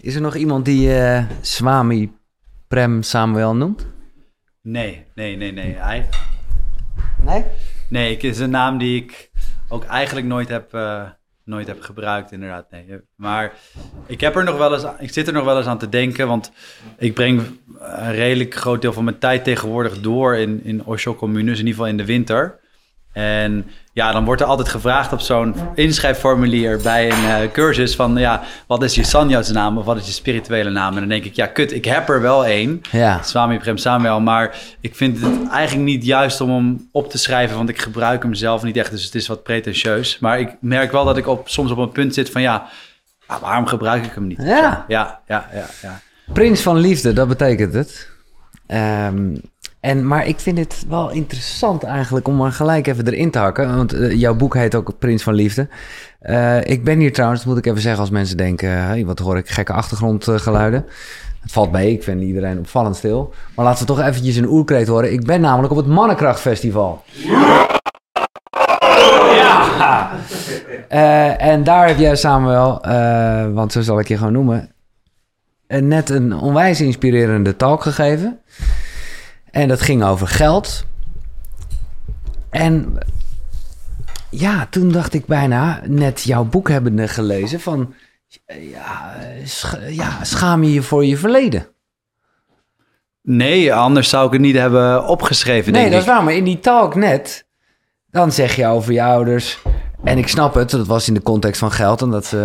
[0.00, 2.12] Is er nog iemand die eh, Swami
[2.68, 3.86] Prem Samuel noemt?
[4.62, 5.74] Nee, nee, nee, nee.
[5.74, 6.08] Hij,
[7.24, 7.44] Nee?
[7.88, 9.30] nee, het is een naam die ik
[9.68, 11.02] ook eigenlijk nooit heb, eh,
[11.44, 12.70] nooit heb gebruikt, inderdaad.
[12.70, 12.84] Nee.
[13.16, 13.52] Maar
[14.06, 15.88] ik, heb er nog wel eens, aan- ik zit er nog wel eens aan te
[15.88, 16.52] denken, want
[16.98, 17.42] ik breng
[17.78, 21.86] een redelijk groot deel van mijn tijd tegenwoordig door in, in Osho-communes, in ieder geval
[21.86, 22.59] in de winter.
[23.12, 28.16] En ja, dan wordt er altijd gevraagd op zo'n inschrijfformulier bij een eh, cursus van,
[28.16, 30.94] ja, wat is je sannyasnaam of wat is je spirituele naam?
[30.94, 32.80] En dan denk ik, ja, kut, ik heb er wel één.
[32.90, 33.22] Ja.
[33.22, 37.56] Swami Prem Samuel, maar ik vind het eigenlijk niet juist om hem op te schrijven,
[37.56, 40.18] want ik gebruik hem zelf niet echt, dus het is wat pretentieus.
[40.18, 42.68] Maar ik merk wel dat ik op, soms op een punt zit van, ja,
[43.40, 44.42] waarom gebruik ik hem niet?
[44.42, 44.84] Ja.
[44.88, 46.00] Ja, ja, ja, ja.
[46.32, 48.08] Prins van Liefde, dat betekent het.
[48.66, 49.34] Ehm,
[49.80, 53.76] en, maar ik vind het wel interessant eigenlijk om er gelijk even erin te hakken.
[53.76, 55.68] Want eh, jouw boek heet ook Prins van Liefde.
[56.20, 58.70] Eh, ik ben hier trouwens, moet ik even zeggen als mensen denken...
[58.70, 60.86] Hey, wat hoor ik, gekke achtergrondgeluiden.
[61.40, 63.34] Het valt mee, ik vind iedereen opvallend stil.
[63.54, 65.12] Maar laten we toch eventjes een oerkreet horen.
[65.12, 67.04] Ik ben namelijk op het Mannenkrachtfestival.
[69.34, 70.10] Ja!
[70.88, 72.80] Eh, en daar heb jij Samuel,
[73.52, 74.72] want zo zal ik je gewoon noemen...
[75.66, 78.40] net een onwijs inspirerende talk gegeven.
[79.50, 80.86] En dat ging over geld.
[82.50, 82.98] En
[84.30, 87.94] ja, toen dacht ik bijna, net jouw boek hebbende gelezen, van
[88.60, 91.66] ja, sch- ja, schaam je je voor je verleden?
[93.22, 96.12] Nee, anders zou ik het niet hebben opgeschreven, Nee, denk dat is ik.
[96.14, 97.46] waar, maar in die talk net,
[98.10, 99.58] dan zeg je over je ouders.
[100.04, 102.02] En ik snap het, dat was in de context van geld.
[102.02, 102.36] En dat ze,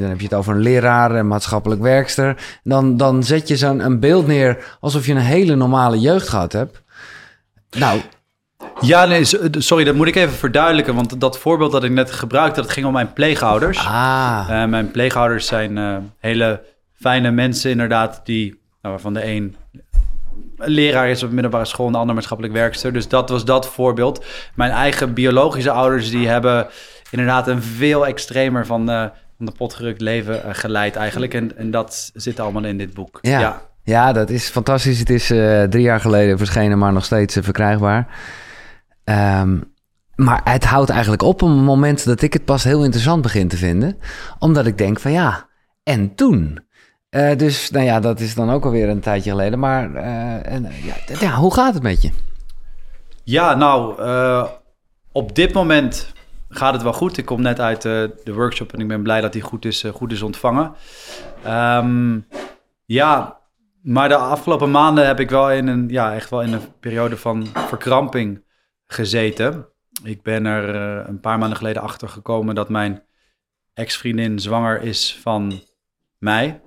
[0.00, 2.36] dan heb je het over een leraar, een maatschappelijk werkster.
[2.62, 6.52] Dan, dan zet je zo'n een beeld neer alsof je een hele normale jeugd gehad
[6.52, 6.82] hebt.
[7.78, 8.00] Nou,
[8.80, 9.24] Ja, nee,
[9.58, 12.86] sorry, dat moet ik even verduidelijken, want dat voorbeeld dat ik net gebruikte, dat ging
[12.86, 13.78] om mijn pleegouders.
[13.78, 16.62] ah, Eh, mijn pleegouders zijn eh, hele
[17.00, 19.56] fijne mensen inderdaad, die, nou, waarvan de een
[20.64, 22.92] leraar is op de middelbare school en de ander maatschappelijk werkster.
[22.92, 24.24] Dus dat was dat voorbeeld.
[24.54, 26.66] Mijn eigen biologische ouders, die hebben
[27.10, 29.04] inderdaad een veel extremer van, eh,
[29.36, 31.34] van de pot gerukt leven eh, geleid eigenlijk.
[31.34, 33.18] En, en dat zit allemaal in dit boek.
[33.20, 33.40] Ja.
[33.40, 33.62] ja.
[33.84, 34.98] Ja, dat is fantastisch.
[34.98, 38.06] Het is eh, drie jaar geleden verschenen, maar nog steeds verkrijgbaar.
[39.04, 39.58] Ehm,
[40.14, 43.48] maar het houdt eigenlijk op op een moment dat ik het pas heel interessant begin
[43.48, 43.98] te vinden.
[44.38, 45.48] Omdat ik denk van ja,
[45.82, 46.63] en toen?
[47.14, 49.58] Eh, dus nou ja, dat is dan ook alweer een tijdje geleden.
[49.58, 52.10] Maar eh, en, eh, ja, ja, hoe gaat het met je?
[53.24, 54.00] Ja, nou,
[55.12, 56.12] op dit moment
[56.48, 57.16] gaat het wel goed.
[57.16, 60.12] Ik kom net uit de workshop en ik ben blij dat die goed is, goed
[60.12, 60.74] is ontvangen.
[61.42, 62.18] Ehm,
[62.84, 63.38] ja,
[63.82, 67.16] maar de afgelopen maanden heb ik wel in een, ja, echt wel in een periode
[67.16, 68.44] van verkramping
[68.86, 69.66] gezeten.
[70.02, 70.74] Ik ben er
[71.08, 73.02] een paar maanden geleden achter gekomen dat mijn
[73.74, 75.62] ex-vriendin zwanger is van
[76.18, 76.60] mij.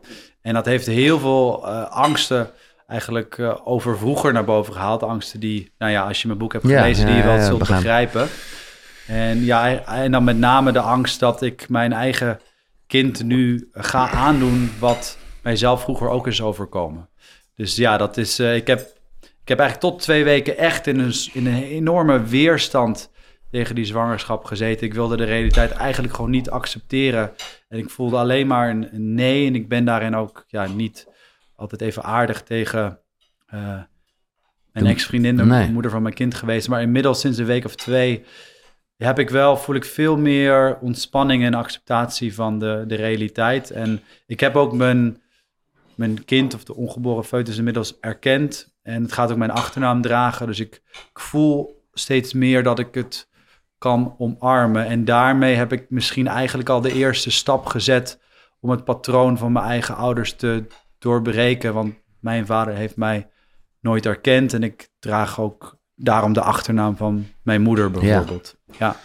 [0.48, 2.50] En dat heeft heel veel eh, angsten
[2.88, 5.04] eigenlijk eh, over vroeger naar boven gehaald.
[5.04, 7.60] Angsten die, nou ja, als je mijn boek hebt Ja, gelezen, die je wel zult
[7.60, 7.82] begrijp.
[7.82, 8.28] begrijpen.
[9.08, 12.40] En ja, en dan met name de angst dat ik mijn eigen
[12.88, 17.10] kind nu ga aandoen wat mijzelf vroeger ook is overkomen.
[17.56, 18.80] Dus ja, dat is, eh, ik, heb,
[19.22, 23.12] ik heb eigenlijk tot twee weken echt in een, in een enorme weerstand
[23.52, 24.88] tegen die zwangerschap gezeten.
[24.88, 27.32] Ik wilde de realiteit eigenlijk gewoon niet accepteren.
[27.68, 29.48] En ik voelde alleen maar een, een nee.
[29.48, 31.08] En ik ben daarin ook ja, niet
[31.56, 33.00] altijd even aardig tegen
[33.46, 33.82] eh,
[34.72, 35.72] mijn ex-vriendin, de Nee.
[35.72, 36.68] moeder van mijn kind geweest.
[36.68, 38.24] Maar inmiddels sinds een week of twee
[38.98, 43.72] heb ik wel, voel ik veel meer ontspanning en acceptatie van de, de realiteit.
[43.72, 45.22] En ik heb ook mijn,
[45.96, 48.76] mijn kind of de ongeboren foetus inmiddels erkend.
[48.82, 50.48] En het gaat ook mijn achternaam dragen.
[50.48, 53.28] Dus ik, ik voel steeds meer dat ik het
[53.78, 54.86] kan omarmen.
[54.86, 58.20] En daarmee heb ik misschien eigenlijk al de eerste stap gezet
[58.60, 60.66] om het patroon van mijn eigen ouders te
[60.98, 61.74] doorbreken.
[61.74, 63.30] Want mijn vader heeft mij
[63.80, 68.56] nooit erkend en ik draag ook daarom de achternaam van mijn moeder bijvoorbeeld.
[68.78, 68.96] Ja.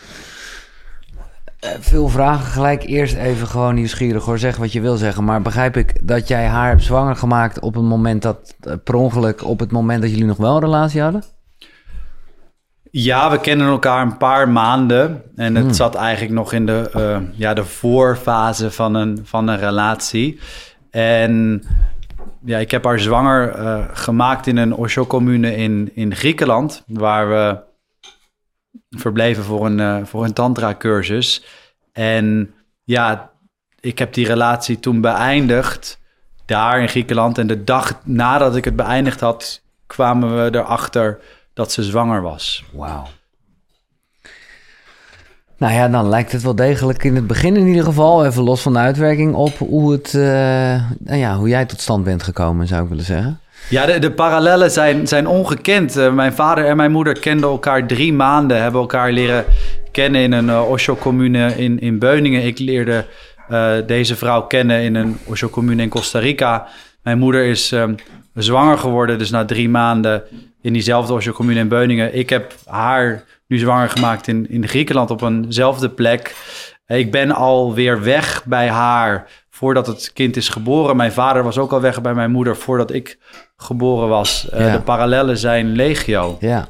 [1.62, 2.82] Eh, veel vragen gelijk.
[2.84, 4.38] Eerst even gewoon nieuwsgierig hoor.
[4.38, 5.24] Zeg wat je wil zeggen.
[5.24, 8.94] Maar begrijp ik dat jij haar hebt zwanger gemaakt op het moment dat, eh, per
[8.94, 11.22] ongeluk, op het moment dat jullie nog wel een relatie hadden?
[12.94, 15.22] Ja, we kennen elkaar een paar maanden.
[15.36, 19.58] En het zat eigenlijk nog in de, eh, ja, de voorfase van een, van een
[19.58, 20.40] relatie.
[20.90, 21.62] En
[22.44, 26.82] ja, ik heb haar zwanger eh, gemaakt in een Osho-commune in, in Griekenland.
[26.86, 27.58] Waar we
[28.90, 31.44] verbleven voor een, eh, voor een tantra-cursus.
[31.92, 32.54] En
[32.84, 33.30] ja,
[33.80, 36.00] ik heb die relatie toen beëindigd
[36.46, 37.38] daar in Griekenland.
[37.38, 41.20] En de dag nadat ik het beëindigd had, kwamen we erachter
[41.54, 42.64] dat ze zwanger was.
[42.72, 43.06] Wauw.
[45.62, 48.62] Nou ja, dan lijkt het wel degelijk in het begin in ieder geval, even los
[48.62, 50.22] van de uitwerking, op hoe, het, uh,
[50.98, 53.40] nou ja, hoe jij tot stand bent gekomen, zou ik willen zeggen.
[53.70, 55.96] Ja, de, de parallellen zijn, zijn ongekend.
[55.96, 59.44] Uh, mijn vader en mijn moeder kenden elkaar drie maanden, hebben elkaar leren
[59.90, 62.46] kennen in een uh, Osho-commune in, in Beuningen.
[62.46, 63.06] Ik leerde
[63.86, 66.66] deze vrouw kennen in een Osho-commune in Costa Rica.
[67.02, 67.94] Mijn moeder is um,
[68.34, 70.22] zwanger geworden, dus na drie maanden
[70.62, 72.14] in diezelfde Osho-commune in Beuningen.
[72.14, 76.34] Ik heb haar nu zwanger gemaakt in, in Griekenland op eenzelfde plek.
[76.86, 80.96] Ik ben alweer weg bij haar voordat het kind is geboren.
[80.96, 83.18] Mijn vader was ook al weg bij mijn moeder voordat ik
[83.56, 84.48] geboren was.
[84.54, 86.36] Uh, de parallellen zijn legio.
[86.40, 86.68] Ja.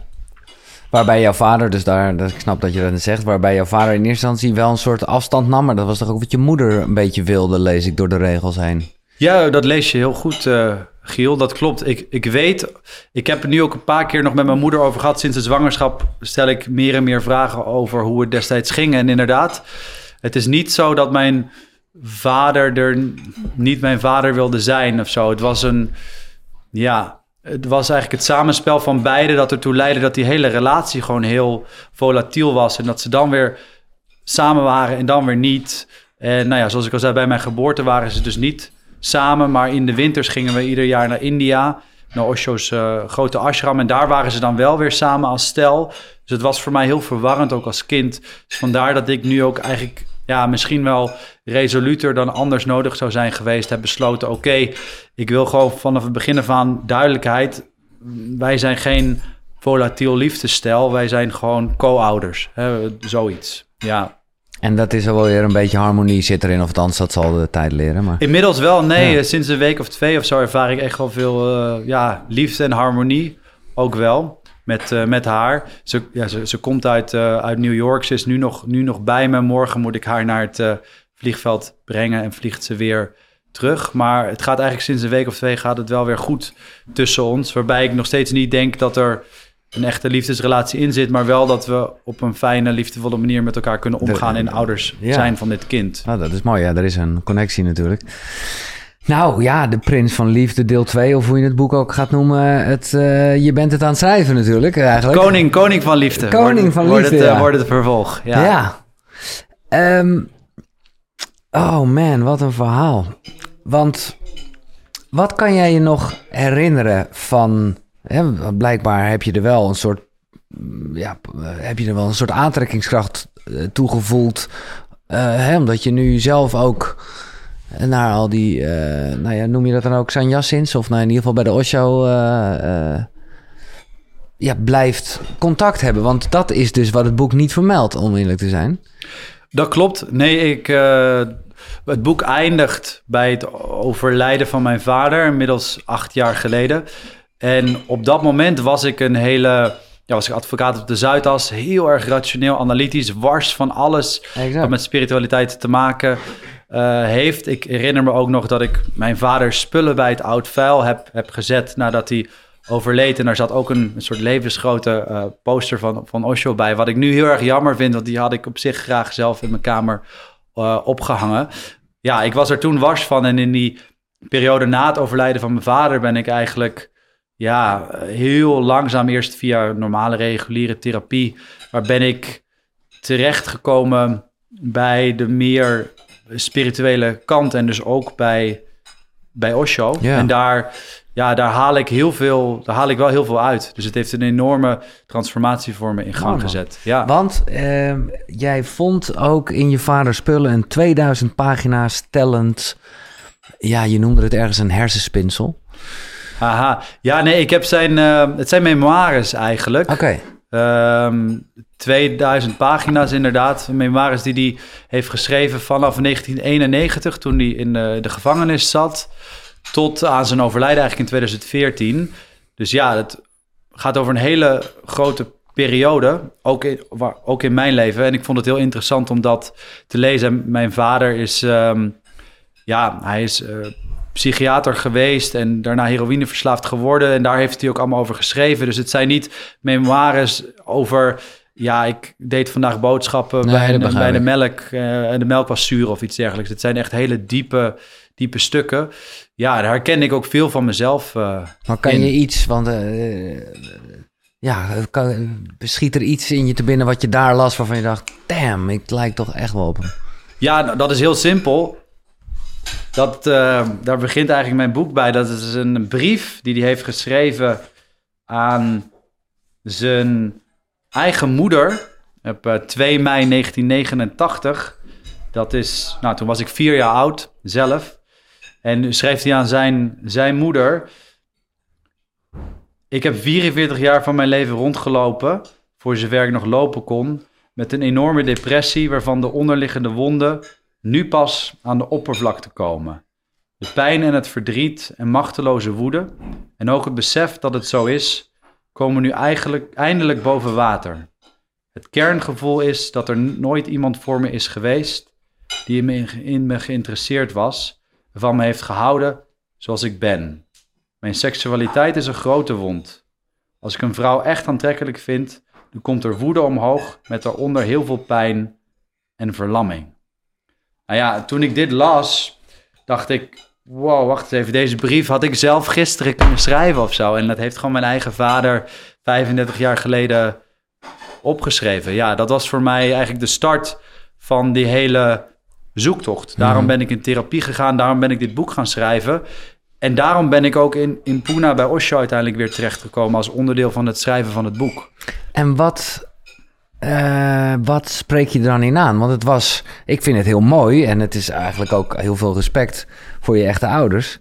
[0.91, 4.05] Waarbij jouw vader, dus daar, ik snap dat je dat zegt, waarbij jouw vader in
[4.05, 5.65] eerste instantie wel een soort afstand nam.
[5.65, 8.17] Maar dat was toch ook wat je moeder een beetje wilde, lees ik door de
[8.17, 8.85] regels heen.
[9.17, 11.37] Ja, dat lees je heel goed, uh, Giel.
[11.37, 11.87] Dat klopt.
[11.87, 12.73] Ik, ik weet,
[13.13, 15.21] ik heb het nu ook een paar keer nog met mijn moeder over gehad.
[15.21, 18.95] Sinds de zwangerschap stel ik meer en meer vragen over hoe het destijds ging.
[18.95, 19.63] En inderdaad,
[20.21, 21.51] het is niet zo dat mijn
[22.03, 22.99] vader er
[23.55, 25.31] niet mijn vader wilde zijn of zo.
[25.31, 25.95] Het was een,
[26.71, 31.03] ja, het was eigenlijk het samenspel van beide dat ertoe leidde dat die hele relatie
[31.03, 32.79] gewoon heel volatiel was.
[32.79, 33.59] En dat ze dan weer
[34.25, 35.89] samen waren en dan weer niet.
[36.19, 38.73] En nou ja, zoals ik al zei, bij mijn geboorte waren ze dus niet
[39.05, 39.51] samen.
[39.51, 41.81] Maar in de winters gingen we ieder jaar naar India,
[42.13, 43.81] naar Osho's uh, grote ashram.
[43.81, 45.87] En daar waren ze dan wel weer samen als stel.
[45.87, 48.21] Dus het was voor mij heel verwarrend, ook als kind.
[48.49, 51.11] Dus vandaar dat ik nu ook eigenlijk ja, misschien wel
[51.45, 54.69] resoluter dan anders nodig zou zijn geweest, heb besloten: oké,
[55.15, 57.71] ik wil gewoon vanaf het begin af aan duidelijkheid.
[58.39, 59.23] Wij zijn geen
[59.59, 62.51] volatiel liefdestel, wij zijn gewoon co-ouders.
[63.01, 63.65] Zoiets.
[63.79, 64.22] Ja.
[64.63, 67.51] En dat is wel weer een beetje harmonie zit erin, of althans, dat zal de
[67.51, 68.05] tijd leren.
[68.05, 68.17] Maar...
[68.19, 69.23] Inmiddels wel, nee.
[69.23, 71.49] Sinds een week of twee of zo ervaar ik echt wel veel
[71.79, 73.39] uh, ja, liefde en harmonie.
[73.75, 75.71] Ook wel met, uh, met haar.
[75.85, 78.05] Ze, ja, ze, ze komt uit, uh, uit New York.
[78.05, 79.41] Ze is nu nog, nu nog bij me.
[79.41, 80.81] Morgen moet ik haar naar het
[81.15, 83.15] vliegveld brengen en vliegt ze weer
[83.53, 83.93] terug.
[83.93, 86.53] Maar het gaat eigenlijk sinds een week of twee gaat het wel weer goed
[86.93, 87.53] tussen ons.
[87.53, 89.23] Waarbij ik nog steeds niet denk dat er
[89.77, 93.57] een echte liefdesrelatie in zit, maar wel dat we op een fijne, liefdevolle manier met
[93.57, 95.13] elkaar kunnen omgaan en ouders ja.
[95.13, 96.03] zijn van dit kind.
[96.07, 98.03] Nou, dat is mooi, ja, er is een connectie natuurlijk.
[99.07, 102.11] Nou ja, de Prins van Liefde, deel 2, of hoe je het boek ook gaat
[102.11, 102.65] noemen.
[102.65, 105.21] Het, uh, je bent het aan het schrijven natuurlijk, eigenlijk.
[105.21, 106.29] Koning, koning van Liefde.
[106.29, 108.45] Koning wordt, van wordt Liefde, het, Wordt het vervolg, ja.
[108.45, 109.99] ja.
[109.99, 110.31] Um,
[111.51, 113.07] oh man, wat een verhaal.
[113.63, 114.17] Want
[115.11, 117.77] wat kan jij je nog herinneren van...
[118.59, 120.01] Blijkbaar heb je er wel een soort...
[120.93, 124.49] Ja, heb je er wel een soort aantrekkingskracht uh, toegevoeld.
[125.07, 127.05] Hè, omdat je nu zelf ook
[127.79, 128.67] naar al die, uh,
[129.15, 130.75] nou ja, noem je dat dan ook sanjassins?
[130.75, 133.05] Of nou in ieder geval bij de Osho uh, uh,
[134.37, 136.03] ja, blijft contact hebben.
[136.03, 138.81] Want dat is dus wat het boek niet vermeldt, om eerlijk te zijn.
[139.51, 140.13] Dat klopt.
[140.13, 140.67] Nee, ik,
[141.85, 146.85] het boek eindigt bij het overlijden van mijn vader, inmiddels acht jaar geleden.
[147.43, 149.75] En op dat moment was ik een hele...
[150.05, 151.51] Ja, was ik advocaat op de Zuidas.
[151.51, 154.55] Heel erg rationeel, analytisch, wars van alles exact.
[154.55, 156.19] wat met spiritualiteit te maken
[156.71, 157.47] uh, heeft.
[157.47, 161.09] Ik herinner me ook nog dat ik mijn vader spullen bij het oud vuil heb,
[161.13, 162.27] heb gezet nadat hij
[162.69, 163.19] overleed.
[163.19, 166.77] En daar zat ook een, een soort levensgrote uh, poster van, van Osho bij.
[166.77, 169.43] Wat ik nu heel erg jammer vind, want die had ik op zich graag zelf
[169.43, 170.03] in mijn kamer
[170.55, 171.49] uh, opgehangen.
[172.01, 173.27] Ja, ik was er toen wars van.
[173.27, 173.79] En in die
[174.29, 176.91] periode na het overlijden van mijn vader ben ik eigenlijk
[177.37, 181.37] ja, heel langzaam eerst via normale reguliere therapie.
[181.71, 182.43] Waar ben ik
[183.01, 185.91] terechtgekomen bij de meer
[186.31, 188.63] spirituele kant en dus ook bij,
[189.33, 189.97] bij Osho.
[190.01, 190.19] Ja.
[190.19, 190.75] En daar,
[191.13, 193.75] ja, daar haal ik heel veel, daar haal ik wel heel veel uit.
[193.75, 196.79] Dus het heeft een enorme transformatie voor me in gang oh, gezet.
[196.85, 197.07] Ja.
[197.07, 197.95] Want uh,
[198.27, 202.77] jij vond ook in je vader spullen een 2000 pagina's tellend,
[203.59, 205.61] ja, je noemde het ergens een hersenspinsel.
[206.43, 209.91] Aha, ja, nee, ik heb zijn, uh, het zijn memoires eigenlijk.
[209.91, 210.21] Oké.
[210.49, 211.07] Okay.
[211.07, 213.69] Um, 2000 pagina's inderdaad.
[213.73, 219.09] Memoires die hij heeft geschreven vanaf 1991, toen hij in de, de, gevangenis zat,
[219.73, 222.13] tot aan zijn overlijden eigenlijk in 2014.
[222.55, 223.21] Dus ja, het
[223.73, 226.81] gaat over een hele grote periode, ook in,
[227.25, 228.05] ook in mijn leven.
[228.05, 229.57] En ik vond het heel interessant om dat
[229.87, 230.43] te lezen.
[230.47, 231.97] Mijn vader is, um,
[232.65, 233.67] ja, hij is uh,
[234.13, 237.13] psychiater geweest en daarna heroïneverslaafd geworden.
[237.13, 238.67] En daar heeft hij ook allemaal over geschreven.
[238.67, 241.21] Dus het zijn niet memoires over
[241.55, 245.49] ja, ik deed vandaag boodschappen nee, bij, de, bij de melk uh, en de melk
[245.49, 246.51] was zuur of iets dergelijks.
[246.51, 247.79] Het zijn echt hele diepe,
[248.15, 248.91] diepe stukken.
[249.35, 252.01] Ja, daar herken ik ook veel van mezelf uh, Maar kan in.
[252.01, 253.41] je iets, want uh,
[254.39, 257.83] ja, kan, schiet er iets in je te binnen wat je daar las waarvan je
[257.83, 259.79] dacht, damn, ik lijk toch echt wel op.
[260.39, 261.82] Ja, nou, dat is heel simpel.
[262.93, 265.13] Dat, uh, daar begint eigenlijk mijn boek bij.
[265.13, 267.61] Dat is een brief die hij heeft geschreven
[268.25, 268.91] aan
[269.63, 270.41] zijn
[270.91, 271.89] eigen moeder
[272.23, 274.79] op uh, 2 mei 1989.
[275.31, 278.01] Dat is, nou, toen was ik vier jaar oud zelf.
[278.61, 280.91] En schreef hij aan zijn, zijn moeder.
[282.89, 285.41] Ik heb 44 jaar van mijn leven rondgelopen,
[285.79, 290.45] voor zover ik nog lopen kon, met een enorme depressie waarvan de onderliggende wonden
[290.83, 293.05] nu pas aan de oppervlakte komen.
[293.57, 296.09] De pijn en het verdriet en machteloze woede
[296.57, 298.33] en ook het besef dat het zo is,
[298.73, 301.09] komen nu eigenlijk eindelijk boven water.
[301.73, 305.15] Het kerngevoel is dat er nooit iemand voor me is geweest
[305.65, 305.85] die
[306.23, 307.83] in me, geïnteresseerd was,
[308.15, 309.21] van me heeft gehouden
[309.57, 310.47] zoals ik ben.
[310.99, 313.07] Mijn seksualiteit is een grote wond.
[313.59, 317.85] Als ik een vrouw echt aantrekkelijk vind, dan komt er woede omhoog met daaronder heel
[317.85, 318.59] veel pijn
[319.17, 319.92] en verlamming.
[320.93, 322.41] Nou ja, toen ik dit las,
[322.85, 326.95] dacht ik, wow, wacht eens even, deze brief had ik zelf gisteren kunnen schrijven of
[326.95, 327.15] zo.
[327.15, 328.65] En dat heeft gewoon mijn eigen vader
[329.03, 330.37] 35 jaar geleden
[331.23, 331.93] opgeschreven.
[331.93, 333.79] Ja, dat was voor mij eigenlijk de start
[334.19, 335.25] van die hele
[335.75, 336.39] zoektocht.
[336.39, 336.67] Daarom Mhm.
[336.67, 339.23] ben ik in therapie gegaan, daarom ben ik dit boek gaan schrijven.
[339.79, 343.71] En daarom ben ik ook in, in Pune bij Osho uiteindelijk weer terechtgekomen als onderdeel
[343.71, 344.91] van het schrijven van het boek.
[345.33, 346.12] En wat,
[346.83, 348.99] eh, wat spreek je er dan in aan?
[348.99, 352.35] Want het was, ik vind het heel mooi en het is eigenlijk ook heel veel
[352.35, 352.87] respect
[353.21, 354.19] voor je echte ouders.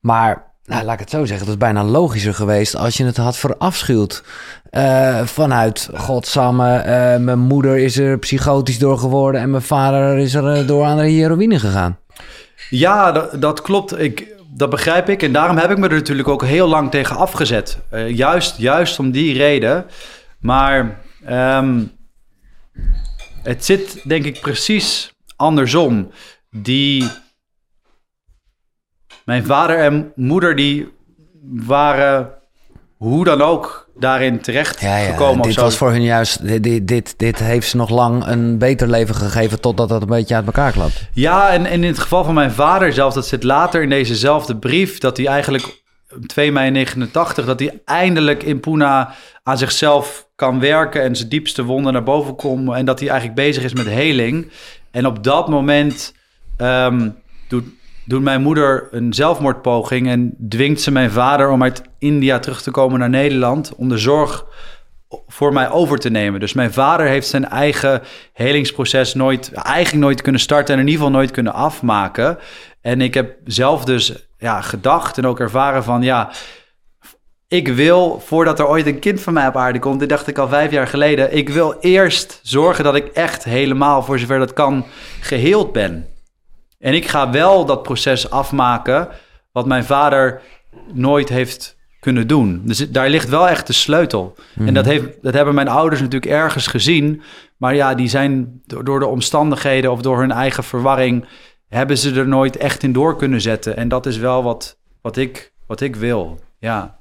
[0.00, 3.16] Maar, nou, laat ik het zo zeggen, het was bijna logischer geweest als je het
[3.16, 4.24] had verafschuwd.
[4.70, 10.34] Eh, vanuit, godsamme, eh, mijn moeder is er psychotisch door geworden en mijn vader is
[10.34, 11.98] er door aan de heroïne gegaan.
[12.70, 13.98] Ja, dat, dat klopt.
[13.98, 15.22] Ik, dat begrijp ik.
[15.22, 17.78] En daarom heb ik me er natuurlijk ook heel lang tegen afgezet.
[18.08, 19.84] Juist, juist om die reden.
[20.40, 21.84] Maar ehm,
[23.42, 26.10] het zit denk ik precies andersom.
[26.50, 27.08] Die...
[29.24, 30.88] Mijn vader en moeder die
[31.42, 32.40] waren
[32.96, 35.42] hoe dan ook daarin terecht Ja, ja, gekomen.
[35.42, 38.88] dit was voor hun juist, dit, dit, dit, dit heeft ze nog lang een beter
[38.88, 41.08] leven gegeven totdat dat een beetje uit elkaar klapt.
[41.12, 44.56] Ja, en, en in het geval van mijn vader zelf, dat zit later in dezezelfde
[44.56, 45.82] brief, dat hij eigenlijk
[46.16, 49.08] op 2 mei 89, dat hij eindelijk in Pune
[49.42, 53.38] aan zichzelf kan werken en zijn diepste wonden naar boven komen en dat hij eigenlijk
[53.40, 54.50] bezig is met heling.
[54.90, 56.14] En op dat moment
[56.56, 57.10] ehm,
[57.48, 57.64] doet,
[58.04, 62.70] doet mijn moeder een zelfmoordpoging en dwingt ze mijn vader om uit India terug te
[62.70, 64.46] komen naar Nederland om de zorg
[65.28, 66.40] voor mij over te nemen.
[66.40, 71.00] Dus mijn vader heeft zijn eigen helingsproces nooit, eigenlijk nooit kunnen starten en in ieder
[71.04, 72.38] geval nooit kunnen afmaken.
[72.80, 76.30] En ik heb zelf dus ja, gedacht en ook ervaren van ja,
[77.50, 80.38] ik wil voordat er ooit een kind van mij op aarde komt, dit dacht ik
[80.38, 84.52] al vijf jaar geleden, ik wil eerst zorgen dat ik echt helemaal, voor zover dat
[84.52, 84.84] kan,
[85.20, 86.06] geheeld ben.
[86.78, 89.08] En ik ga wel dat proces afmaken
[89.52, 90.40] wat mijn vader
[90.92, 92.62] nooit heeft kunnen doen.
[92.64, 94.34] Dus daar ligt wel echt de sleutel.
[94.58, 97.22] En dat, heeft, dat hebben mijn ouders natuurlijk ergens gezien.
[97.56, 101.28] Maar ja, die zijn door, door de omstandigheden of door hun eigen verwarring...
[101.68, 103.76] hebben ze er nooit echt in door kunnen zetten.
[103.76, 106.99] En dat is wel wat, wat, ik, wat ik wil, ja.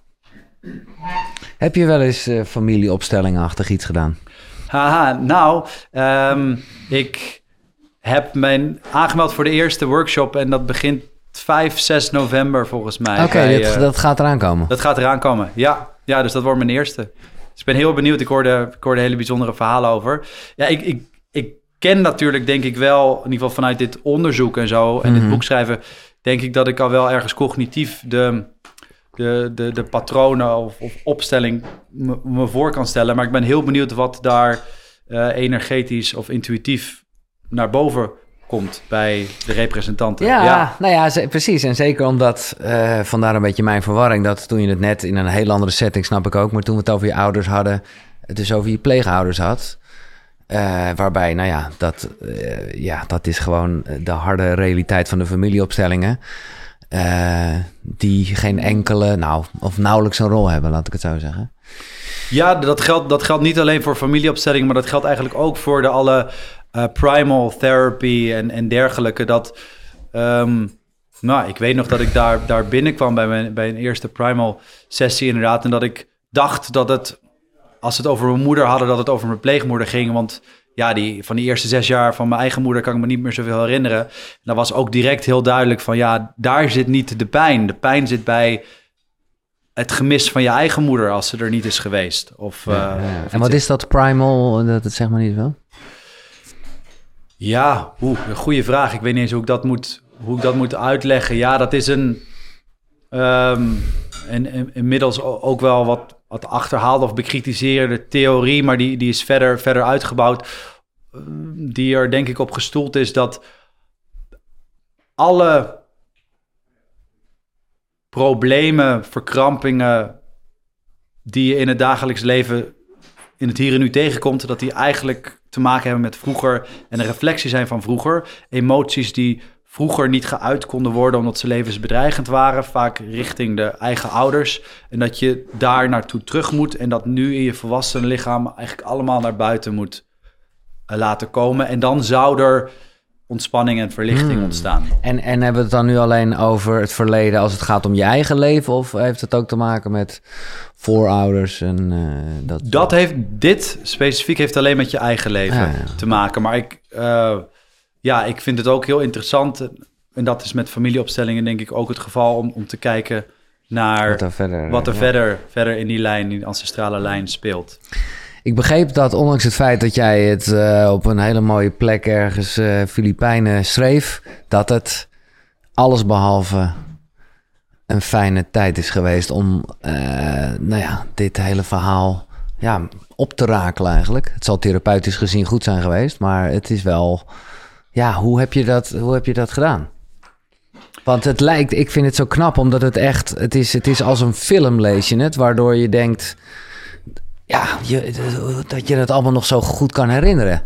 [1.57, 4.17] Heb je wel eens eh familieopstellingachtig iets gedaan?
[4.67, 6.55] Haha, nou, ehm,
[6.89, 7.41] ik
[7.99, 10.35] heb mijn aangemeld voor de eerste workshop...
[10.35, 13.23] en dat begint 5, 6 november volgens mij.
[13.23, 14.67] Oké, dit- eh, dat gaat eraan komen.
[14.67, 15.89] Dat gaat eraan komen, ja.
[16.05, 17.11] Ja, dus dat wordt mijn eerste.
[17.51, 18.21] Dus ik ben heel benieuwd.
[18.21, 20.27] Ik hoorde, ik hoorde hele bijzondere verhalen over.
[20.55, 21.01] Ja, ik, ik,
[21.31, 23.09] ik ken natuurlijk, denk ik wel...
[23.17, 24.99] in ieder geval vanuit dit onderzoek en zo...
[24.99, 25.19] en Mhm.
[25.19, 25.79] dit boek schrijven...
[26.21, 28.01] denk ik dat ik al wel ergens cognitief...
[28.05, 28.43] de,
[29.19, 31.63] de, de, de patronen of, of opstelling
[32.23, 33.15] me, voor kan stellen.
[33.15, 34.59] Maar ik ben heel benieuwd wat daar
[35.07, 37.03] eh, energetisch of intuïtief
[37.49, 38.09] naar boven
[38.47, 38.81] komt...
[38.87, 40.25] bij de representanten.
[40.25, 41.63] Ja, nou ja, precies.
[41.63, 44.23] En zeker omdat, eh, vandaar een beetje mijn verwarring...
[44.23, 46.51] dat toen je het net in een heel andere setting, snap ik ook...
[46.51, 47.83] maar toen we het over je ouders hadden,
[48.21, 49.77] het dus over je pleegouders had...
[50.47, 52.09] eh, waarbij, nou ja dat,
[52.71, 56.19] ja, dat is gewoon de harde realiteit van de familieopstellingen...
[56.89, 61.51] eh, die geen enkele, nou, of nauwelijks een rol hebben, laat ik het zo zeggen.
[62.29, 65.81] Ja, dat geldt, dat geldt niet alleen voor familieopstellingen, maar dat geldt eigenlijk ook voor
[65.81, 66.29] de alle
[66.71, 69.25] eh, primal therapy en, en dergelijke.
[69.25, 69.57] Dat,
[70.11, 70.67] ehm,
[71.21, 74.59] nou, ik weet nog dat ik daar, daar binnenkwam bij, mijn, bij een eerste primal
[74.87, 75.63] sessie inderdaad.
[75.63, 77.19] En dat ik dacht dat het,
[77.79, 80.11] als het over mijn moeder hadden, dat het over mijn pleegmoeder ging.
[80.13, 80.41] Want
[80.79, 83.19] ja, die, van die eerste zes jaar van mijn eigen moeder kan ik me niet
[83.19, 83.99] meer zoveel herinneren.
[84.07, 84.09] En
[84.43, 87.67] dat was ook direct heel duidelijk van, ja, daar zit niet de pijn.
[87.67, 88.63] De pijn zit bij
[89.73, 92.31] het gemis van je eigen moeder als ze er niet is geweest.
[92.35, 93.23] Of, Ja, eh, ja.
[93.25, 94.65] of En wat is dat primal?
[94.65, 95.55] Dat het zeg maar niet wel.
[97.37, 98.93] Ja, oeh, een goede vraag.
[98.93, 101.35] Ik weet niet eens hoe ik dat moet, hoe ik dat moet uitleggen.
[101.35, 102.21] Ja, dat is een.
[103.09, 103.63] ehm,
[104.29, 109.23] en, en inmiddels ook wel wat, wat achterhaalde of bekritiseerde theorie, maar die, die is
[109.23, 110.41] verder, verder uitgebouwd.
[111.11, 111.19] eh,
[111.55, 113.43] Die er denk ik op gestoeld is dat
[115.15, 115.79] alle
[118.09, 120.19] problemen, verkrampingen
[121.23, 122.73] die je in het dagelijks leven
[123.37, 126.99] in het hier en nu tegenkomt, dat die eigenlijk te maken hebben met vroeger en
[126.99, 128.27] een reflectie zijn van vroeger.
[128.49, 129.41] Emoties die
[129.71, 134.61] vroeger niet geuit konden worden omdat ze levensbedreigend waren, vaak richting de eigen ouders.
[134.89, 138.87] En dat je daar naartoe terug moet en dat nu in je volwassen lichaam eigenlijk
[138.87, 140.05] allemaal naar buiten moet
[140.85, 141.67] eh, laten komen.
[141.67, 142.69] En dan zou er
[143.27, 144.43] ontspanning en verlichting Hmm.
[144.43, 144.87] ontstaan.
[145.01, 147.93] En, en hebben we het dan nu alleen over het verleden als het gaat om
[147.93, 148.73] je eigen leven?
[148.73, 150.21] Of heeft het ook te maken met
[150.75, 152.61] voorouders en eh, dat?
[152.63, 155.73] Dat heeft, dit specifiek heeft alleen met je eigen leven ja.
[155.97, 156.41] te maken.
[156.41, 157.37] Maar ik, eh,
[157.99, 159.69] ja, ik vind het ook heel interessant.
[160.13, 163.25] En dat is met familieopstellingen denk ik ook het geval om, om te kijken
[163.67, 164.99] naar Wat er verder, wat er ja.
[164.99, 167.79] verder, verder in die lijn, in die ancestrale lijn speelt.
[168.43, 172.05] Ik begreep dat ondanks het feit dat jij het eh, op een hele mooie plek
[172.05, 175.07] ergens eh Filipijnen schreef, dat het
[175.73, 176.71] alles behalve
[177.85, 179.93] een fijne tijd is geweest om eh,
[180.59, 182.27] nou ja, dit hele verhaal
[182.57, 184.31] ja, op te rakelen eigenlijk.
[184.33, 187.23] Het zal therapeutisch gezien goed zijn geweest, maar het is wel...
[187.99, 189.89] Ja, hoe heb je dat, hoe heb je dat gedaan?
[191.03, 194.01] Want het lijkt, ik vind het zo knap, omdat het echt, het is, het is
[194.01, 196.35] als een film lees je het, waardoor je denkt,
[197.45, 198.13] ja, je,
[198.67, 200.63] dat je het allemaal nog zo goed kan herinneren.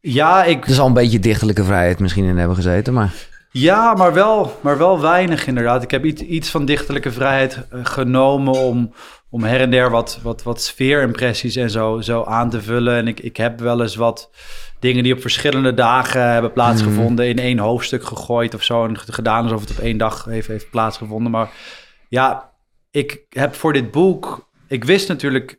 [0.00, 3.14] Ja, ik, Er zal een beetje dichterlijke vrijheid misschien in hebben gezeten, maar
[3.50, 5.82] Ja, maar wel, maar wel weinig inderdaad.
[5.82, 8.92] Ik heb iets, iets van dichterlijke vrijheid eh, genomen om,
[9.30, 12.96] om her en der wat, wat, wat sfeerimpressies en zo, zo aan te vullen.
[12.96, 14.30] En ik, ik heb wel eens wat
[14.78, 18.84] dingen die op verschillende dagen hebben plaatsgevonden in één hoofdstuk gegooid of zo.
[18.84, 21.30] En gedaan alsof het op één dag heeft, heeft plaatsgevonden.
[21.30, 21.50] Maar
[22.08, 22.52] ja,
[22.90, 25.58] ik heb voor dit boek, ik wist natuurlijk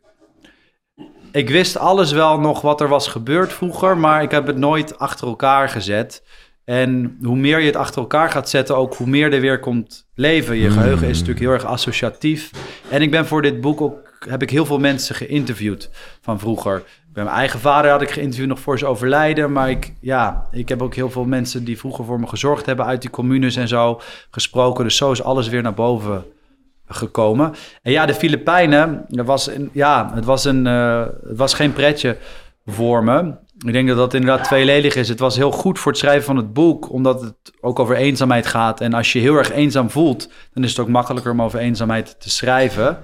[1.32, 4.98] ik wist alles wel nog wat er was gebeurd vroeger, maar ik heb het nooit
[4.98, 6.22] achter elkaar gezet.
[6.64, 10.08] En hoe meer je het achter elkaar gaat zetten, ook hoe meer er weer komt
[10.14, 10.56] leven.
[10.56, 12.50] Je geheugen is natuurlijk heel erg associatief.
[12.88, 15.90] En ik ben voor dit boek ook, heb ik heel veel mensen geïnterviewd
[16.20, 16.82] van vroeger.
[17.12, 19.52] Bij mijn eigen vader had ik geïnterviewd nog voor zijn overlijden.
[19.52, 22.86] Maar ik, ja, ik heb ook heel veel mensen die vroeger voor me gezorgd hebben
[22.86, 24.84] uit die communes en zo gesproken.
[24.84, 26.24] Dus zo is alles weer naar boven
[26.86, 27.54] gekomen.
[27.82, 31.72] En ja, de Filipijnen, dat was een, ja, het was, een, eh, het was geen
[31.72, 32.16] pretje
[32.66, 33.34] voor me.
[33.66, 35.08] Ik denk dat dat inderdaad tweeledig is.
[35.08, 38.46] Het was heel goed voor het schrijven van het boek, omdat het ook over eenzaamheid
[38.46, 38.80] gaat.
[38.80, 42.20] En als je heel erg eenzaam voelt, dan is het ook makkelijker om over eenzaamheid
[42.20, 42.98] te schrijven.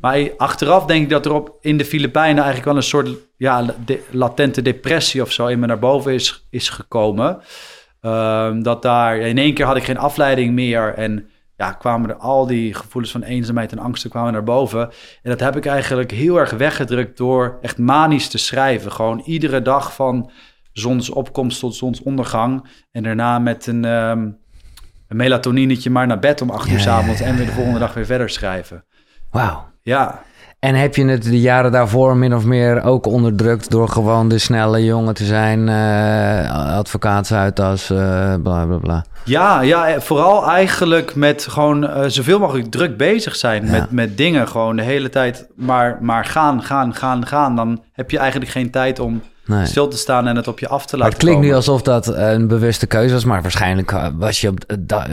[0.00, 3.64] Maar achteraf denk ik dat er op in de Filipijnen eigenlijk wel een soort ja,
[4.10, 7.40] latente depressie of zo in me naar boven is, is gekomen.
[8.00, 12.16] Ehm, dat daar in één keer had ik geen afleiding meer en ja, kwamen er
[12.16, 14.80] al die gevoelens van eenzaamheid en angsten kwamen naar boven.
[15.22, 18.92] En dat heb ik eigenlijk heel erg weggedrukt door echt manisch te schrijven.
[18.92, 20.30] Gewoon iedere dag van
[20.72, 22.66] zonsopkomst tot zonsondergang.
[22.92, 24.28] En daarna met een, ehm
[25.08, 27.52] een melatoninetje maar naar bed om acht uur Ja, s avonds ja, en weer de
[27.52, 28.84] volgende dag weer verder schrijven.
[29.30, 29.68] wauw.
[29.82, 30.22] Ja,
[30.58, 34.38] En heb je het de jaren daarvoor min of meer ook onderdrukt door gewoon de
[34.38, 39.04] snelle jongen te zijn, eh advocaatshuitas, eh bla bla bla.
[39.24, 43.70] Ja, ja, eh, vooral eigenlijk met gewoon zoveel mogelijk druk bezig zijn Ja.
[43.70, 44.48] met, met dingen.
[44.48, 47.56] Gewoon de hele tijd maar, maar gaan, gaan, gaan, gaan.
[47.56, 49.66] Dan heb je eigenlijk geen tijd om Nee.
[49.66, 51.82] stil te staan en het op je af te Maar laten het klinkt nu alsof
[51.82, 54.58] dat een bewuste keuze was, maar waarschijnlijk eh, was je op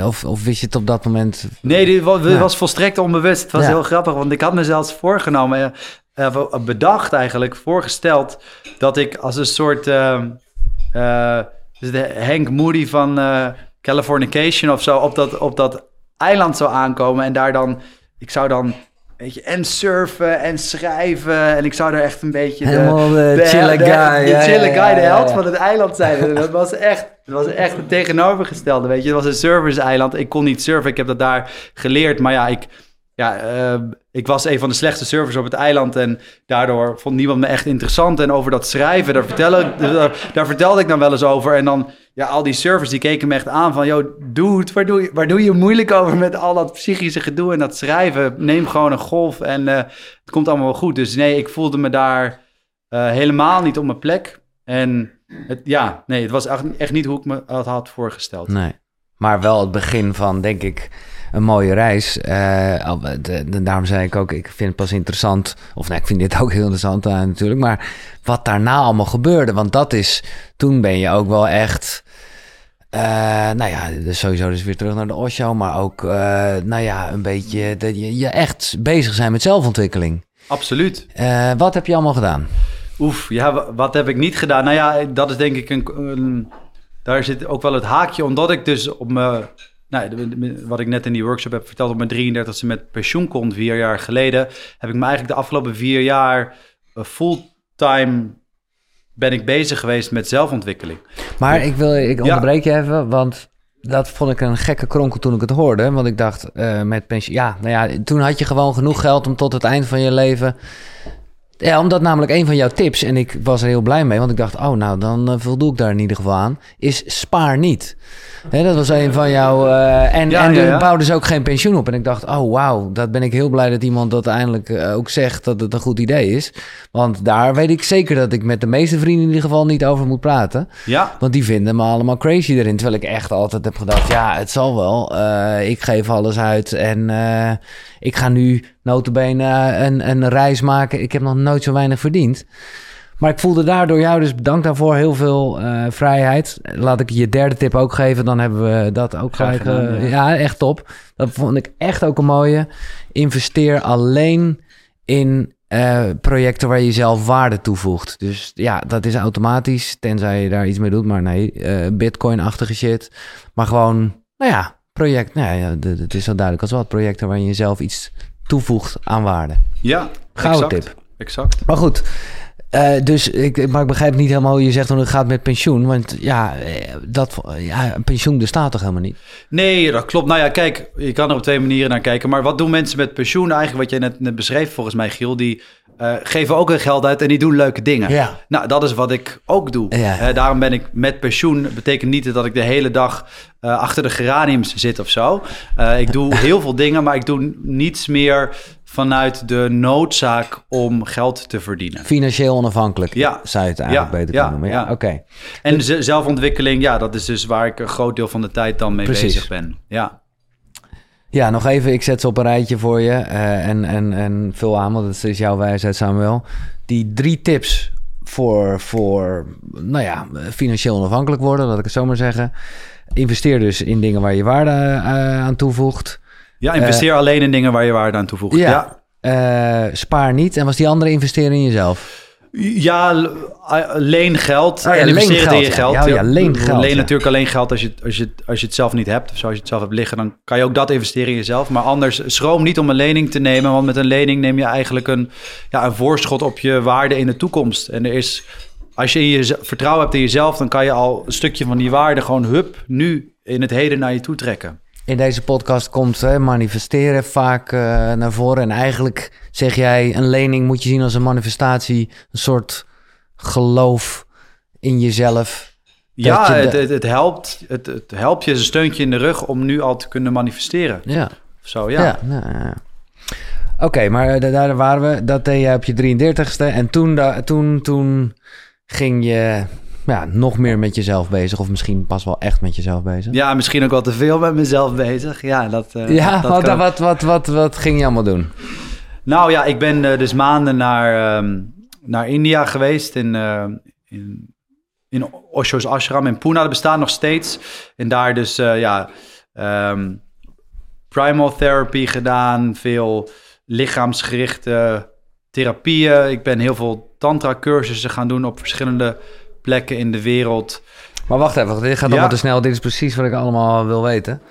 [0.03, 1.47] of, of wist je het op dat moment.
[1.61, 2.37] Nee, dit was, dit Ja.
[2.37, 3.41] was volstrekt onbewust.
[3.43, 3.67] Het was Ja.
[3.67, 5.73] heel grappig, want ik had me zelfs voorgenomen,
[6.13, 8.37] eh, eh, bedacht eigenlijk, voorgesteld...
[8.77, 10.31] dat ik als een soort de
[12.27, 13.19] Hank Moody van
[13.81, 14.97] Californication of zo...
[14.97, 15.83] Op dat, op dat
[16.17, 17.81] eiland zou aankomen en daar dan...
[18.17, 18.73] Ik zou dan...
[19.23, 21.55] Weet je, en surfen en schrijven.
[21.55, 22.67] En ik zou daar echt een beetje...
[22.67, 25.35] Helemaal de de- chille de- guy, De ja, chille ja, guy, de held ja.
[25.35, 26.35] van het eiland zijn.
[26.35, 29.07] Dat was echt, dat was echt het tegenovergestelde, weet je.
[29.07, 30.15] Het was een surferseiland.
[30.15, 32.19] Ik kon niet surfen, ik heb dat daar geleerd.
[32.19, 32.65] Maar ja, ik,
[33.15, 33.79] ja, eh,
[34.11, 35.95] ik was een van de slechtste surfers op het eiland.
[35.95, 38.19] En daardoor vond niemand me echt interessant.
[38.19, 41.55] En over dat schrijven, daar, vertel ik, daar, daar vertelde ik dan wel eens over.
[41.55, 43.87] En dan, ja, al die surfers, die keken me echt aan van...
[43.87, 47.53] Yo, dude, waar doe, je, waar doe je moeilijk over met al dat psychische gedoe
[47.53, 48.35] en dat schrijven?
[48.37, 50.95] Neem gewoon een golf en eh, het komt allemaal wel goed.
[50.95, 52.41] Dus nee, ik voelde me daar
[52.87, 54.41] eh, helemaal niet op mijn plek.
[54.63, 58.47] En het, ja, nee, het was echt, echt niet hoe ik me dat had voorgesteld.
[58.47, 58.71] Nee.
[59.17, 60.89] Maar wel het begin van, denk ik,
[61.33, 62.17] een mooie reis.
[62.83, 65.55] Al- de- de- daarom zei ik ook, ik vind het pas interessant.
[65.75, 67.59] Of nee, ik vind dit ook heel interessant eh, natuurlijk.
[67.59, 67.87] Maar
[68.23, 69.53] wat daarna allemaal gebeurde.
[69.53, 70.23] Want dat is,
[70.57, 72.03] toen ben je ook wel echt...
[72.89, 73.01] eh,
[73.51, 75.53] nou ja, dus sowieso dus weer terug naar de Osho.
[75.53, 76.01] Maar ook,
[76.63, 77.77] nou ja, een beetje...
[77.77, 80.25] Dat je, je echt bezig zijn met zelfontwikkeling.
[80.47, 81.05] Absoluut.
[81.57, 82.47] Wat heb je allemaal gedaan?
[82.99, 84.63] Oef, ja, wa- wat heb ik niet gedaan?
[84.63, 86.51] Nou ja, dat is denk ik een, een-
[87.03, 89.43] daar zit ook wel het haakje, omdat ik dus op mijn,
[89.93, 92.91] nou, de- de- wat ik net in die workshop heb verteld, op mijn 33e met
[92.91, 94.39] pensioen kon, vier jaar geleden,
[94.77, 96.55] heb ik me eigenlijk de afgelopen vier jaar
[96.93, 98.23] eh, fulltime
[99.13, 100.99] ben ik bezig geweest met zelfontwikkeling.
[101.39, 103.49] Maar ik wil, ik onderbreek je even, want
[103.81, 105.91] dat vond ik een gekke kronkel toen ik het hoorde.
[105.91, 109.27] Want ik dacht, eh, met pensioen, ja, nou ja, toen had je gewoon genoeg geld
[109.27, 110.55] om tot het eind van je leven.
[111.57, 114.31] Ja, omdat namelijk een van jouw tips, en ik was er heel blij mee, want
[114.31, 117.57] ik dacht, oh, nou, dan eh, voldoe ik daar in ieder geval aan, is spaar
[117.57, 117.97] niet.
[118.49, 119.67] Dat was een van jouw.
[119.67, 120.77] eh, en Ja, en ja, er ja.
[120.77, 121.87] bouw dus ook geen pensioen op.
[121.87, 124.95] En ik dacht, oh wauw, dat ben ik heel blij dat iemand dat eindelijk eh,
[124.95, 126.53] ook zegt dat het een goed idee is.
[126.91, 129.85] Want daar weet ik zeker dat ik met de meeste vrienden in ieder geval niet
[129.85, 130.69] over moet praten.
[130.85, 132.75] Ja, Want die vinden me allemaal crazy erin.
[132.77, 135.15] Terwijl ik echt altijd heb gedacht, ja, het zal wel.
[135.17, 137.09] Eh, ik geef alles uit en
[137.99, 141.01] ik ga nu notabene een, een reis maken.
[141.01, 142.45] Ik heb nog nooit zo weinig verdiend.
[143.23, 146.59] Maar ik voelde daardoor jou, dus bedankt daarvoor, heel veel eh, vrijheid.
[146.61, 149.63] Laat ik je derde tip ook geven, dan hebben we dat ook Graag gelijk.
[149.63, 150.29] gedaan, eh, ja.
[150.29, 150.91] ja, echt top.
[151.15, 152.67] Dat vond ik echt ook een mooie.
[153.11, 154.61] Investeer alleen
[155.05, 158.19] in eh, projecten waar je zelf waarde toevoegt.
[158.19, 161.05] Dus ja, dat is automatisch, tenzij je daar iets mee doet.
[161.05, 163.11] Maar nee, eh, bitcoin-achtige shit.
[163.53, 163.97] Maar gewoon,
[164.37, 165.33] nou ja, project.
[165.33, 166.87] Nou ja, het is zo duidelijk als wat.
[166.87, 168.11] Projecten waar je zelf iets
[168.47, 169.55] toevoegt aan waarde.
[169.81, 170.85] ja, Gouden exact.
[170.85, 171.01] tip.
[171.17, 171.65] Exact.
[171.65, 172.03] Maar goed,
[172.73, 175.43] eh, dus ik, maar ik begrijp niet helemaal hoe je zegt hoe het gaat met
[175.43, 175.85] pensioen.
[175.85, 179.17] Want ja, eh, dat, ja, pensioen bestaat toch helemaal niet?
[179.49, 180.27] Nee, dat klopt.
[180.27, 182.29] Nou ja, kijk, je kan er op twee manieren naar kijken.
[182.29, 183.81] Maar wat doen mensen met pensioen eigenlijk?
[183.81, 185.61] Wat jij net, net beschreef, volgens mij, Giel, die
[185.97, 188.09] eh, geven ook hun geld uit en die doen leuke dingen.
[188.09, 188.37] Ja.
[188.47, 189.95] Nou, dat is wat ik ook doe.
[189.97, 190.19] Ja.
[190.19, 191.67] Eh, daarom ben ik met pensioen.
[191.75, 193.25] betekent niet dat ik de hele dag
[193.59, 195.43] eh, achter de geraniums zit of zo.
[195.97, 201.49] Ik doe heel veel dingen, maar ik doe niets meer vanuit de noodzaak om geld
[201.49, 202.05] te verdienen.
[202.05, 203.39] Financieel onafhankelijk, Ja.
[203.43, 204.69] zou je het eigenlijk Ja, beter kunnen noemen.
[204.69, 205.23] Ja, oké.
[205.61, 208.79] En ze- zelfontwikkeling, ja, dat is dus waar ik een groot deel van de tijd
[208.79, 209.33] dan mee Precies.
[209.33, 209.77] bezig ben.
[209.87, 210.21] Ja.
[211.33, 213.11] Ja, nog even, ik zet ze op een rijtje voor je.
[213.11, 216.43] eh, en, en, en vul aan, want het is jouw wijsheid, Samuel.
[216.85, 217.91] Die drie tips
[218.23, 222.51] voor, voor nou ja, financieel onafhankelijk worden, laat ik het zo maar zeggen.
[223.13, 226.19] Investeer dus in dingen waar je waarde eh, aan toevoegt.
[226.59, 228.55] Ja, investeer alleen in dingen waar je waarde aan toevoegt.
[228.57, 228.69] Ja.
[228.69, 229.01] Ja,
[229.87, 230.57] Eh, spaar niet.
[230.57, 232.22] En was die andere investeren in jezelf?
[232.61, 233.13] Ja.
[233.13, 233.29] l-
[233.67, 234.81] eh, leen geld.
[234.83, 235.71] Ja, en investeer leen het in je ja.
[235.71, 235.93] geld.
[235.93, 236.95] Ja, ja, leen geld, Leen ja.
[236.95, 239.31] natuurlijk alleen geld als je, het- als, je, als je het zelf niet hebt.
[239.31, 241.69] Of als je het zelf hebt liggen, dan kan je ook dat investeren in jezelf.
[241.69, 243.71] Maar anders, schroom niet om een lening te nemen.
[243.71, 245.29] Want met een lening neem je eigenlijk een,
[245.69, 247.87] ja, een voorschot op je waarde in de toekomst.
[247.87, 248.43] En er is,
[248.93, 251.77] als je in je vertrouwen hebt in jezelf, dan kan je al een stukje van
[251.77, 254.81] die waarde gewoon hup, nu in het heden naar je toe trekken.
[255.05, 257.79] In deze podcast komt hè, manifesteren vaak eh,
[258.13, 258.63] naar voren.
[258.63, 262.09] En eigenlijk zeg jij, een lening moet je zien als een manifestatie.
[262.31, 262.85] Een soort
[263.35, 264.25] geloof
[264.79, 265.71] in jezelf.
[266.13, 267.63] Ja, je de- het, het, helpt.
[267.67, 271.01] Het, het helpt je, een steuntje in de rug om nu al te kunnen manifesteren.
[271.05, 271.25] Ja.
[271.63, 272.01] Of zo, ja.
[272.03, 272.73] Ja, ja.
[273.79, 275.23] Oké, maar eh, daar waren we.
[275.23, 276.65] Dat deed je op je 33ste.
[276.65, 278.33] En toen, da- toen, toen
[278.85, 279.63] ging je
[280.05, 281.59] ja, nog meer met jezelf bezig.
[281.59, 283.33] Of misschien pas wel echt met jezelf bezig.
[283.33, 285.41] Ja, misschien ook wel te veel met mezelf bezig.
[285.41, 288.51] Ja, dat, eh, Ja, dat wat, wat, wat, wat, wat ging je allemaal doen?
[289.23, 291.61] Nou ja, ik ben eh, dus maanden naar, ehm,
[292.01, 293.15] naar India geweest.
[293.15, 293.65] In, eh,
[294.05, 294.55] in,
[295.09, 296.59] in Osho's ashram in Pune.
[296.59, 297.59] Dat bestaat nog steeds.
[297.95, 299.09] En daar dus, ja,
[299.53, 300.13] ehm,
[301.07, 302.75] primal therapy gedaan.
[302.75, 303.29] Veel
[303.65, 305.09] lichaamsgerichte
[305.51, 306.29] therapieën.
[306.29, 309.17] Ik ben heel veel tantra cursussen gaan doen op verschillende
[309.63, 310.83] plekken in de wereld.
[311.27, 312.11] Maar wacht even, dit gaat Ja.
[312.11, 312.61] allemaal te snel.
[312.61, 314.41] Dit is precies wat ik allemaal wil weten.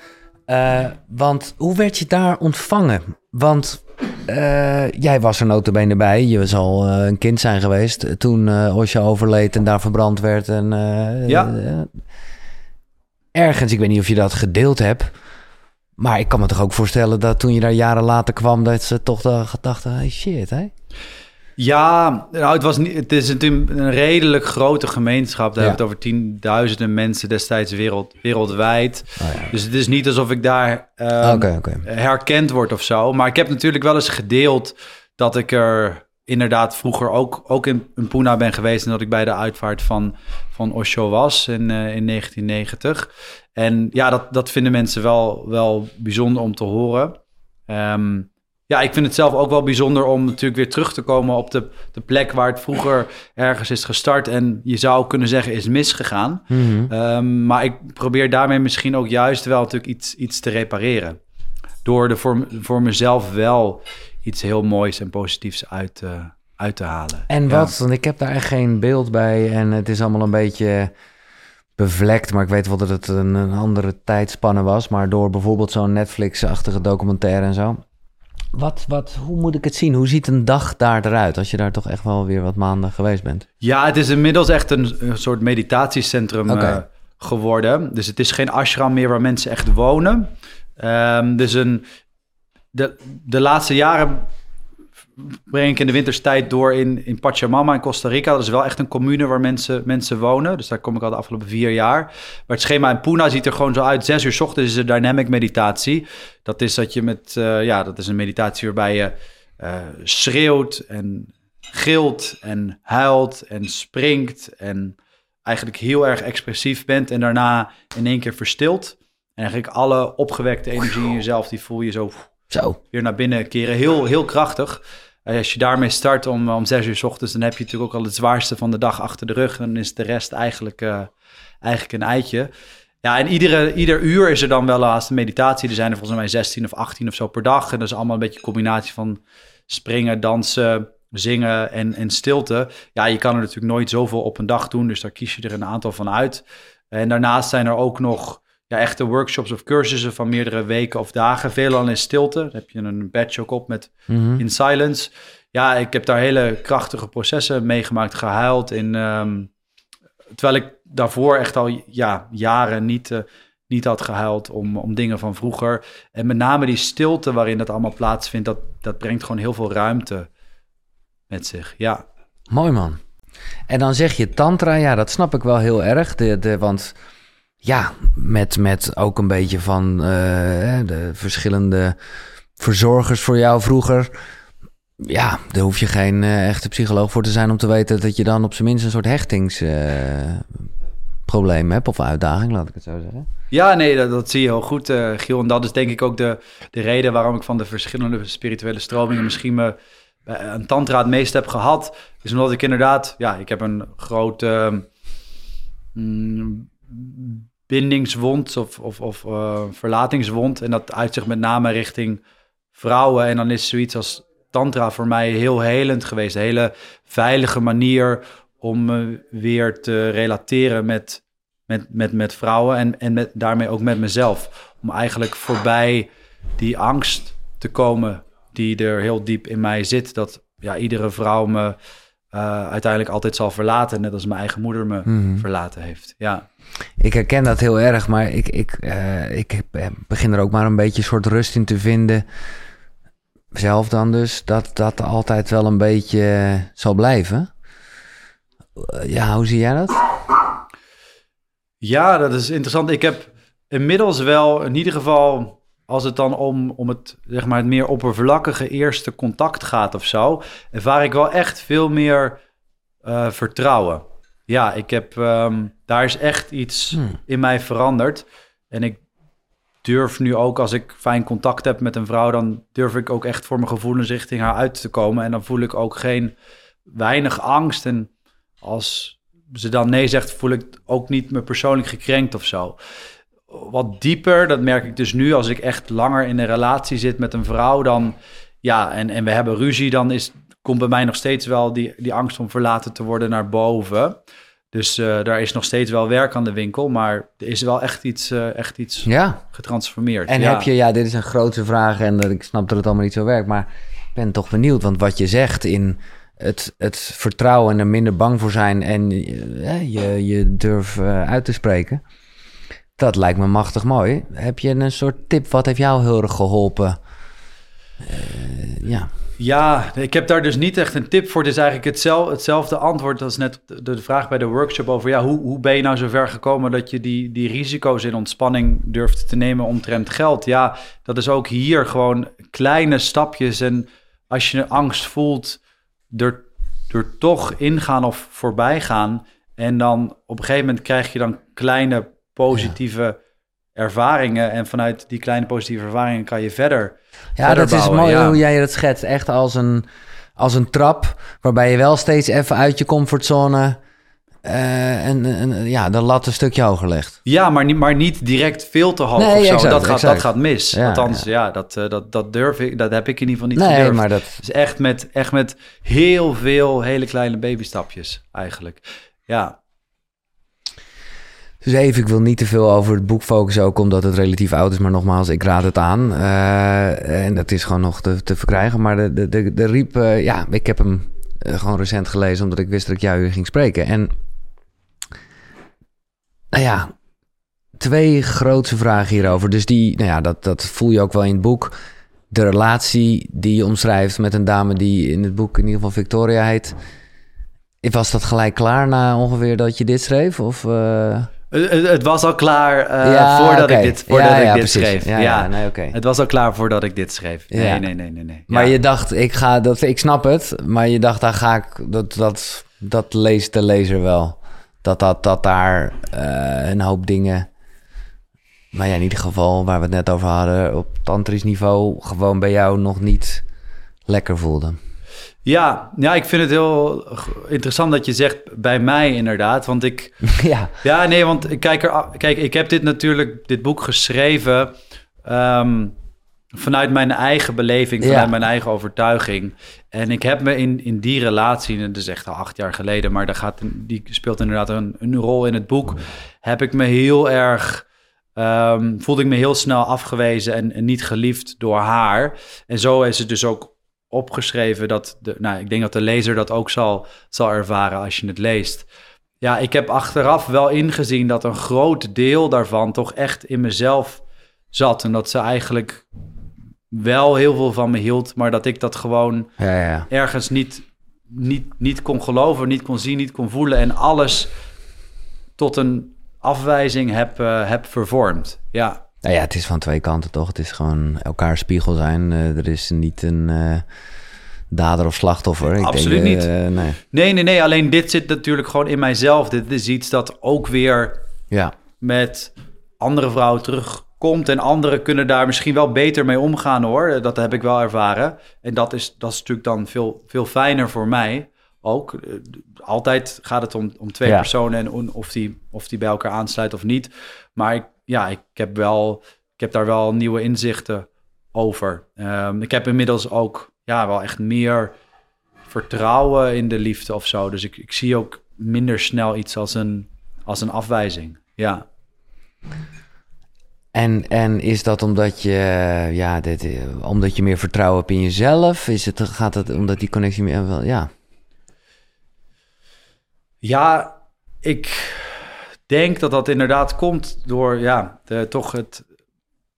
[0.47, 3.03] Eh, want hoe werd je daar ontvangen?
[3.31, 3.85] Want
[4.27, 6.25] eh, jij was er notabene bij.
[6.27, 10.49] Je zal eh, een kind zijn geweest toen Osho overleed en daar verbrand werd.
[10.49, 10.71] En,
[11.27, 11.55] Ja.
[13.31, 15.11] ergens, ik weet niet of je dat gedeeld hebt.
[15.95, 18.65] Maar ik kan me toch ook voorstellen dat toen je daar jaren later kwam...
[18.65, 20.67] dat ze toch dacht- dachten, hey shit, hè?
[21.55, 25.55] Ja, nou, het, was niet, het is natuurlijk een redelijk grote gemeenschap.
[25.55, 25.69] Daar Ja.
[25.69, 29.05] hebben we het over tienduizenden mensen destijds wereld, wereldwijd.
[29.23, 29.51] Oh ja.
[29.51, 31.39] Dus het is niet alsof ik daar ehm,
[31.85, 33.13] herkend word of zo.
[33.13, 34.77] Maar ik heb natuurlijk wel eens gedeeld
[35.15, 38.85] dat ik er inderdaad vroeger ook, ook in, in Pune ben geweest...
[38.85, 40.17] en dat ik bij de uitvaart van,
[40.51, 43.11] van Osho was in, eh, in 1990.
[43.53, 47.21] En ja, dat, dat vinden mensen wel, wel bijzonder om te horen.
[47.67, 48.21] Ehm,
[48.73, 51.51] ja, ik vind het zelf ook wel bijzonder om natuurlijk weer terug te komen op
[51.51, 54.29] de, de plek waar het vroeger ergens is gestart.
[54.29, 56.43] En je zou kunnen zeggen is misgegaan.
[56.49, 56.93] Mhm.
[56.93, 61.19] Ehm, maar ik probeer daarmee misschien ook juist wel natuurlijk iets, iets te repareren.
[61.83, 63.83] Door er voor, voor mezelf wel
[64.23, 66.21] iets heel moois en positiefs uit, te
[66.57, 67.25] uit te halen.
[67.27, 67.49] En Ja.
[67.49, 67.79] wat?
[67.79, 70.93] Want ik heb daar echt geen beeld bij en het is allemaal een beetje
[71.75, 72.33] bevlekt.
[72.33, 74.89] Maar ik weet wel dat het een, een andere tijdspanne was.
[74.89, 77.77] Maar door bijvoorbeeld zo'n Netflix-achtige documentaire en zo.
[78.53, 79.95] Wat, wat, hoe moet ik het zien?
[79.95, 82.93] Hoe ziet een dag daar eruit als je daar toch echt wel weer wat maanden
[82.93, 83.47] geweest bent?
[83.57, 86.77] Ja, het is inmiddels echt een, een soort meditatiecentrum eh,
[87.19, 87.95] geworden.
[87.95, 90.29] Dus het is geen ashram meer waar mensen echt wonen.
[90.77, 91.85] Ehm, dus een,
[92.71, 94.19] de, de laatste jaren
[95.45, 98.33] breng ik in de winterstijd door in, in Pachamama in Costa Rica.
[98.33, 100.57] Dat is wel echt een commune waar mensen, mensen wonen.
[100.57, 102.05] Dus daar kom ik al de afgelopen vier jaar.
[102.05, 104.05] Maar het schema in Puna ziet er gewoon zo uit.
[104.05, 106.07] Zes uur 's ochtends is een dynamic meditatie.
[106.43, 109.13] Dat is dat je met, eh, ja, dat is een meditatie waarbij je
[109.57, 114.95] eh, schreeuwt en gilt en huilt en springt en
[115.43, 118.97] eigenlijk heel erg expressief bent en daarna in één keer verstilt.
[119.35, 122.11] En eigenlijk alle opgewekte energie in jezelf, die voel je zo
[122.91, 123.75] Weer naar binnen keren.
[123.75, 124.83] Heel, heel krachtig.
[125.23, 127.93] Eh, als je daarmee start om, om zes uur 's ochtends, dan heb je natuurlijk
[127.93, 129.57] ook al het zwaarste van de dag achter de rug.
[129.57, 131.03] Dan is de rest eigenlijk, eh,
[131.61, 132.51] eigenlijk een eitje.
[133.01, 135.69] Ja, en iedere, ieder uur is er dan wel haast een meditatie.
[135.69, 137.73] Er zijn er volgens mij 16 of 18 of zo per dag.
[137.73, 139.23] En dat is allemaal een beetje een combinatie van
[139.67, 142.69] springen, dansen, zingen en, en stilte.
[142.93, 145.43] Ja, je kan er natuurlijk nooit zoveel op een dag doen, dus daar kies je
[145.43, 146.45] er een aantal van uit.
[146.89, 148.42] En daarnaast zijn er ook nog
[148.73, 151.53] ja, echte workshops of cursussen van meerdere weken of dagen.
[151.53, 152.39] Veelal in stilte.
[152.41, 154.41] Dan heb je een badge ook op met Mhm.
[154.41, 155.11] in silence.
[155.51, 158.71] Ja, ik heb daar hele krachtige processen meegemaakt, gehuild.
[158.71, 159.45] In, ehm,
[160.35, 163.19] terwijl ik daarvoor echt al ja, jaren niet, eh,
[163.67, 165.85] niet had gehuild om, om dingen van vroeger.
[166.13, 169.73] En met name die stilte waarin dat allemaal plaatsvindt, dat, dat brengt gewoon heel veel
[169.73, 170.29] ruimte
[171.27, 171.75] met zich.
[171.79, 172.07] Ja,
[172.51, 172.99] Mooi man.
[173.67, 176.15] En dan zeg je tantra, ja, dat snap ik wel heel erg.
[176.15, 176.95] De, de, want
[177.65, 181.97] ja, met, met ook een beetje van eh, de verschillende
[182.55, 184.11] verzorgers voor jou vroeger.
[184.97, 188.17] Ja, daar hoef je geen eh, echte psycholoog voor te zijn om te weten dat
[188.17, 193.01] je dan op zijn minst een soort hechtingsprobleem hebt of uitdaging, laat ik het zo
[193.03, 193.27] zeggen.
[193.49, 195.41] Ja, nee, dat, zie je heel goed, eh, Giel.
[195.41, 196.39] En dat is denk ik ook de,
[196.71, 199.75] de reden waarom ik van de verschillende spirituele stromingen misschien me
[200.25, 201.97] een tantra het meest heb gehad.
[202.23, 204.83] Is omdat ik inderdaad, ja, ik heb een grote
[205.93, 206.71] mm,
[207.73, 210.63] bindingswond of, of, of eh, verlatingswond.
[210.63, 212.25] En dat uit zich met name richting
[212.73, 213.27] vrouwen.
[213.27, 216.35] En dan is zoiets als tantra voor mij heel helend geweest.
[216.35, 216.73] Een hele
[217.05, 218.25] veilige manier
[218.59, 221.25] om me weer te relateren met
[221.67, 224.73] met, met, met vrouwen en, en met, daarmee ook met mezelf.
[224.83, 226.11] Om eigenlijk voorbij
[226.57, 230.15] die angst te komen die er heel diep in mij zit.
[230.15, 231.75] Dat ja, iedere vrouw me
[232.33, 234.01] eh, uiteindelijk altijd zal verlaten.
[234.01, 235.37] Net als mijn eigen moeder me Mhm.
[235.39, 236.15] verlaten heeft.
[236.19, 236.49] Ja.
[236.97, 240.67] Ik herken dat heel erg, maar ik, ik, eh, ik eh, begin er ook maar
[240.67, 242.27] een beetje een soort rust in te vinden.
[243.51, 247.55] Zelf dan dus, dat dat altijd wel een beetje zal blijven.
[249.07, 249.93] Ja, hoe zie jij dat?
[251.77, 252.91] ja, dat is interessant.
[252.91, 253.31] Ik heb
[253.69, 255.61] inmiddels wel in ieder geval...
[255.87, 260.05] Als het dan om, om het, zeg maar, het meer oppervlakkige eerste contact gaat of
[260.05, 262.41] zo, ervaar ik wel echt veel meer
[263.01, 264.03] eh, vertrouwen.
[264.45, 267.21] Ja, ik heb, ehm, daar is echt iets Hmm.
[267.27, 268.27] in mij veranderd.
[268.69, 268.99] En ik
[269.83, 273.25] durf nu ook, als ik fijn contact heb met een vrouw, dan durf ik ook
[273.25, 275.25] echt voor mijn gevoelens richting haar uit te komen.
[275.25, 276.37] En dan voel ik ook geen
[276.83, 277.87] weinig angst.
[277.87, 278.11] En
[278.59, 279.21] als
[279.53, 282.77] ze dan nee zegt, voel ik ook niet me persoonlijk gekrenkt of zo.
[283.71, 287.19] Wat dieper, dat merk ik dus nu als ik echt langer in een relatie zit
[287.19, 288.15] met een vrouw, dan
[288.61, 291.95] ja, en, en we hebben ruzie, dan is, komt bij mij nog steeds wel die,
[291.97, 294.17] die angst om verlaten te worden naar boven.
[294.69, 297.83] Dus eh, daar is nog steeds wel werk aan de winkel, maar er is wel
[297.83, 299.47] echt iets, eh, echt iets Ja.
[299.51, 300.29] getransformeerd.
[300.29, 300.51] En ja.
[300.51, 303.13] heb je, ja, dit is een grote vraag en ik snap dat het allemaal niet
[303.13, 303.67] zo werkt, maar
[304.09, 305.99] ik ben toch benieuwd, want wat je zegt in
[306.37, 311.45] het, het vertrouwen en er minder bang voor zijn en eh, je, je durf uit
[311.45, 312.03] te spreken,
[313.03, 314.25] dat lijkt me machtig mooi.
[314.33, 316.99] Heb je een soort tip, wat heeft jou heel erg geholpen?
[317.99, 319.09] Eh, ja.
[319.37, 321.43] Ja, ik heb daar dus niet echt een tip voor.
[321.43, 325.09] Het is eigenlijk hetzelfde, hetzelfde antwoord als net de, vraag bij de workshop over...
[325.09, 328.81] ja, hoe, hoe ben je nou zover gekomen dat je die, die risico's in ontspanning
[328.85, 330.45] durft te nemen omtrent geld?
[330.45, 333.61] Ja, dat is ook hier gewoon kleine stapjes.
[333.61, 333.89] En
[334.29, 335.63] als je angst voelt,
[336.17, 336.45] er,
[336.89, 339.27] er toch ingaan of voorbij gaan...
[339.55, 343.21] en dan op een gegeven moment krijg je dan kleine positieve
[343.73, 347.01] ervaringen en vanuit die kleine positieve ervaringen kan je verder.
[347.35, 348.27] Ja, verder dat is mooi ja.
[348.27, 349.03] hoe jij dat schetst.
[349.03, 349.85] Echt als een,
[350.35, 353.79] als een trap waarbij je wel steeds even uit je comfortzone
[354.43, 357.21] eh, en, en ja, de lat een stukje hoger legt.
[357.23, 359.55] Ja, maar niet, maar niet direct veel te hoog Nee, of zo.
[359.55, 360.15] exact, dat, gaat, exact.
[360.15, 360.71] dat gaat mis.
[360.71, 363.49] Ja, Althans, ja, dat, eh, dat, dat durf ik, dat heb ik in ieder geval
[363.49, 363.97] niet nee, gedurfd.
[363.97, 364.23] maar dat...
[364.39, 369.07] Dus echt met, echt met heel veel hele kleine babystapjes eigenlijk.
[369.25, 369.62] Ja,
[371.63, 374.53] Dus even, ik wil niet te veel over het boek focussen, ook omdat het relatief
[374.53, 374.79] oud is.
[374.79, 376.15] Maar nogmaals, ik raad het aan.
[376.15, 378.81] Eh, en dat is gewoon nog te, verkrijgen.
[378.81, 381.03] Maar de, de, de, Riep, eh, ja, ik heb hem
[381.39, 383.87] eh, gewoon recent gelezen, omdat ik wist dat ik jou hier ging spreken.
[383.87, 384.09] En
[386.51, 386.97] nou ja,
[387.77, 389.51] twee grootste vragen hierover.
[389.51, 391.77] Dus die, nou ja, dat, dat voel je ook wel in het boek.
[392.29, 395.91] De relatie die je omschrijft met een dame die in het boek in ieder geval
[395.91, 396.75] Victoria heet.
[397.81, 400.41] Was dat gelijk klaar na ongeveer dat je dit schreef?
[400.41, 400.65] Of?
[401.53, 404.53] Het, het- het was al klaar eh, Ja, voordat ik dit, voordat Ja, ik ja,
[404.55, 404.83] dit precies.
[404.83, 405.05] schreef.
[405.05, 405.89] Ja, nee, oké.
[405.93, 407.47] Het was al klaar voordat ik dit schreef.
[407.49, 408.25] Nee, nee, nee, nee.
[408.25, 408.45] nee.
[408.47, 411.67] Maar je dacht, ik ga dat, ik snap het, maar je dacht, daar ga ik,
[411.93, 414.39] dat, dat, dat leest de lezer wel.
[414.83, 417.49] Dat, dat, dat daar eh, een hoop dingen,
[418.71, 422.39] maar ja, in ieder geval, waar we het net over hadden, op tantrisch niveau, gewoon
[422.39, 423.45] bij jou nog niet
[424.05, 424.73] lekker voelde.
[425.45, 427.07] Ja, ja, ik vind het heel
[427.49, 429.67] interessant dat je zegt bij mij inderdaad.
[429.67, 433.63] Want ik, ja, Ja, nee, want ik kijk, er, kijk, ik heb dit natuurlijk, dit
[433.63, 434.75] boek geschreven
[435.23, 435.87] ehm,
[436.49, 438.31] vanuit mijn eigen beleving, vanuit Ja.
[438.31, 439.55] mijn eigen overtuiging.
[439.89, 442.73] En ik heb me in, in die relatie, en dat is echt al acht jaar
[442.75, 445.95] geleden, maar daar gaat, die speelt inderdaad een, een rol in het boek,
[446.41, 447.87] heb ik me heel erg,
[448.35, 452.39] ehm, voelde ik me heel snel afgewezen en, en niet geliefd door haar.
[452.67, 453.72] En zo is het dus ook
[454.13, 458.17] opgeschreven dat, de, nou, ik denk dat de lezer dat ook zal, zal ervaren als
[458.17, 458.85] je het leest.
[459.39, 464.23] Ja, ik heb achteraf wel ingezien dat een groot deel daarvan toch echt in mezelf
[464.69, 465.05] zat.
[465.05, 466.07] En dat ze eigenlijk
[466.89, 470.07] wel heel veel van me hield, maar dat ik dat gewoon ja, ja.
[470.09, 470.83] ergens niet,
[471.29, 473.79] niet, niet kon geloven, niet kon zien, niet kon voelen.
[473.79, 474.49] En alles
[475.55, 478.61] tot een afwijzing heb, eh, heb vervormd.
[478.71, 480.47] Ja, Nou ja, het is van twee kanten toch?
[480.47, 482.33] Het is gewoon elkaar spiegel zijn.
[482.33, 483.77] Eh, er is niet een eh,
[484.69, 485.75] dader of slachtoffer.
[485.75, 486.45] Ik Absoluut denk, niet.
[486.47, 486.93] eh, nee.
[487.11, 487.63] nee, nee, nee.
[487.63, 489.49] Alleen dit zit natuurlijk gewoon in mijzelf.
[489.49, 492.53] Dit is iets dat ook weer Ja, met
[492.99, 494.49] andere vrouwen terugkomt.
[494.49, 497.23] En anderen kunnen daar misschien wel beter mee omgaan hoor.
[497.23, 498.39] Dat heb ik wel ervaren.
[498.61, 502.13] En dat is, dat is natuurlijk dan veel, veel fijner voor mij ook.
[502.13, 502.33] Eh,
[502.85, 504.37] Altijd gaat het om, om twee Ja.
[504.37, 507.11] personen en on- of die, of die bij elkaar aansluiten of niet.
[507.53, 509.23] Maar ik, ja, ik heb, wel,
[509.55, 511.09] ik heb daar wel nieuwe inzichten
[511.53, 512.05] over.
[512.15, 514.93] Ehm, ik heb inmiddels ook ja, wel echt meer
[515.67, 517.51] vertrouwen in de liefde of zo.
[517.51, 520.09] Dus ik, ik zie ook minder snel iets als een,
[520.45, 521.39] als een afwijzing.
[521.55, 521.87] Ja.
[523.91, 528.23] En, en is dat omdat je, ja, dit, eh, omdat je meer vertrouwen hebt in
[528.23, 528.89] jezelf?
[528.89, 531.11] Is het, gaat het omdat die connectie meer, wel, ja.
[533.59, 534.17] Ja,
[534.61, 535.12] ik
[535.87, 539.05] denk dat dat inderdaad komt door ja, de, toch het,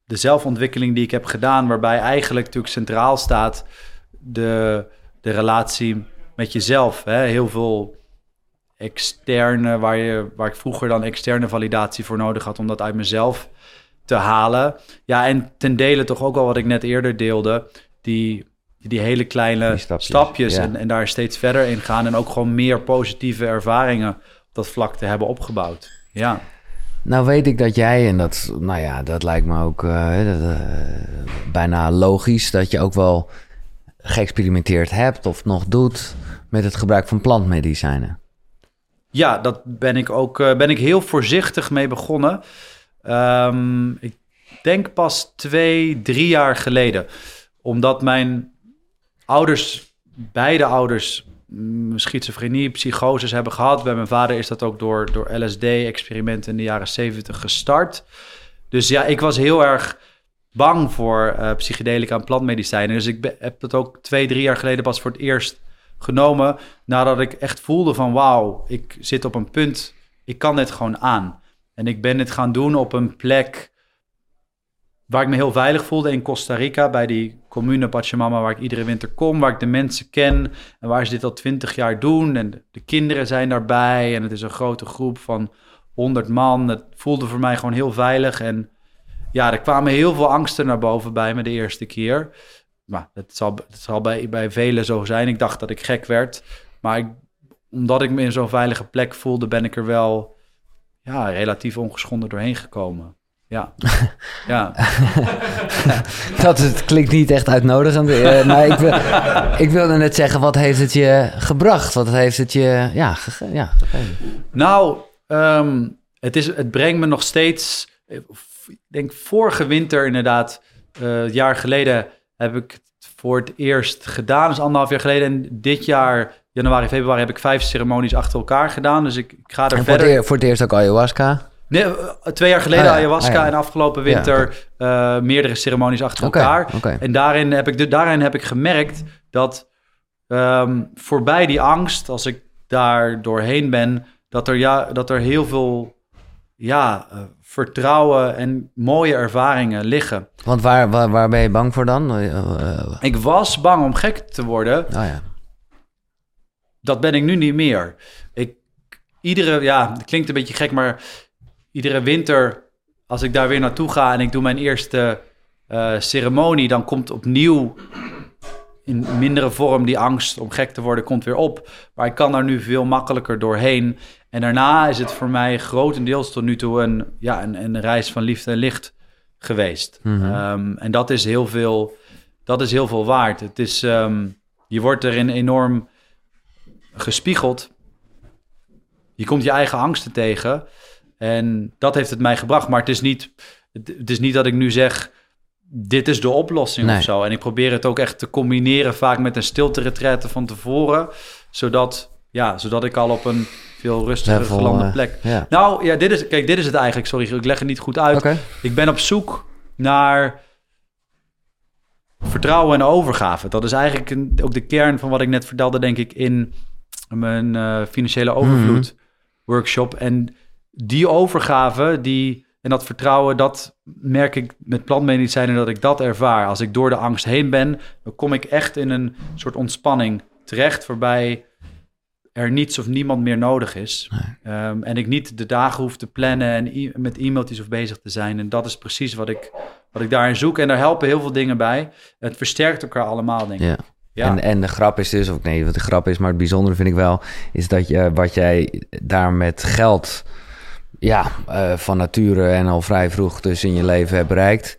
[0.04, 3.64] de zelfontwikkeling die ik heb gedaan, waarbij eigenlijk natuurlijk centraal staat
[4.10, 4.86] de,
[5.20, 6.04] de relatie
[6.36, 7.04] met jezelf.
[7.04, 7.24] Hè?
[7.24, 7.96] Heel veel
[8.76, 12.94] externe, waar, je, waar ik vroeger dan externe validatie voor nodig had om dat uit
[12.94, 13.48] mezelf
[14.04, 14.74] te halen.
[15.04, 18.46] Ja, en ten dele toch ook al wat ik net eerder deelde, die,
[18.78, 20.62] die hele kleine Die stapjes, stapjes, ja.
[20.62, 24.16] en, en daar steeds verder in gaan en ook gewoon meer positieve ervaringen
[24.54, 25.92] dat vlak te hebben opgebouwd.
[26.12, 26.40] Ja.
[27.02, 30.40] Nou weet ik dat jij, en dat, nou ja, dat lijkt me ook eh, dat,
[30.40, 30.60] eh,
[31.52, 33.30] bijna logisch, dat je ook wel
[33.98, 36.14] geëxperimenteerd hebt of nog doet
[36.48, 38.18] met het gebruik van plantmedicijnen.
[39.10, 42.40] Ja, dat ben ik ook eh, ben ik heel voorzichtig mee begonnen.
[43.02, 44.16] Ehm, ik
[44.62, 47.06] denk pas twee, drie jaar geleden.
[47.62, 48.52] Omdat mijn
[49.24, 51.26] ouders, beide ouders,
[51.96, 53.82] schizofrenie, psychoses hebben gehad.
[53.82, 58.04] Bij mijn vader is dat ook door, door LSD-experimenten in de jaren zeventig gestart.
[58.68, 59.98] Dus ja, ik was heel erg
[60.52, 62.96] bang voor eh psychedelica en plantmedicijnen.
[62.96, 65.60] Dus ik heb dat ook twee, drie jaar geleden pas voor het eerst
[65.98, 66.56] genomen.
[66.84, 70.98] Nadat ik echt voelde van wauw, ik zit op een punt, ik kan dit gewoon
[70.98, 71.40] aan.
[71.74, 73.72] En ik ben dit gaan doen op een plek
[75.14, 78.58] waar ik me heel veilig voelde in Costa Rica, bij die commune Pachamama, waar ik
[78.58, 82.00] iedere winter kom, waar ik de mensen ken en waar ze dit al twintig jaar
[82.00, 82.36] doen.
[82.36, 85.52] En de, de kinderen zijn daarbij en het is een grote groep van
[85.92, 86.68] 100 man.
[86.68, 88.70] Het voelde voor mij gewoon heel veilig en
[89.32, 92.30] ja, er kwamen heel veel angsten naar boven bij me de eerste keer.
[92.84, 95.28] Maar het zal, het zal bij, bij velen zo zijn.
[95.28, 96.42] Ik dacht dat ik gek werd.
[96.80, 97.06] Maar ik,
[97.70, 100.36] omdat ik me in zo'n veilige plek voelde, ben ik er wel
[101.02, 103.13] ja, relatief ongeschonden doorheen gekomen.
[103.46, 103.72] Ja,
[104.46, 104.72] ja.
[106.42, 108.08] dat het klinkt niet echt uitnodigend.
[108.08, 108.94] Uh, maar ik, wil,
[109.66, 111.94] ik wilde net zeggen, wat heeft het je gebracht?
[111.94, 114.44] Wat heeft het je ja, gege ja, gegeven?
[114.52, 115.88] Nou, ehm,
[116.20, 117.88] het, is, het brengt me nog steeds...
[118.06, 120.62] Ik denk vorige winter inderdaad,
[121.02, 122.06] uh, jaar geleden...
[122.36, 124.48] heb ik het voor het eerst gedaan.
[124.48, 125.26] Dus anderhalf jaar geleden.
[125.26, 129.04] En dit jaar, januari, februari, heb ik vijf ceremonies achter elkaar gedaan.
[129.04, 130.06] Dus ik, ik ga er en verder...
[130.06, 131.52] Voor het, voor het eerst ook ayahuasca?
[131.68, 136.02] Nee, eh, twee jaar geleden ah, ayahuasca ah, en afgelopen winter ja, uh, meerdere ceremonies
[136.02, 136.74] achter okay, elkaar.
[136.74, 136.96] Okay.
[137.00, 139.70] En daarin heb, ik, daarin heb ik gemerkt dat
[140.26, 145.44] um, voorbij die angst, als ik daar doorheen ben, dat er, ja, dat er heel
[145.44, 145.96] veel
[146.56, 150.28] ja, uh, vertrouwen en mooie ervaringen liggen.
[150.44, 152.20] Want waar, waar, waar ben je bang voor dan?
[153.00, 154.84] Ik was bang om gek te worden.
[154.86, 155.20] Oh, ja.
[156.80, 157.94] Dat ben ik nu niet meer.
[158.32, 158.56] Ik,
[159.20, 161.02] iedere, ja, het klinkt een beetje gek, maar
[161.74, 162.64] iedere winter,
[163.06, 165.20] als ik daar weer naartoe ga en ik doe mijn eerste
[165.68, 167.74] uh, ceremonie, dan komt opnieuw
[168.84, 171.70] in mindere vorm die angst om gek te worden komt weer op.
[171.94, 173.98] Maar ik kan daar nu veel makkelijker doorheen.
[174.30, 178.12] En daarna is het voor mij grotendeels tot nu toe een, ja, een, een reis
[178.12, 178.94] van liefde en licht
[179.38, 180.00] geweest.
[180.02, 180.24] Mhm.
[180.24, 181.96] Um, en dat is heel veel,
[182.44, 183.40] dat is heel veel waard.
[183.40, 185.88] Het is, um, je wordt erin enorm
[186.92, 187.72] gespiegeld.
[189.14, 190.64] Je komt je eigen angsten tegen.
[191.24, 192.68] En dat heeft het mij gebracht.
[192.68, 193.30] Maar het is niet,
[193.72, 195.10] het is niet dat ik nu zeg,
[195.70, 196.96] dit is de oplossing Nee.
[196.96, 197.22] of zo.
[197.22, 201.08] En ik probeer het ook echt te combineren, vaak met een stilte van tevoren.
[201.50, 203.46] Zodat, ja, zodat ik al op een
[203.78, 205.18] veel rustiger Level, gelande eh, plek.
[205.48, 207.06] Nou ja, dit is, kijk, dit is het eigenlijk.
[207.06, 208.38] Sorry, ik leg het niet goed uit.
[208.62, 209.46] Ik ben op zoek
[209.76, 210.40] naar
[212.20, 213.48] vertrouwen en overgave.
[213.48, 216.54] Dat is eigenlijk een, ook de kern van wat ik net vertelde, denk ik, in
[217.08, 218.94] mijn eh, financiële overvloed
[219.44, 219.94] workshop.
[219.94, 220.36] En
[220.74, 226.46] die overgave, die en dat vertrouwen, dat merk ik met plantmedicijnen dat ik dat ervaar.
[226.46, 230.22] Als ik door de angst heen ben, dan kom ik echt in een soort ontspanning
[230.44, 231.44] terecht, waarbij
[232.32, 234.10] er niets of niemand meer nodig is.
[234.46, 237.98] Um, en ik niet de dagen hoef te plannen en e met e-mailtjes of bezig
[237.98, 238.38] te zijn.
[238.38, 239.50] En dat is precies wat ik,
[239.92, 240.58] wat ik daarin zoek.
[240.58, 241.90] En daar helpen heel veel dingen bij.
[242.18, 243.66] Het versterkt elkaar allemaal, denk ik.
[243.66, 243.76] Ja.
[244.12, 244.28] Ja.
[244.28, 246.76] En, en de grap is dus, of nee, wat de grap is, maar het bijzondere
[246.76, 247.22] vind ik wel,
[247.52, 250.24] is dat je wat jij daar met geld,
[251.04, 254.78] ja, uh, van nature en al vrij vroeg dus in je leven hebt bereikt,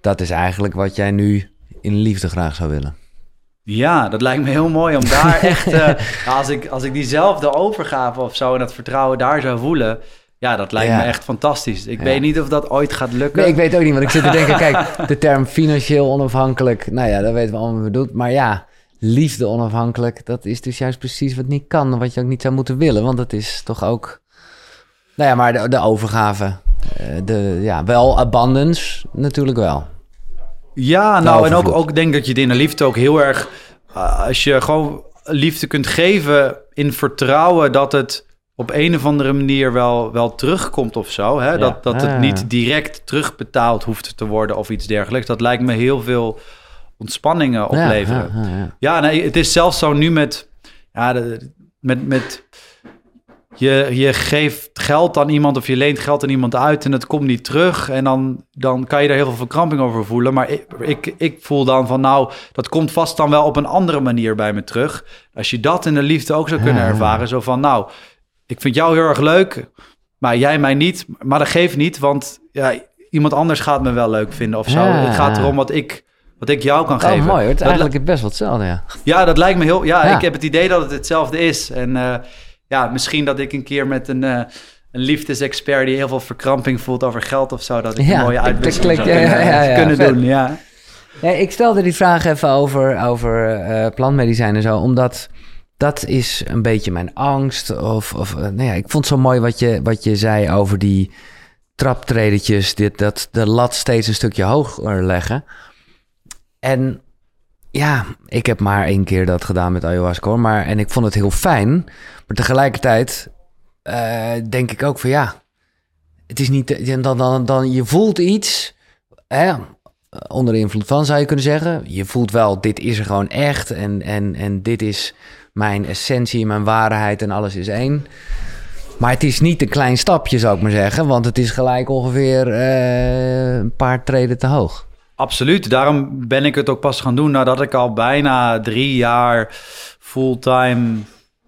[0.00, 1.50] dat is eigenlijk wat jij nu
[1.80, 2.94] in liefde graag zou willen.
[3.62, 5.88] Ja, dat lijkt me heel mooi om daar echt, uh,
[6.26, 9.98] als, ik, als ik diezelfde overgave of zo en dat vertrouwen daar zou voelen,
[10.38, 10.96] ja, dat lijkt Ja.
[10.96, 11.86] me echt fantastisch.
[11.86, 12.04] Ik Ja.
[12.04, 13.40] weet niet of dat ooit gaat lukken.
[13.40, 16.90] Nee, ik weet ook niet, want ik zit te denken, kijk, de term financieel onafhankelijk,
[16.90, 18.66] nou ja, dat weten we allemaal wat bedoelt, maar ja,
[18.98, 22.54] liefde onafhankelijk, dat is dus juist precies wat niet kan, wat je ook niet zou
[22.54, 24.20] moeten willen, want dat is toch ook,
[25.16, 26.56] nou ja, maar de, de overgave,
[26.96, 29.86] eh, de, ja, wel abundance, natuurlijk wel.
[30.74, 33.48] Ja, nou, en ook, ook denk dat je het in de liefde ook heel erg...
[33.96, 39.32] uh, als je gewoon liefde kunt geven in vertrouwen dat het op een of andere
[39.32, 41.40] manier wel, wel terugkomt of zo.
[41.40, 41.58] Hè?
[41.58, 42.20] Dat, dat het Ah.
[42.20, 45.26] niet direct terugbetaald hoeft te worden of iets dergelijks.
[45.26, 46.38] Dat lijkt me heel veel
[46.98, 48.30] ontspanningen opleveren.
[48.34, 48.76] Ja, ja, ja, ja.
[48.78, 50.48] Ja, nee, het is zelfs zo nu met...
[50.92, 52.42] Ja, de- met, met
[53.56, 57.06] je, je geeft geld aan iemand of je leent geld aan iemand uit en het
[57.06, 57.88] komt niet terug.
[57.90, 60.34] En dan, dan kan je er heel veel verkramping over voelen.
[60.34, 63.66] Maar ik, ik, ik voel dan van nou, dat komt vast dan wel op een
[63.66, 65.04] andere manier bij me terug.
[65.34, 66.88] Als je dat in de liefde ook zou kunnen Ja.
[66.88, 67.28] ervaren.
[67.28, 67.88] Zo van nou,
[68.46, 69.70] ik vind jou heel erg leuk,
[70.18, 71.06] maar jij mij niet.
[71.18, 72.74] Maar dat geeft niet, want ja,
[73.10, 74.78] iemand anders gaat me wel leuk vinden of zo.
[74.80, 74.92] Ja.
[74.92, 76.04] Het gaat erom wat ik,
[76.38, 77.24] wat ik jou kan Oh, geven.
[77.24, 77.48] mooi, hoor.
[77.48, 78.84] het is eigenlijk best wel hetzelfde, ja.
[79.04, 79.82] ja, dat lijkt me heel.
[79.84, 80.14] Ja, Ja.
[80.14, 81.70] ik heb het idee dat het hetzelfde is.
[81.70, 82.14] En eh,
[82.68, 84.42] ja, misschien dat ik een keer met een, eh,
[84.92, 88.24] een liefdesexpert die heel veel verkramping voelt over geld of zo, dat ik Ja, een
[88.24, 90.24] mooie uitwisseling zou kunnen, ja, ja, kunnen doen.
[90.24, 90.58] Ja.
[91.22, 95.28] Ja, ik stelde die vraag even over, over eh, plantmedicijnen en zo, omdat
[95.76, 97.76] dat is een beetje mijn angst.
[97.76, 100.50] Of, of eh, nou ja, ik vond het zo mooi wat je, wat je zei
[100.50, 101.10] over die
[101.74, 105.44] traptredetjes, dit, dat de lat steeds een stukje hoger leggen.
[106.58, 107.00] En
[107.76, 111.04] ja, ik heb maar één keer dat gedaan met ayahuasca, hoor, maar en ik vond
[111.04, 111.84] het heel fijn.
[112.26, 113.28] Maar tegelijkertijd
[113.82, 115.42] eh, denk ik ook van ja,
[116.26, 118.76] het is niet, dan, dan, dan je voelt iets,
[119.28, 119.52] hè,
[120.28, 121.82] onder invloed van zou je kunnen zeggen.
[121.84, 125.14] Je voelt wel, dit is er gewoon echt en, en, en dit is
[125.52, 128.06] mijn essentie, mijn waarheid en alles is één.
[128.98, 131.88] Maar het is niet een klein stapje, zou ik maar zeggen, want het is gelijk
[131.88, 134.86] ongeveer eh, een paar treden te hoog.
[135.16, 135.70] Absoluut.
[135.70, 139.48] Daarom ben ik het ook pas gaan doen nadat ik al bijna drie jaar
[139.98, 140.98] fulltime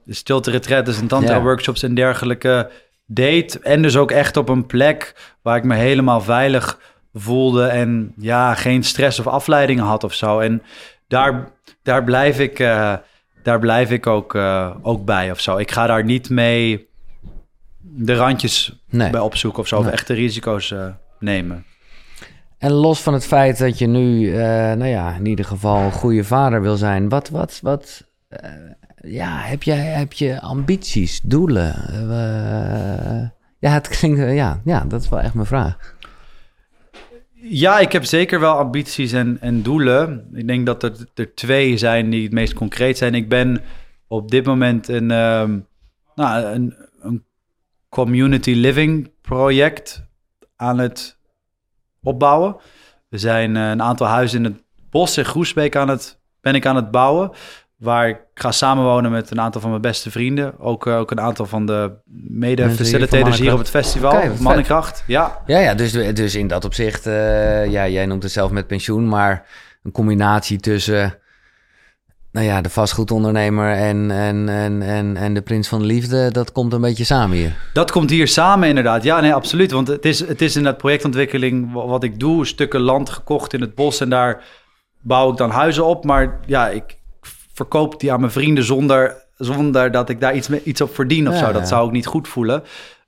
[0.07, 2.71] stilte retretes en tantra workshops en dergelijke
[3.07, 3.61] deed.
[3.61, 6.79] En dus ook echt op een plek waar ik me helemaal veilig
[7.15, 10.39] voelde en ja, geen stress of afleidingen had of zo.
[10.39, 10.63] En
[11.09, 11.51] daar,
[11.83, 12.95] daar blijf ik, uh,
[13.43, 15.57] daar blijf ik ook, uh, ook bij of zo.
[15.57, 16.89] Ik ga daar niet mee
[17.81, 19.11] de randjes Nee.
[19.11, 20.87] bij opzoeken of zo, of echte risico's uh,
[21.19, 21.65] nemen.
[22.59, 24.37] En los van het feit dat je nu, uh,
[24.73, 28.51] nou ja, in ieder geval een goede vader wil zijn, wat, wat, wat, uh,
[29.03, 31.75] ja, heb, jij, heb je ambities, doelen?
[31.93, 33.29] Uh,
[33.59, 35.97] ja, het klinkt, ja, ja, dat is wel echt mijn vraag.
[37.41, 40.29] Ja, ik heb zeker wel ambities en, en doelen.
[40.33, 43.15] Ik denk dat er, er twee zijn die het meest concreet zijn.
[43.15, 43.63] Ik ben
[44.09, 45.67] op dit moment een, um,
[46.15, 47.25] nou, een, een
[47.89, 50.07] community living project
[50.57, 51.18] aan het
[52.09, 52.57] opbouwen.
[53.09, 56.67] We zijn uh, een aantal huizen in het bos in Groesbeek aan het, ben ik
[56.67, 57.31] aan het bouwen.
[57.77, 60.59] Waar ik ga samenwonen met een aantal van mijn beste vrienden.
[60.61, 61.93] Ook, uh, ook een aantal van de
[62.29, 64.13] mede-facilitators hier op het festival.
[64.13, 65.43] Okay, Mannenkracht, ja.
[65.47, 69.09] Ja, ja dus, dus in dat opzicht, uh, ja, jij noemt het zelf met pensioen,
[69.09, 69.47] maar
[69.83, 71.19] een combinatie tussen
[72.33, 76.53] nou ja, de vastgoedondernemer en, en, en, en, en de prins van de liefde, dat
[76.53, 77.57] komt een beetje samen hier.
[77.73, 79.03] Dat komt hier samen inderdaad.
[79.03, 79.71] Ja, nee, absoluut.
[79.71, 83.61] Want het is, het is in dat projectontwikkeling wat ik doe, stukken land gekocht in
[83.61, 84.45] het bos en daar
[85.01, 86.05] bouw ik dan huizen op.
[86.05, 86.99] Maar ja, ik
[87.55, 91.35] verkoop die aan mijn vrienden zonder, zonder dat ik daar iets, iets op verdien of
[91.35, 91.53] ja, zo.
[91.53, 92.63] Dat zou ik niet goed voelen.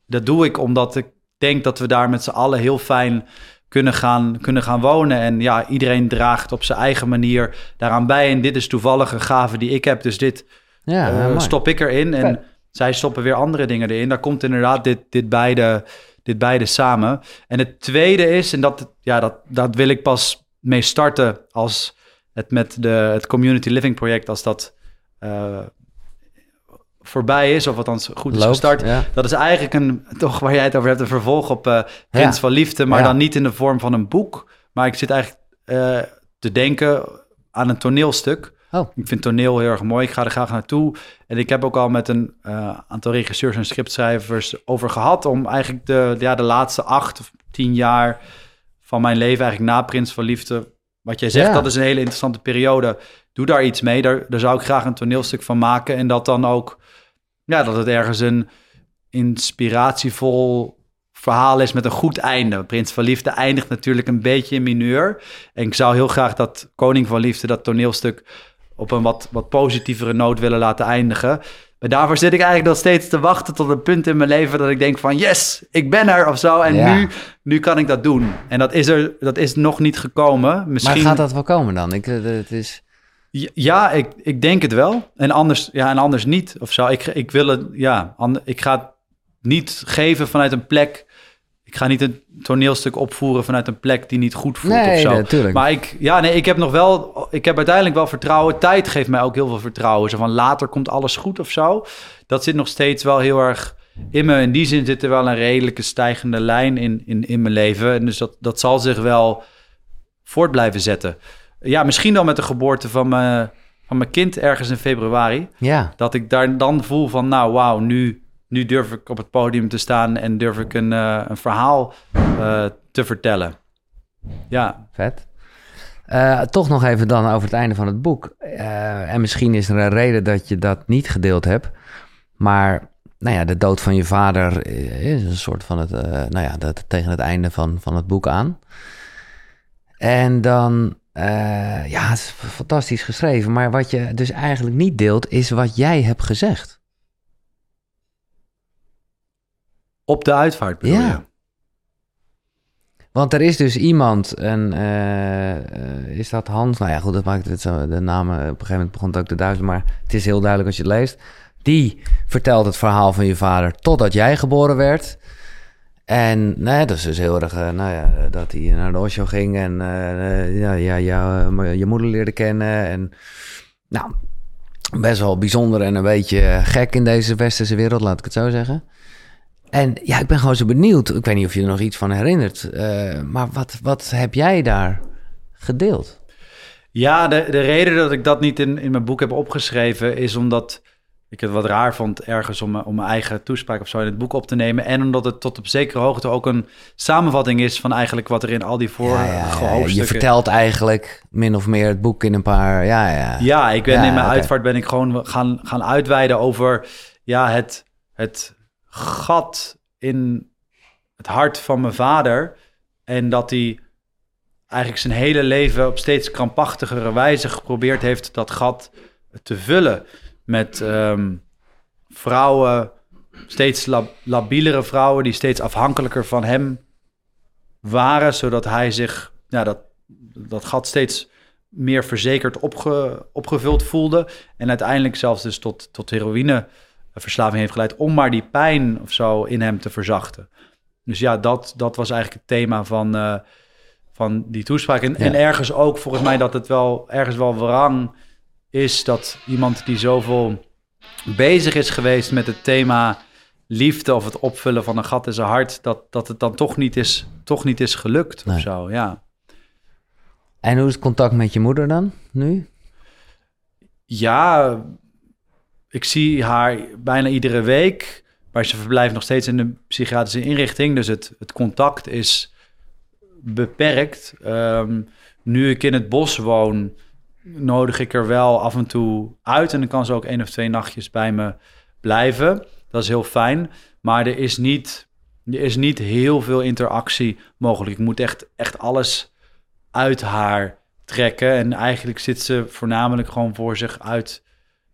[0.06, 1.06] Dat doe ik omdat ik
[1.38, 3.26] denk dat we daar met z'n allen heel fijn
[3.70, 5.18] kunnen gaan, kunnen gaan wonen.
[5.18, 8.30] En ja, iedereen draagt op zijn eigen manier daaraan bij.
[8.30, 10.02] En dit is toevallig een gave die ik heb.
[10.02, 10.44] Dus dit
[10.84, 12.14] ja, uh, stop ik erin.
[12.14, 12.40] En
[12.70, 14.08] zij stoppen weer andere dingen erin.
[14.08, 15.84] Daar komt inderdaad dit, dit, beide,
[16.22, 17.20] dit beide samen.
[17.48, 21.96] En het tweede is, en dat, ja, dat, dat wil ik pas mee starten als
[22.32, 24.74] het met de, het community living project, als dat
[25.20, 25.58] uh,
[27.00, 28.80] voorbij is, of althans goed is Loopt, gestart.
[28.80, 29.04] Ja.
[29.14, 32.34] Dat is eigenlijk een, toch waar jij het over hebt, een vervolg op uh, Prins
[32.34, 32.40] Ja.
[32.40, 33.04] van Liefde, maar Ja.
[33.04, 34.50] dan niet in de vorm van een boek.
[34.72, 35.98] Maar ik zit eigenlijk uh,
[36.38, 37.02] te denken
[37.50, 38.52] aan een toneelstuk.
[38.70, 38.88] Oh.
[38.94, 40.06] Ik vind toneel heel erg mooi.
[40.06, 40.94] Ik ga er graag naartoe.
[41.26, 45.46] En ik heb ook al met een uh, aantal regisseurs en scriptschrijvers over gehad om
[45.46, 48.20] eigenlijk de, ja, de laatste acht of tien jaar
[48.80, 51.98] van mijn leven, eigenlijk na Prins van Liefde, wat jij zegt, dat is een hele
[51.98, 52.98] interessante periode.
[53.32, 54.02] Doe daar iets mee.
[54.02, 55.96] Daar, daar zou ik graag een toneelstuk van maken.
[55.96, 56.78] En dat dan ook,
[57.50, 58.48] ja, dat het ergens een
[59.10, 60.78] inspiratievol
[61.12, 62.64] verhaal is met een goed einde.
[62.64, 65.22] Prins van Liefde eindigt natuurlijk een beetje in mineur.
[65.54, 68.24] En ik zou heel graag dat Koning van Liefde, dat toneelstuk,
[68.76, 71.40] op een wat, wat positievere noot willen laten eindigen.
[71.78, 74.58] Maar daarvoor zit ik eigenlijk nog steeds te wachten tot een punt in mijn leven
[74.58, 76.60] dat ik denk van yes, ik ben er of zo.
[76.60, 76.94] En Ja.
[76.94, 77.08] nu,
[77.42, 78.32] nu kan ik dat doen.
[78.48, 80.64] En dat is er, dat is nog niet gekomen.
[80.68, 80.94] Misschien...
[80.94, 81.92] Maar gaat dat wel komen dan?
[81.92, 82.82] Ik, eh, het is...
[83.54, 85.10] Ja, ik, ik denk het wel.
[85.16, 86.86] En anders, ja, en anders niet of zo.
[86.86, 88.88] Ik, ik wil het, ja, and- ik ga het
[89.42, 91.06] niet geven vanuit een plek.
[91.64, 95.00] Ik ga niet een toneelstuk opvoeren vanuit een plek die niet goed voelt of Nee,
[95.00, 95.10] zo.
[95.10, 95.54] natuurlijk.
[95.54, 98.58] Maar ik, ja, nee, ik heb nog wel, ik heb uiteindelijk wel vertrouwen.
[98.58, 100.10] Tijd geeft mij ook heel veel vertrouwen.
[100.10, 101.86] Zo van later komt alles goed of zo.
[102.26, 103.76] Dat zit nog steeds wel heel erg
[104.10, 104.40] in me.
[104.40, 107.92] In die zin zit er wel een redelijke stijgende lijn in, in, in mijn leven.
[107.92, 109.42] En dus dat, dat zal zich wel
[110.24, 111.16] voort blijven zetten.
[111.60, 113.50] Ja, misschien dan met de geboorte van mijn,
[113.86, 115.48] van mijn kind ergens in februari.
[115.58, 119.30] Ja, Dat ik daar dan voel van, nou wauw, nu, nu durf ik op het
[119.30, 123.54] podium te staan en durf ik een, eh, een verhaal eh, te vertellen.
[124.48, 125.26] Ja, vet.
[126.04, 128.34] Eh, toch nog even dan over het einde van het boek.
[128.38, 131.70] En misschien is er een reden dat je dat niet gedeeld hebt.
[132.36, 132.88] Maar
[133.18, 134.66] nou ja, de dood van je vader
[135.02, 135.90] is een soort van het,
[136.30, 138.58] nou ja, dat, tegen het einde van, van het boek aan.
[139.98, 143.52] En dan, eh, ja, het is fantastisch geschreven.
[143.52, 146.78] Maar wat je dus eigenlijk niet deelt, is wat jij hebt gezegd.
[150.04, 151.08] op de uitvaart bedoel Ja.
[151.08, 151.28] je?
[153.12, 156.78] Want er is dus iemand, en eh, eh, is dat Hans?
[156.78, 157.86] Nou ja, goed, dat maakt het zo.
[157.88, 160.40] De namen, op een gegeven moment begon het ook te duizelen, maar het is heel
[160.40, 161.18] duidelijk als je het leest.
[161.62, 165.18] Die vertelt het verhaal van je vader totdat jij geboren werd.
[166.10, 169.56] En dat is dus heel erg, eh, nou ja, dat hij naar de Osho ging
[169.56, 172.86] en eh, ja, ja, eh, je moeder leerde kennen.
[172.86, 173.12] En
[173.88, 174.12] nou,
[175.00, 178.50] best wel bijzonder en een beetje gek in deze westerse wereld, laat ik het zo
[178.50, 178.82] zeggen.
[179.68, 181.14] En ja, ik ben gewoon zo benieuwd.
[181.14, 182.70] Ik weet niet of je er nog iets van herinnert.
[183.24, 185.00] maar wat, wat heb jij daar
[185.52, 186.20] gedeeld?
[186.90, 190.36] Ja, de, de reden dat ik dat niet in, in mijn boek heb opgeschreven is
[190.36, 190.82] omdat
[191.30, 194.18] ik het wat raar vond ergens om, om mijn eigen toespraak of zo in het
[194.18, 194.84] boek op te nemen.
[194.84, 198.50] En omdat het tot op zekere hoogte ook een samenvatting is van eigenlijk wat er
[198.50, 199.54] in al die vorige Ja, ja, ja, ja.
[199.54, 199.94] hoofdstukken...
[199.94, 202.84] Je vertelt eigenlijk min of meer het boek in een paar...
[202.84, 203.36] Ja, ja.
[203.40, 206.86] Ja, ik ben in mijn uitvaart ben ik gewoon gaan, gaan uitweiden over
[207.22, 208.54] ja, het, het
[208.84, 210.50] gat in
[211.16, 212.56] het hart van mijn vader.
[213.04, 213.78] En dat hij
[214.66, 218.90] eigenlijk zijn hele leven op steeds krampachtigere wijze geprobeerd heeft dat gat
[219.42, 220.06] te vullen.
[220.50, 221.34] Met ehm,
[222.08, 222.90] vrouwen,
[223.46, 226.80] steeds lab labielere vrouwen die steeds afhankelijker van hem
[227.80, 229.78] waren, zodat hij zich ja, dat,
[230.34, 231.28] dat gat steeds
[231.68, 234.28] meer verzekerd opge, opgevuld voelde.
[234.56, 239.44] En uiteindelijk zelfs dus tot, tot heroïneverslaving heeft geleid om maar die pijn of zo
[239.44, 240.48] in hem te verzachten.
[241.04, 243.34] Dus ja, dat, dat was eigenlijk het thema van, uh,
[244.12, 245.02] van die toespraak.
[245.02, 248.10] En, en ergens ook volgens mij dat het wel ergens wel wrang
[248.70, 250.64] is dat iemand die zoveel
[251.36, 253.18] bezig is geweest met het thema
[253.66, 256.76] liefde of het opvullen van een gat in zijn hart, dat, dat het dan toch
[256.76, 258.56] niet is, toch niet is gelukt nee.
[258.56, 259.22] of zo, ja.
[260.60, 262.68] En hoe is het contact met je moeder dan nu?
[264.04, 264.80] Ja,
[265.88, 270.94] ik zie haar bijna iedere week, maar ze verblijft nog steeds in de psychiatrische inrichting,
[270.94, 272.54] dus het, het contact is
[273.42, 274.34] beperkt.
[274.44, 275.08] Um,
[275.42, 276.92] nu ik in het bos woon,
[277.42, 280.50] nodig ik er wel af en toe uit en dan kan ze ook één of
[280.50, 281.54] twee nachtjes bij me
[282.00, 282.66] blijven.
[282.90, 283.70] Dat is heel fijn.
[284.00, 285.08] Maar er is niet,
[285.44, 287.98] er is niet heel veel interactie mogelijk.
[287.98, 289.32] Ik moet echt, echt alles
[289.90, 291.52] uit haar trekken.
[291.52, 294.42] En eigenlijk zit ze voornamelijk gewoon voor zich uit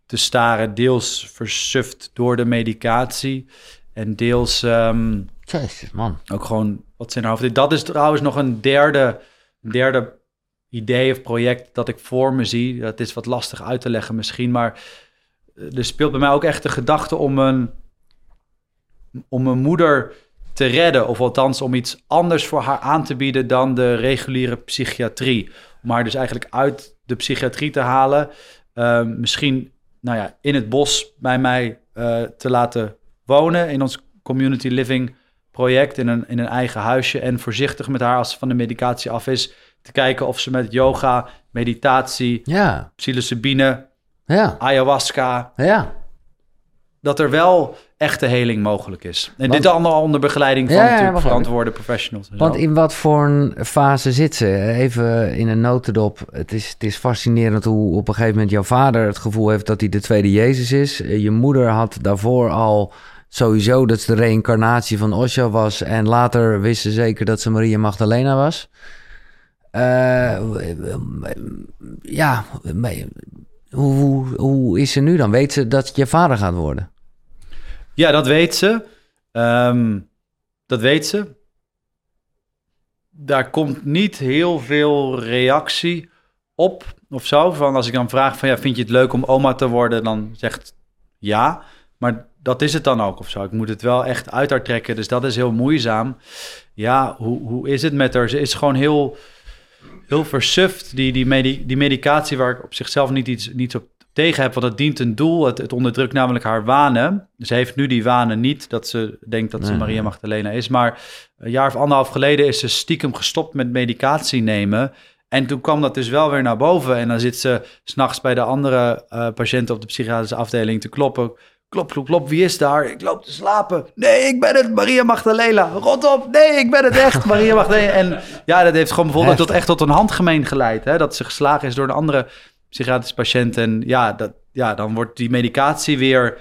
[0.07, 0.75] te staren.
[0.75, 3.47] Deels versuft door de medicatie.
[3.93, 6.19] En deels um, Jezus, man.
[6.33, 7.55] ook gewoon wat ze in haar hoofd.
[7.55, 9.21] Dat is trouwens nog een derde,
[9.61, 10.19] derde
[10.69, 12.81] idee of project dat ik voor me zie.
[12.81, 14.51] Dat is wat lastig uit te leggen misschien.
[14.51, 14.81] Maar
[15.55, 17.71] er speelt bij mij ook echt de gedachte om een
[19.29, 20.13] om mijn moeder
[20.53, 21.09] te redden.
[21.09, 25.51] Of althans om iets anders voor haar aan te bieden dan de reguliere psychiatrie.
[25.83, 28.31] Om haar dus eigenlijk uit de psychiatrie te halen.
[28.75, 33.71] Uh, misschien nou ja, in het bos bij mij uh, te laten wonen.
[33.71, 35.15] In ons community living
[35.51, 35.99] project.
[35.99, 37.19] In een, in een eigen huisje.
[37.19, 39.55] En voorzichtig met haar als ze van de medicatie af is.
[39.87, 42.93] Te kijken of ze met yoga, meditatie, ja.
[42.97, 43.87] psilocybine,
[44.25, 44.57] ja.
[44.59, 45.53] ayahuasca...
[45.57, 45.93] Ja.
[47.01, 49.33] Dat er wel echte heling mogelijk is.
[49.37, 52.29] En dit allemaal onder begeleiding van ja, ja, verantwoorde professionals.
[52.37, 54.73] Want in wat voor een fase zit ze?
[54.73, 56.19] Even in een notendop.
[56.31, 59.67] Het is, het is fascinerend hoe op een gegeven moment jouw vader het gevoel heeft
[59.67, 60.99] dat hij de tweede Jezus is.
[60.99, 62.93] Je moeder had daarvoor al
[63.29, 65.83] sowieso dat ze de reïncarnatie van Osho was.
[65.83, 68.69] En later wist ze zeker dat ze Maria Magdalena was.
[69.77, 70.39] Uh,
[72.03, 72.45] ja,
[73.71, 75.31] hoe, hoe, hoe is ze nu dan?
[75.31, 76.91] Weet ze dat je vader gaat worden?
[77.95, 78.85] Ja, dat weet ze.
[79.33, 80.09] Um,
[80.67, 81.35] dat weet ze.
[83.11, 86.11] Daar komt niet heel veel reactie
[86.55, 87.53] op of zo.
[87.53, 90.05] Van als ik dan vraag van ja, vind je het leuk om oma te worden?
[90.05, 90.75] Dan zegt
[91.19, 91.63] ja.
[91.99, 93.45] Maar dat is het dan ook of zo.
[93.45, 94.97] Ik moet het wel echt uit haar trekken.
[94.97, 96.17] Dus dat is heel moeizaam.
[96.75, 98.29] Ja, hoe, hoe is het met haar?
[98.29, 99.17] Ze is gewoon heel,
[100.07, 100.97] heel versuft.
[100.97, 104.55] Die, die, medi die medicatie waar ik op zichzelf niet iets, niets op tegen heb,
[104.55, 105.47] want het dient een doel.
[105.47, 107.29] Het, het onderdrukt namelijk haar wanen.
[107.39, 110.69] Ze heeft nu die wanen niet, dat ze denkt dat ze Maria Magdalena is.
[110.69, 111.01] Maar
[111.39, 114.93] een jaar of anderhalf geleden is ze stiekem gestopt met medicatie nemen.
[115.29, 116.97] En toen kwam dat dus wel weer naar boven.
[116.97, 120.89] En dan zit ze s'nachts bij de andere uh, patiënten op de psychiatrische afdeling te
[120.89, 121.33] kloppen.
[121.69, 122.85] Klop, klop, klop, wie is daar?
[122.85, 123.87] Ik loop te slapen.
[123.95, 125.69] Nee, ik ben het, Maria Magdalena.
[125.69, 127.93] Rot op, nee, ik ben het echt, Maria Magdalena.
[127.93, 130.85] En ja, dat heeft gewoon bijvoorbeeld tot, echt tot een handgemeen geleid.
[130.85, 130.99] Hè?
[130.99, 132.27] Dat ze geslagen is door een andere
[132.69, 133.57] psychiatrisch patiënt.
[133.57, 136.39] En ja, dat, ja, dan wordt die medicatie weer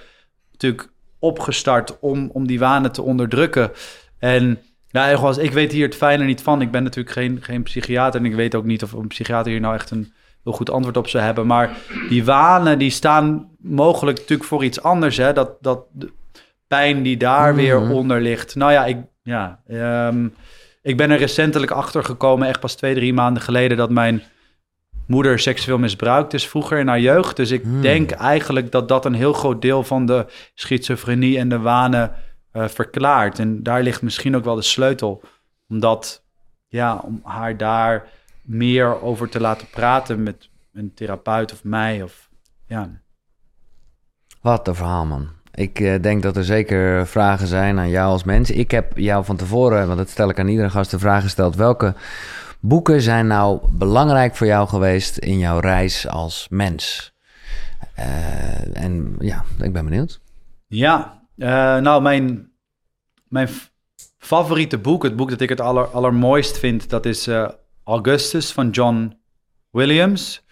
[0.52, 3.72] natuurlijk opgestart om, om die wanen te onderdrukken.
[4.20, 5.08] En ja,
[5.38, 6.62] ik weet hier het fijne niet van.
[6.62, 9.62] Ik ben natuurlijk geen, geen psychiater en ik weet ook niet of een psychiater hier
[9.62, 10.14] nou echt een
[10.46, 11.48] heel goed antwoord op zou hebben.
[11.48, 11.78] Maar
[12.10, 15.18] die wanen die staan mogelijk natuurlijk voor iets anders.
[15.18, 15.34] Hè?
[15.34, 16.12] Dat, dat de
[16.68, 17.62] pijn die daar mhm.
[17.62, 18.56] weer onder ligt.
[18.56, 19.60] Nou ja, ik, ja
[20.08, 20.34] um,
[20.82, 24.24] ik ben er recentelijk achter gekomen, echt pas twee, drie maanden geleden, dat mijn
[25.08, 27.36] moeder seksueel misbruikt is vroeger in haar jeugd.
[27.36, 27.82] Dus ik hmm.
[27.82, 32.12] denk eigenlijk dat dat een heel groot deel van de schizofrenie en de wanen
[32.54, 33.39] uh, verklaart.
[33.39, 35.22] En daar ligt misschien ook wel de sleutel.
[35.70, 36.26] Omdat,
[36.68, 38.08] ja, om haar daar
[38.46, 42.04] meer over te laten praten met een therapeut of mij.
[42.04, 42.30] Of,
[42.68, 42.89] ja.
[44.41, 45.30] Wat een verhaal, man.
[45.54, 48.52] Ik uh, denk dat er zeker vragen zijn aan jou als mens.
[48.52, 51.56] Ik heb jou van tevoren, want dat stel ik aan iedere gast, de vraag gesteld:
[51.56, 51.96] welke
[52.60, 57.14] boeken zijn nou belangrijk voor jou geweest in jouw reis als mens?
[58.00, 60.20] Uh, en ja, ik ben benieuwd.
[60.68, 62.52] Ja, uh, nou, mijn,
[63.28, 63.50] mijn
[64.18, 67.50] favoriete boek, het boek dat ik het aller, allermooist vind, dat is uh,
[67.86, 69.18] Augustus van John
[69.72, 70.44] Williams.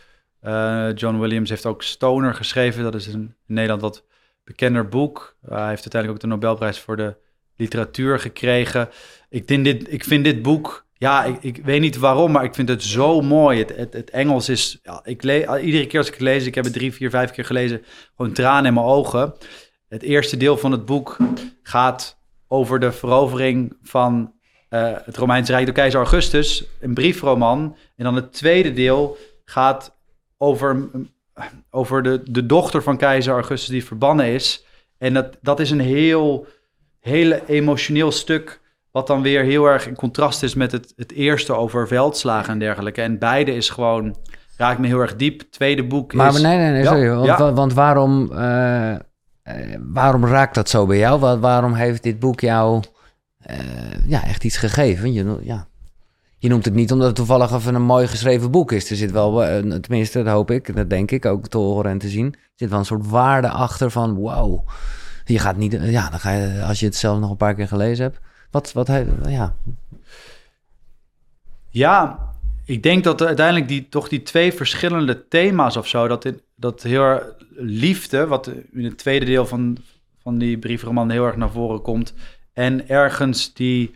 [0.96, 2.84] John Williams heeft ook Stoner geschreven.
[2.84, 4.04] Dat is een, Nederland wat
[4.44, 5.36] bekender boek.
[5.42, 7.16] hij heeft uiteindelijk ook de Nobelprijs voor de
[7.56, 8.90] literatuur gekregen.
[9.30, 12.56] Ik, denk dit, ik vind dit boek, ja, ik, ik weet niet waarom, maar ik
[12.56, 13.60] vind het zo mooi.
[13.60, 16.64] Het, het, Engels is, ja, ik le iedere keer als ik het lees, ik heb
[16.64, 17.84] het drie, vier, vijf keer gelezen,
[18.16, 19.34] gewoon tranen in mijn ogen.
[19.88, 21.18] Het eerste deel van het boek
[21.64, 22.18] gaat
[22.48, 24.33] over de verovering van
[24.74, 27.76] uh, het Romeinse Rijk door keizer Augustus, een briefroman.
[27.96, 29.96] En dan het tweede deel gaat
[30.38, 30.90] over,
[31.70, 34.66] over de, de dochter van keizer Augustus die verbannen is.
[34.98, 36.48] En dat, dat is een heel,
[37.00, 38.62] heel emotioneel stuk,
[38.92, 42.60] wat dan weer heel erg in contrast is met het, het eerste over veldslagen en
[42.60, 43.02] dergelijke.
[43.02, 44.16] En beide is gewoon,
[44.58, 45.42] raakt me heel erg diep.
[45.50, 46.42] tweede boek maar, is...
[46.42, 47.10] Maar nee, nee, nee, sorry.
[47.10, 47.54] want, ja.
[47.54, 48.96] want, waarom, uh,
[49.80, 51.40] waarom raakt dat zo bij jou?
[51.40, 52.84] Waarom heeft dit boek jou
[53.52, 53.58] uh,
[54.06, 55.14] ja, echt iets gegeven?
[55.14, 55.68] Je, ja.
[56.38, 58.90] je noemt het niet omdat het toevallig even een mooi geschreven boek is.
[58.90, 59.38] Er zit wel,
[59.82, 62.34] tenminste, dat hoop ik, dat denk ik ook te horen en te zien.
[62.34, 64.68] Er zit wel een soort waarde achter van wow
[65.26, 67.68] je gaat niet, ja, dan ga je, als je het zelf nog een paar keer
[67.68, 68.20] gelezen hebt.
[68.52, 68.88] Wat, wat,
[69.28, 69.56] ja.
[71.70, 72.20] Ja,
[72.66, 77.20] ik denk dat uiteindelijk die, toch die twee verschillende thema's of zo, dat, dat heel
[77.56, 79.78] liefde, wat in het tweede deel van,
[80.22, 82.14] van die briefroman heel erg naar voren komt,
[82.54, 83.96] en ergens die,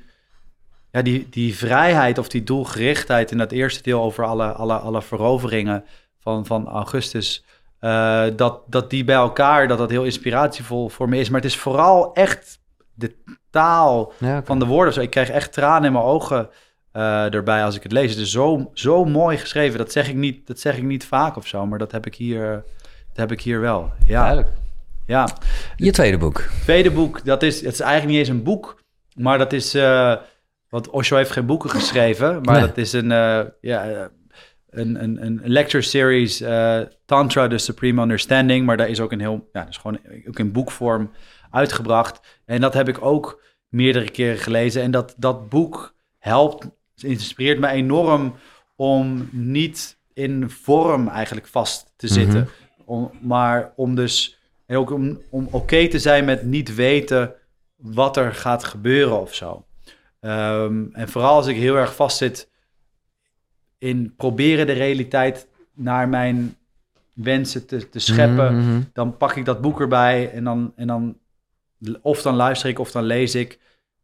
[0.91, 5.01] ja, die, die vrijheid of die doelgerichtheid in dat eerste deel over alle, alle, alle
[5.01, 5.83] veroveringen
[6.19, 7.45] van, van Augustus,
[7.81, 11.29] uh, dat, dat die bij elkaar, dat dat heel inspiratievol voor me is.
[11.29, 12.59] Maar het is vooral echt
[12.93, 13.15] de
[13.49, 14.93] taal van de woorden.
[14.93, 16.49] Zo, ik krijg echt tranen in mijn ogen
[16.93, 18.11] uh, erbij als ik het lees.
[18.11, 19.77] Het is zo, zo mooi geschreven.
[19.77, 22.15] Dat zeg, ik niet, dat zeg ik niet vaak of zo, maar dat heb ik
[22.15, 22.63] hier,
[23.07, 23.91] dat heb ik hier wel.
[24.05, 24.21] Ja.
[24.21, 24.66] Duidelijk.
[25.07, 25.29] Ja.
[25.75, 26.43] Je tweede boek.
[26.61, 28.83] Tweede boek, dat is, het is eigenlijk niet eens een boek,
[29.15, 29.75] maar dat is...
[29.75, 30.15] Uh,
[30.69, 34.09] want Osho heeft geen boeken geschreven, maar dat is een, uh, ja,
[34.69, 38.65] een, een, een lecture series, uh, Tantra, The Supreme Understanding.
[38.65, 41.11] Maar daar is ook een heel, ja, is gewoon ook in boekvorm
[41.51, 42.41] uitgebracht.
[42.45, 44.81] En dat heb ik ook meerdere keren gelezen.
[44.81, 48.35] En dat, dat boek helpt, inspireert me enorm
[48.75, 52.39] om niet in vorm eigenlijk vast te zitten.
[52.39, 52.49] Mhm.
[52.85, 54.36] om, maar om dus
[54.67, 57.33] en ook om, om oké te zijn met niet weten
[57.75, 59.65] wat er gaat gebeuren of zo.
[60.21, 62.49] Um, en vooral als ik heel erg vastzit
[63.77, 66.55] in proberen de realiteit naar mijn
[67.13, 68.81] wensen te, te scheppen, mhm, mhm.
[68.93, 71.17] dan pak ik dat boek erbij en dan, en dan
[72.01, 73.59] of dan luister ik of dan lees ik.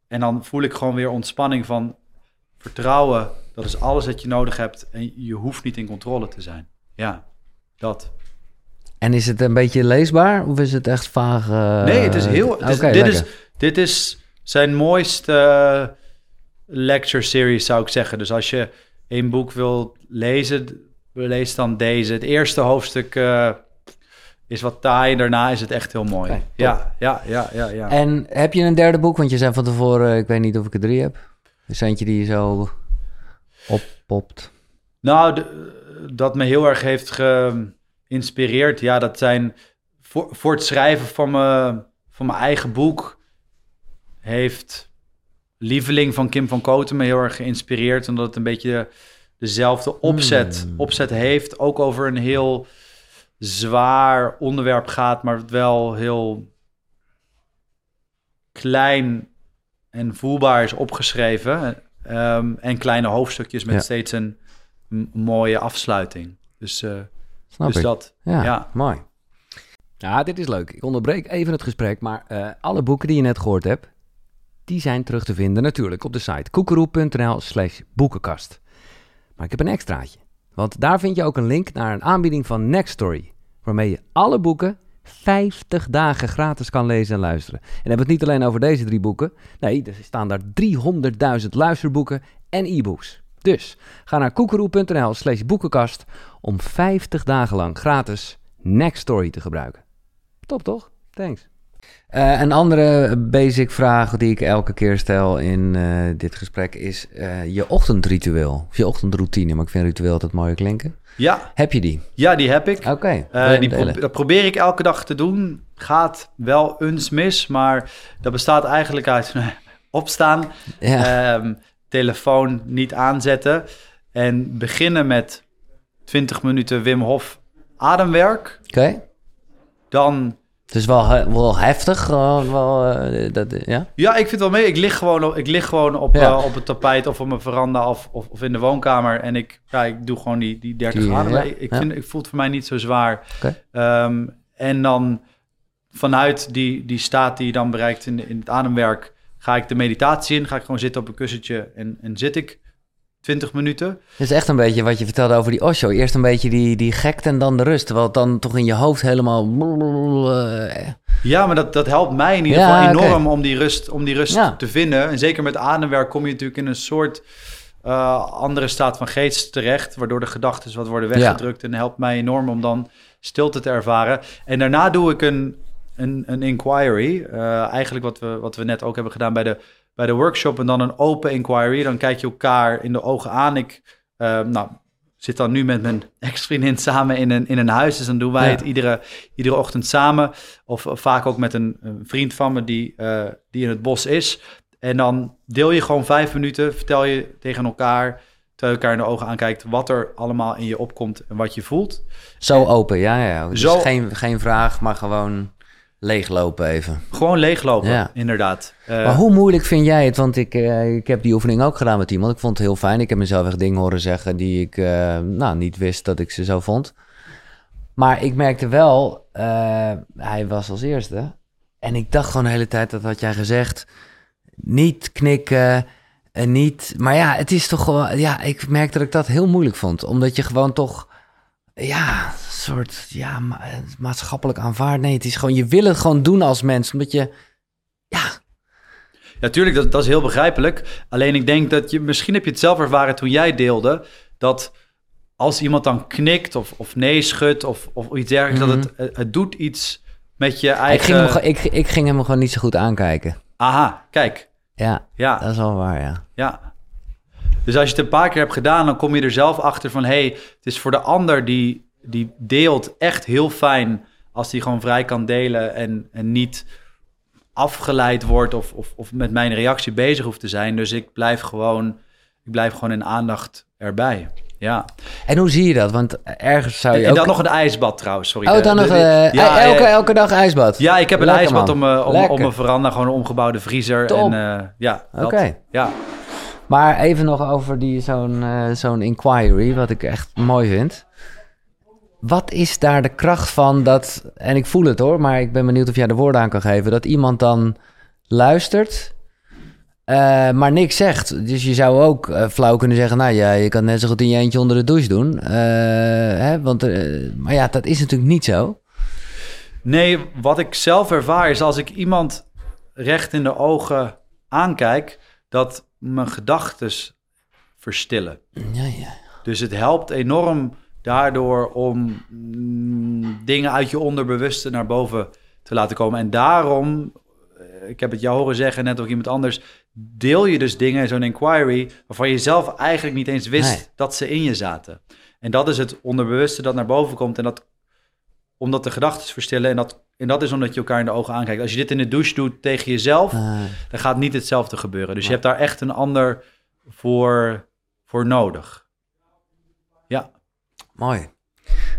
[0.07, 1.95] En dan voel ik gewoon weer ontspanning van
[2.57, 3.29] vertrouwen.
[3.53, 6.67] Dat is alles wat je nodig hebt en je hoeft niet in controle te zijn.
[6.95, 7.25] Ja,
[7.75, 8.11] dat.
[9.03, 11.49] En is het een beetje leesbaar of is het echt vaag?
[11.49, 11.83] Uh...
[11.83, 12.59] Nee, het is heel.
[12.59, 13.23] Het is, dit, is,
[13.57, 15.95] dit is zijn mooiste
[16.65, 18.17] lecture series, zou ik zeggen.
[18.17, 18.69] Dus als je
[19.07, 20.67] een boek wil lezen,
[21.13, 22.13] lees dan deze.
[22.13, 23.49] Het eerste hoofdstuk uh,
[24.47, 26.41] is wat taai, daarna is het echt heel mooi.
[26.55, 27.89] ja, ja, ja, ja, ja.
[27.89, 29.17] En heb je een derde boek?
[29.17, 31.17] Want je zei van tevoren, ik weet niet of ik er drie heb.
[31.67, 32.69] Is eentje die je zo
[33.67, 34.51] oppopt?
[34.99, 35.71] Nou, de,
[36.13, 37.09] dat me heel erg heeft
[38.13, 39.55] geïnspireerd, ja, dat zijn
[40.01, 43.19] voor, voor het schrijven van, me, van mijn eigen boek
[44.19, 44.91] heeft
[45.57, 48.07] Lieveling van Kim van Koten me heel erg geïnspireerd.
[48.07, 48.89] Omdat het een beetje
[49.37, 50.79] dezelfde opzet, hmm.
[50.79, 51.59] opzet heeft.
[51.59, 52.67] Ook over een heel
[53.37, 56.51] zwaar onderwerp gaat, maar wel heel
[58.51, 59.27] klein
[59.89, 61.83] en voelbaar is opgeschreven.
[62.09, 64.37] Um, en kleine hoofdstukjes met steeds een
[65.13, 66.35] mooie afsluiting.
[66.57, 66.99] Dus, uh,
[67.57, 68.15] dus dat.
[68.23, 69.01] Ja, ja, mooi.
[69.97, 70.71] Ja, dit is leuk.
[70.71, 73.89] Ik onderbreek even het gesprek, maar uh, alle boeken die je net gehoord hebt,
[74.63, 78.61] die zijn terug te vinden natuurlijk op de site koekeroe.nl slash boekenkast.
[79.35, 80.19] Maar ik heb een extraatje,
[80.53, 83.33] want daar vind je ook een link naar een aanbieding van Nextory,
[83.63, 87.59] waarmee je alle boeken 50 dagen gratis kan lezen en luisteren.
[87.61, 89.33] En hebben het niet alleen over deze drie boeken.
[89.59, 90.41] Nee, er staan daar
[91.41, 93.22] 300.000 luisterboeken en e-books.
[93.43, 96.05] Dus ga naar koekeroe.nl slash boekenkast
[96.41, 99.83] om 50 dagen lang gratis Nextory te gebruiken.
[100.45, 100.91] Top toch?
[101.11, 101.47] Thanks.
[102.09, 107.07] Uh, een andere basic vraag die ik elke keer stel in uh, dit gesprek is
[107.13, 108.67] uh, je ochtendritueel.
[108.69, 110.95] Of je ochtendroutine, maar ik vind ritueel altijd mooier klinken.
[111.17, 111.51] Ja.
[111.53, 112.01] Heb je die?
[112.13, 112.77] Ja, die heb ik.
[112.77, 112.89] Oké.
[112.89, 115.63] Okay, pro dat probeer ik elke dag te doen.
[115.75, 117.91] Gaat wel eens mis, maar
[118.21, 119.33] dat bestaat eigenlijk uit
[119.91, 121.35] opstaan, ja.
[121.35, 121.57] um,
[121.93, 123.63] telefoon niet aanzetten
[124.11, 125.43] en beginnen met
[126.05, 127.39] 20 minuten Wim Hof
[127.77, 128.59] ademwerk.
[128.63, 128.79] Oké.
[128.79, 129.01] Okay.
[129.89, 133.87] Dan het is wel, wel heftig, wel, uh, dat, ja?
[133.95, 134.65] Ja, ik vind het wel mee.
[134.65, 136.29] Ik lig gewoon op, ik lig gewoon op, ja.
[136.29, 139.19] uh, op het tapijt of op mijn veranda of, of, of, in de woonkamer.
[139.19, 141.31] En ik, ja, ik doe gewoon die, die 30 graden.
[141.31, 143.25] Ja, ik, ik, vind, ik voel het voor mij niet zo zwaar.
[143.35, 144.03] Okay.
[144.05, 145.21] Um, en dan
[145.91, 149.12] vanuit die, die staat die je dan bereikt in, in het ademwerk...
[149.43, 152.35] ga ik de meditatie in, ga ik gewoon zitten op een kussentje en, en zit
[152.35, 152.59] ik
[153.21, 153.87] 20 minuten.
[153.87, 155.89] Het is echt een beetje wat je vertelde over die Osho.
[155.89, 157.85] Eerst een beetje die, die gekte en dan de rust.
[157.85, 159.43] Terwijl het dan toch in je hoofd helemaal...
[160.31, 160.87] eh,
[161.23, 164.03] Ja, maar dat, dat helpt mij in ieder Ja, geval enorm om die rust, om
[164.03, 164.55] die rust Ja.
[164.55, 165.09] te vinden.
[165.09, 167.23] En zeker met ademwerk kom je natuurlijk in een soort
[167.81, 171.63] eh, andere staat van geest terecht, waardoor de gedachten wat worden weggedrukt.
[171.63, 172.89] En helpt mij enorm om dan
[173.19, 174.19] stilte te ervaren.
[174.45, 175.55] En daarna doe ik een,
[175.95, 177.23] een, een inquiry.
[177.23, 179.57] Eh, eigenlijk wat we, wat we net ook hebben gedaan bij de,
[179.95, 180.59] bij de workshop.
[180.59, 181.83] En dan een open inquiry.
[181.83, 183.57] Dan kijk je elkaar in de ogen aan.
[183.57, 183.81] Ik
[184.17, 184.67] eh, nou,
[185.17, 187.97] zit dan nu met mijn ex-vriendin samen in een, in een huis.
[187.97, 188.49] Dus dan doen wij Ja.
[188.51, 189.01] het iedere,
[189.35, 190.31] iedere ochtend samen.
[190.65, 193.81] Of, of vaak ook met een, een vriend van me die, eh, die in het
[193.81, 194.41] bos is.
[194.79, 198.21] En dan deel je gewoon vijf minuten, vertel je tegen elkaar,
[198.55, 201.53] terwijl je elkaar in de ogen aankijkt, wat er allemaal in je opkomt en wat
[201.55, 202.05] je voelt.
[202.37, 203.47] Zo open, ja, ja.
[203.49, 205.51] Dus Zo- geen, geen vraag, maar gewoon
[206.03, 207.01] leeglopen even.
[207.11, 208.11] Gewoon leeglopen, Ja.
[208.13, 208.73] inderdaad.
[208.85, 210.17] Eh, Maar hoe moeilijk vind jij het?
[210.17, 212.31] Want ik, eh, ik heb die oefening ook gedaan met iemand.
[212.33, 212.99] Ik vond het heel fijn.
[213.01, 216.31] Ik heb mezelf echt dingen horen zeggen die ik eh, nou, niet wist dat ik
[216.31, 216.93] ze zo vond.
[217.93, 219.25] Maar ik merkte wel,
[220.17, 221.31] hij was als eerste.
[221.79, 223.87] En ik dacht gewoon de hele tijd, dat had jij gezegd,
[224.55, 225.85] niet knikken
[226.31, 226.93] en niet...
[226.97, 228.17] Maar ja, het is toch gewoon...
[228.19, 230.03] Ja, ik merkte dat ik dat heel moeilijk vond.
[230.03, 231.07] Omdat je gewoon toch,
[231.73, 233.61] ja, een soort, ja, ma-
[233.97, 235.01] maatschappelijk aanvaard.
[235.01, 236.93] Nee, het is gewoon, je wil het gewoon doen als mens.
[236.93, 237.33] Omdat je,
[238.07, 238.21] ja,
[239.39, 241.03] Natuurlijk, dat, dat is heel begrijpelijk.
[241.09, 244.05] Alleen ik denk dat je, misschien heb je het zelf ervaren toen jij deelde,
[244.37, 244.71] dat
[245.35, 249.17] als iemand dan knikt of, of nee schudt of, of iets dergelijks, dat het, het,
[249.17, 250.03] het doet iets
[250.37, 251.05] met je Ik eigen...
[251.05, 253.37] ging, hem, ik, ik ging hem gewoon niet zo goed aankijken.
[253.57, 254.49] Aha, kijk.
[254.75, 256.25] Ja, Ja, dat is wel waar, ja.
[256.35, 256.72] ja.
[257.65, 259.89] Dus als je het een paar keer hebt gedaan, dan kom je er zelf achter
[259.89, 260.03] van...
[260.03, 264.05] hé, hey, het is voor de ander die, die deelt echt heel fijn...
[264.31, 266.65] als die gewoon vrij kan delen en, en niet
[267.53, 268.53] afgeleid wordt...
[268.53, 270.75] Of, of, of met mijn reactie bezig hoeft te zijn.
[270.75, 271.87] Dus ik blijf gewoon,
[272.45, 274.29] ik blijf gewoon in aandacht erbij.
[274.59, 274.85] Ja.
[275.27, 275.91] En hoe zie je dat?
[275.91, 277.15] Want ergens zou je En ook...
[277.15, 278.47] dan nog een ijsbad trouwens, sorry.
[278.47, 280.77] oh, dan de- nog de- eh, ja, elke, elke dag ijsbad?
[280.77, 281.73] Ja, ik heb een Lekker, ijsbad man.
[281.75, 282.31] om, mijn- om, Lekker.
[282.31, 282.89] om mijn veranda.
[282.89, 284.07] Gewoon een omgebouwde vriezer.
[284.07, 284.31] Top.
[284.31, 285.05] En eh, ja.
[285.13, 285.57] Oké.
[285.71, 285.89] Ja.
[286.73, 291.05] Maar even nog over die, zo'n, eh, zo'n inquiry, wat ik echt mooi vind.
[292.19, 295.65] Wat is daar de kracht van dat, en ik voel het hoor, maar ik ben
[295.65, 297.75] benieuwd of jij de woorden aan kan geven, dat iemand dan
[298.27, 299.15] luistert,
[300.05, 301.47] eh, maar niks zegt.
[301.47, 304.21] Dus je zou ook eh, flauw kunnen zeggen, nou ja, je kan net zo goed
[304.21, 305.39] in je eentje onder de douche doen.
[305.39, 306.81] Hè, want,
[307.37, 308.79] maar ja, dat is natuurlijk niet zo.
[309.81, 312.51] Nee, wat ik zelf ervaar is als ik iemand
[312.93, 314.17] recht in de ogen
[314.47, 315.19] aankijk,
[315.49, 316.91] dat mijn gedachten
[317.77, 318.39] verstillen.
[318.51, 319.13] Ja, ja.
[319.43, 325.27] Dus het helpt enorm daardoor om mm, dingen uit je onderbewuste naar boven
[325.63, 326.19] te laten komen.
[326.19, 327.13] En daarom,
[327.57, 329.61] eh, ik heb het jou horen zeggen, net ook iemand anders,
[329.93, 333.87] deel je dus dingen in zo'n inquiry waarvan je zelf eigenlijk niet eens wist Nee.
[333.95, 335.01] dat ze in je zaten.
[335.39, 337.65] En dat is het onderbewuste dat naar boven komt en dat
[338.57, 341.33] omdat de gedachten verstillen en dat, en dat is omdat je elkaar in de ogen
[341.33, 341.61] aankijkt.
[341.61, 343.39] Als je dit in de douche doet tegen jezelf, Ah.
[343.89, 345.15] dan gaat niet hetzelfde gebeuren.
[345.15, 346.43] Dus je hebt daar echt een ander
[346.87, 347.65] voor,
[348.05, 348.85] voor nodig.
[350.07, 350.29] Ja.
[350.93, 351.31] Mooi.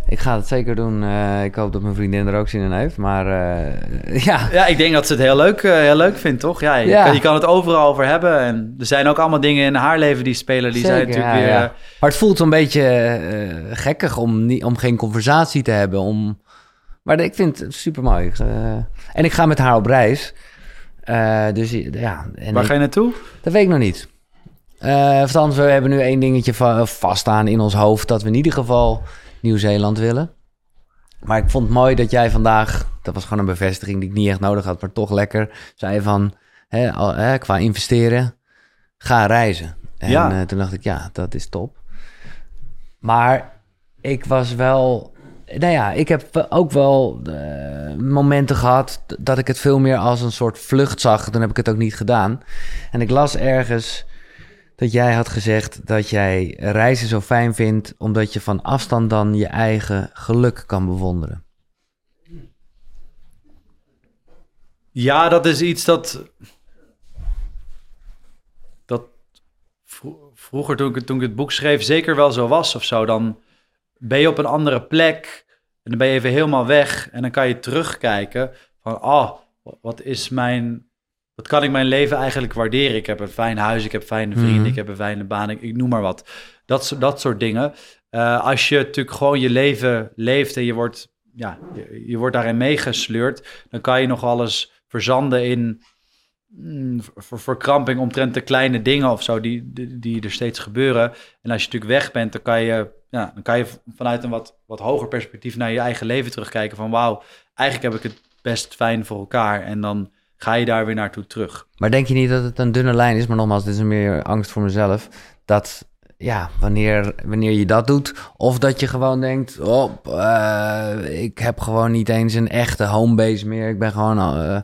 [0.07, 1.03] Ik ga het zeker doen.
[1.03, 2.97] Eh, ik hoop dat mijn vriendin er ook zin in heeft.
[2.97, 6.41] Maar eh, ja, Ja, ik denk dat ze het heel leuk, eh, heel leuk vindt,
[6.41, 6.61] toch?
[6.61, 7.05] Ja, je, Ja.
[7.05, 8.39] Kan, je kan het overal over hebben.
[8.39, 10.73] En er zijn ook allemaal dingen in haar leven die spelen.
[10.73, 11.49] Die zijn natuurlijk ja, weer...
[11.49, 11.73] ja.
[12.01, 13.21] Maar het voelt een beetje
[13.71, 16.01] gekkig om, niet, om geen conversatie te hebben.
[16.01, 16.43] Om...
[17.05, 18.33] Maar ik vind het super mooi.
[19.13, 20.35] en ik ga met haar op reis.
[21.01, 23.13] Eh, dus ja, en waar ik- ga je naartoe?
[23.43, 24.09] dat weet ik nog niet.
[24.79, 28.09] Eh althans, we hebben nu één dingetje va- vaststaan in ons hoofd...
[28.09, 29.03] dat we in ieder geval
[29.41, 30.31] Nieuw-Zeeland willen.
[31.21, 32.87] Maar ik vond het mooi dat jij vandaag...
[33.03, 34.81] dat was gewoon een bevestiging die ik niet echt nodig had...
[34.81, 36.35] maar toch lekker zei van...
[36.69, 38.35] Hè, al, hè, qua investeren,
[38.99, 39.77] ga reizen.
[39.99, 40.31] En Ja.
[40.41, 41.77] eh, toen dacht ik, ja, dat is top.
[42.99, 43.53] Maar
[44.01, 45.14] ik was wel...
[45.59, 49.05] Nou ja, ik heb ook wel eh, momenten gehad...
[49.19, 51.31] dat ik het veel meer als een soort vlucht zag.
[51.31, 52.43] Toen heb ik het ook niet gedaan.
[52.91, 54.05] En ik las ergens
[54.77, 57.95] dat jij had gezegd dat jij reizen zo fijn vindt...
[57.99, 61.45] omdat je van afstand dan je eigen geluk kan bewonderen.
[64.91, 66.23] Ja, dat is iets dat...
[68.87, 69.03] Dat
[69.85, 73.05] vro- vroeger, toen ik, toen ik het boek schreef, zeker wel zo was of zo.
[73.05, 73.39] Dan
[73.99, 75.44] ben je op een andere plek
[75.85, 77.09] en dan ben je even helemaal weg.
[77.11, 78.51] En dan kan je terugkijken
[78.83, 79.03] van...
[79.03, 79.31] Oh,
[79.81, 80.87] wat is mijn...
[81.35, 82.97] Wat kan ik mijn leven eigenlijk waarderen?
[82.97, 84.67] Ik heb een fijn huis, ik heb fijne vrienden, Mhm.
[84.71, 86.29] ik heb een fijne baan, ik, ik noem maar wat.
[86.67, 87.73] Dat, soort- dat soort dingen.
[88.11, 92.35] Eh, als je natuurlijk gewoon je leven leeft en je wordt, ja, je, je wordt
[92.35, 95.83] daarin meegesleurd, dan kan je nog alles verzanden in
[96.97, 101.13] ver- verkramping omtrent de kleine dingen of zo die, die, die er steeds gebeuren.
[101.43, 104.31] En als je natuurlijk weg bent, dan kan je, ja, dan kan je vanuit een
[104.31, 106.77] wat, wat hoger perspectief naar je eigen leven terugkijken.
[106.77, 107.23] Van wauw,
[107.55, 109.63] eigenlijk heb ik het best fijn voor elkaar.
[109.63, 111.67] En dan ga je daar weer naartoe terug.
[111.77, 113.27] Maar denk je niet dat het een dunne lijn is?
[113.27, 115.09] Maar nogmaals, dit is meer angst voor mezelf.
[115.45, 118.15] Dat, ja, wanneer, wanneer je dat doet...
[118.37, 119.61] of dat je gewoon denkt...
[119.61, 119.91] Oh,
[121.11, 123.69] ik heb gewoon niet eens een echte homebase meer.
[123.69, 124.19] Ik ben gewoon...
[124.19, 124.61] eh,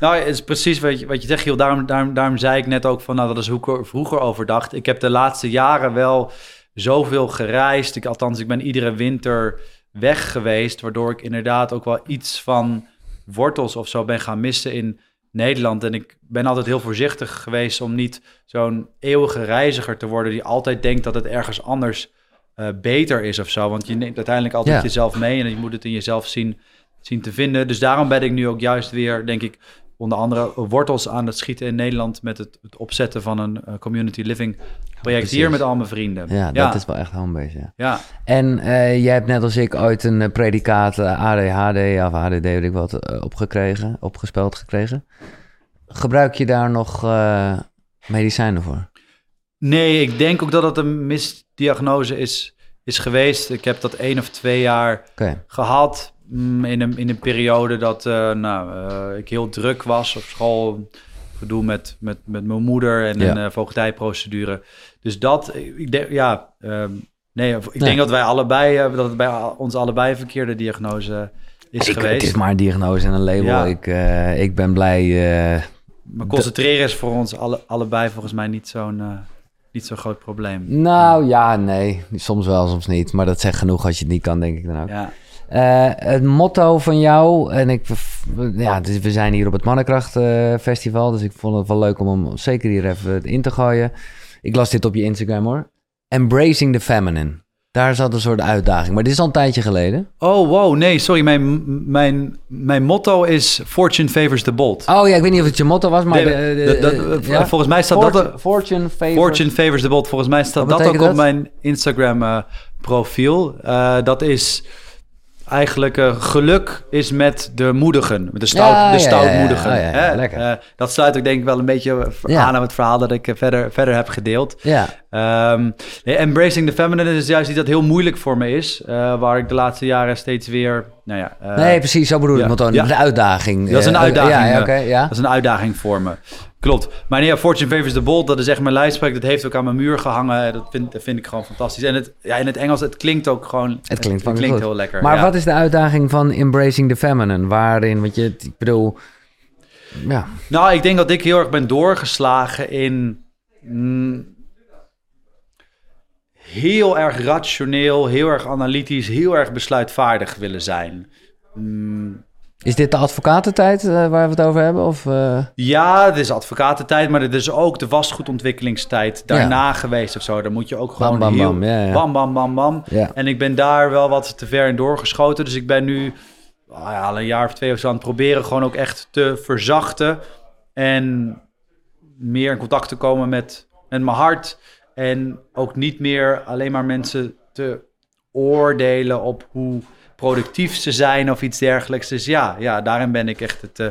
[0.00, 1.56] Nou, het is precies wat je, wat je zegt, Giel.
[1.56, 4.18] Daarom, daarom, daarom zei ik net ook van, nou, dat is hoe ik er vroeger
[4.20, 4.72] over dacht.
[4.74, 6.30] Ik heb de laatste jaren wel
[6.74, 7.96] zoveel gereisd.
[7.96, 9.60] Ik, althans, ik ben iedere winter
[9.92, 12.86] weg geweest, waardoor ik inderdaad ook wel iets van
[13.24, 15.00] wortels of zo ben gaan missen in
[15.32, 15.84] Nederland.
[15.84, 20.42] En ik ben altijd heel voorzichtig geweest om niet zo'n eeuwige reiziger te worden die
[20.44, 22.12] altijd denkt dat het ergens anders
[22.54, 23.68] eh, beter is of zo.
[23.68, 24.82] Want je neemt uiteindelijk altijd Ja.
[24.82, 26.58] jezelf mee en je moet het in jezelf zien,
[27.00, 27.68] zien te vinden.
[27.68, 29.58] Dus daarom ben ik nu ook juist weer, denk ik,
[29.96, 33.74] onder andere wortels aan het schieten in Nederland met het, het opzetten van een eh,
[33.78, 34.56] community living
[35.02, 36.26] project hier met al mijn vrienden.
[36.28, 37.72] ja, dat is wel echt homebase, ja.
[37.76, 37.98] ja.
[38.24, 41.76] En eh, jij hebt net als ik ooit een eh, predicaat ADHD
[42.06, 45.04] of ADD, weet ik wat, opgekregen, opgespeld gekregen.
[45.86, 47.02] Gebruik je daar nog
[48.06, 48.90] medicijnen voor?
[49.58, 53.50] Nee, ik denk ook dat het een misdiagnose is, is geweest.
[53.50, 55.02] Ik heb dat één of twee jaar
[55.46, 56.14] gehad.
[56.28, 60.22] Mm, In een, in een periode dat eh, nou, eh, ik heel druk was op
[60.22, 60.88] school.
[61.38, 63.30] Gedoe met, met, met mijn moeder en Ja.
[63.30, 64.62] een uh, voogdijprocedure.
[65.00, 66.90] Dus dat, ik denk, ja, ehm,
[67.32, 67.82] nee, ik Nee.
[67.82, 71.30] denk dat wij allebei, eh, dat het bij ons allebei een verkeerde diagnose
[71.70, 72.12] is ik, geweest.
[72.12, 73.44] het is maar een diagnose en een label.
[73.44, 73.64] Ja.
[73.64, 75.02] Ik, eh, ik ben blij.
[75.56, 75.62] eh,
[76.02, 79.06] Maar concentreren is voor ons alle, allebei volgens mij niet zo'n eh,
[79.72, 80.64] niet zo'n groot probleem.
[80.68, 82.02] nou ja, nee.
[82.14, 83.12] Soms wel, soms niet.
[83.12, 84.88] Maar dat zegt genoeg als je het niet kan, denk ik dan ook.
[84.88, 85.12] Ja.
[85.48, 87.86] Eh, het motto van jou, en ik,
[88.56, 91.78] ja, dus we zijn hier op het Mannenkracht eh, Festival, dus ik vond het wel
[91.78, 93.92] leuk om hem zeker hier even in te gooien.
[94.42, 95.70] Ik las dit op je Instagram hoor.
[96.08, 97.44] Embracing the feminine.
[97.70, 100.08] Daar zat een soort uitdaging, maar dit is al een tijdje geleden.
[100.18, 101.22] Oh, wow, nee, sorry.
[101.22, 104.84] Mijn, mijn, mijn motto is Fortune favors the bold.
[104.86, 106.24] Oh ja, ik weet niet of het je motto was, maar...
[106.24, 107.46] Nee, de- de- dat- de- dat- ja?
[107.46, 108.12] Volgens mij staat dat...
[108.12, 109.14] Fortune, fortune favors...
[109.16, 110.08] Fortune favors the bold.
[110.08, 112.38] Volgens mij staat dat ook op mijn Instagram eh,
[112.80, 113.54] profiel.
[113.62, 114.64] Eh, dat is
[115.48, 118.28] eigenlijk eh, geluk is met de moedigen.
[118.32, 119.70] Met de, stout, Ja, de ja, stoutmoedigen.
[119.70, 120.28] ja, ja.
[120.28, 120.54] Hè?
[120.76, 123.34] dat sluit ook denk ik wel een beetje aan aan het verhaal dat ik eh,
[123.36, 124.56] verder, verder heb gedeeld.
[124.62, 125.70] Ja, Ehm,
[126.04, 128.82] embracing the feminine is juist iets dat heel moeilijk voor me is.
[128.86, 130.84] eh, waar ik de laatste jaren steeds weer...
[131.04, 132.46] Nou ja, nee, precies, zo bedoel ik.
[132.46, 133.70] Want dan de uitdaging.
[133.70, 135.02] Dat is een uitdaging, ja.
[135.02, 136.10] Dat is een uitdaging voor me.
[136.66, 136.88] Klopt.
[137.08, 139.14] Maar nee, ja, Fortune Favors the Bold, dat is echt mijn lijfspreuk.
[139.14, 140.52] Dat heeft ook aan mijn muur gehangen.
[140.52, 141.82] Dat vind, dat vind ik gewoon fantastisch.
[141.82, 143.70] En het, ja, in het Engels, het klinkt ook gewoon...
[143.70, 145.02] Het klinkt, het, van klinkt heel lekker.
[145.02, 145.22] Maar ja.
[145.22, 147.46] wat is de uitdaging van Embracing the Feminine?
[147.46, 148.98] Waarin, want je, ik bedoel...
[150.08, 153.24] Ja, Nou, ik denk dat ik heel erg ben doorgeslagen in...
[153.60, 154.34] mm,
[156.32, 161.10] heel erg rationeel, heel erg analytisch, heel erg besluitvaardig willen zijn.
[161.54, 162.24] Mm,
[162.62, 164.84] Is dit de advocatentijd eh, waar we het over hebben?
[164.84, 170.22] Of, eh, Ja, het is advocatentijd, maar het is ook de vastgoedontwikkelingstijd daarna geweest of
[170.22, 170.42] zo.
[170.42, 171.50] Dan moet je ook gewoon bam, heel...
[171.50, 171.92] bam, ja, ja.
[171.92, 172.82] Bam, bam, bam, bam.
[172.86, 173.10] Ja.
[173.14, 175.44] En ik ben daar wel wat te ver in doorgeschoten.
[175.44, 176.12] Dus ik ben nu
[176.68, 178.44] ah ja, al een jaar of twee of zo aan het proberen...
[178.44, 180.18] gewoon ook echt te verzachten.
[180.72, 181.36] En
[182.18, 184.58] meer in contact te komen met, met mijn hart.
[184.94, 187.80] En ook niet meer alleen maar mensen te
[188.32, 189.80] oordelen op hoe
[190.16, 192.08] productief ze zijn of iets dergelijks.
[192.08, 193.86] Dus ja, ja daarin ben ik echt het, eh,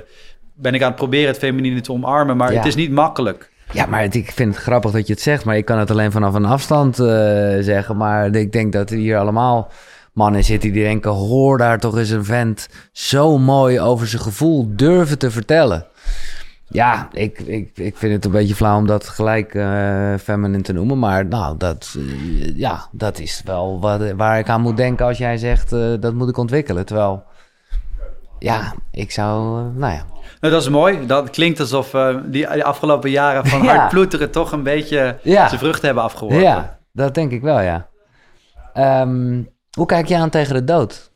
[0.53, 2.38] ben ik aan het proberen het feminine te omarmen.
[2.38, 2.57] Maar Ja.
[2.57, 3.49] het is niet makkelijk.
[3.71, 5.45] ja, maar het- ik vind het grappig dat je het zegt.
[5.45, 7.05] Maar ik kan het alleen vanaf een afstand eh,
[7.59, 7.97] zeggen.
[7.97, 9.71] Maar ik denk dat er hier allemaal
[10.13, 11.11] mannen zitten die denken...
[11.11, 15.86] hoor daar toch eens een vent zo mooi over zijn gevoel durven te vertellen.
[16.68, 20.74] Ja, ik, ik, ik vind het een beetje flauw om dat gelijk eh feminine te
[20.74, 20.99] noemen.
[20.99, 25.18] Maar nou, dat, eh, ja, dat is wel wat, waar ik aan moet denken als
[25.18, 25.74] jij zegt...
[25.74, 26.86] eh, dat moet ik ontwikkelen.
[26.86, 27.24] Terwijl,
[28.39, 29.63] ja, ik zou...
[29.74, 30.05] nou ja,
[30.39, 31.05] Nou, dat is mooi.
[31.05, 31.89] Dat klinkt alsof
[32.26, 33.76] die, die afgelopen jaren van Ja.
[33.76, 35.47] hard ploeteren toch een beetje Ja.
[35.47, 36.41] zijn vruchten hebben afgeworpen.
[36.41, 37.88] Ja, dat denk ik wel, ja.
[38.74, 39.41] Ehm,
[39.78, 41.11] hoe kijk je aan tegen de dood?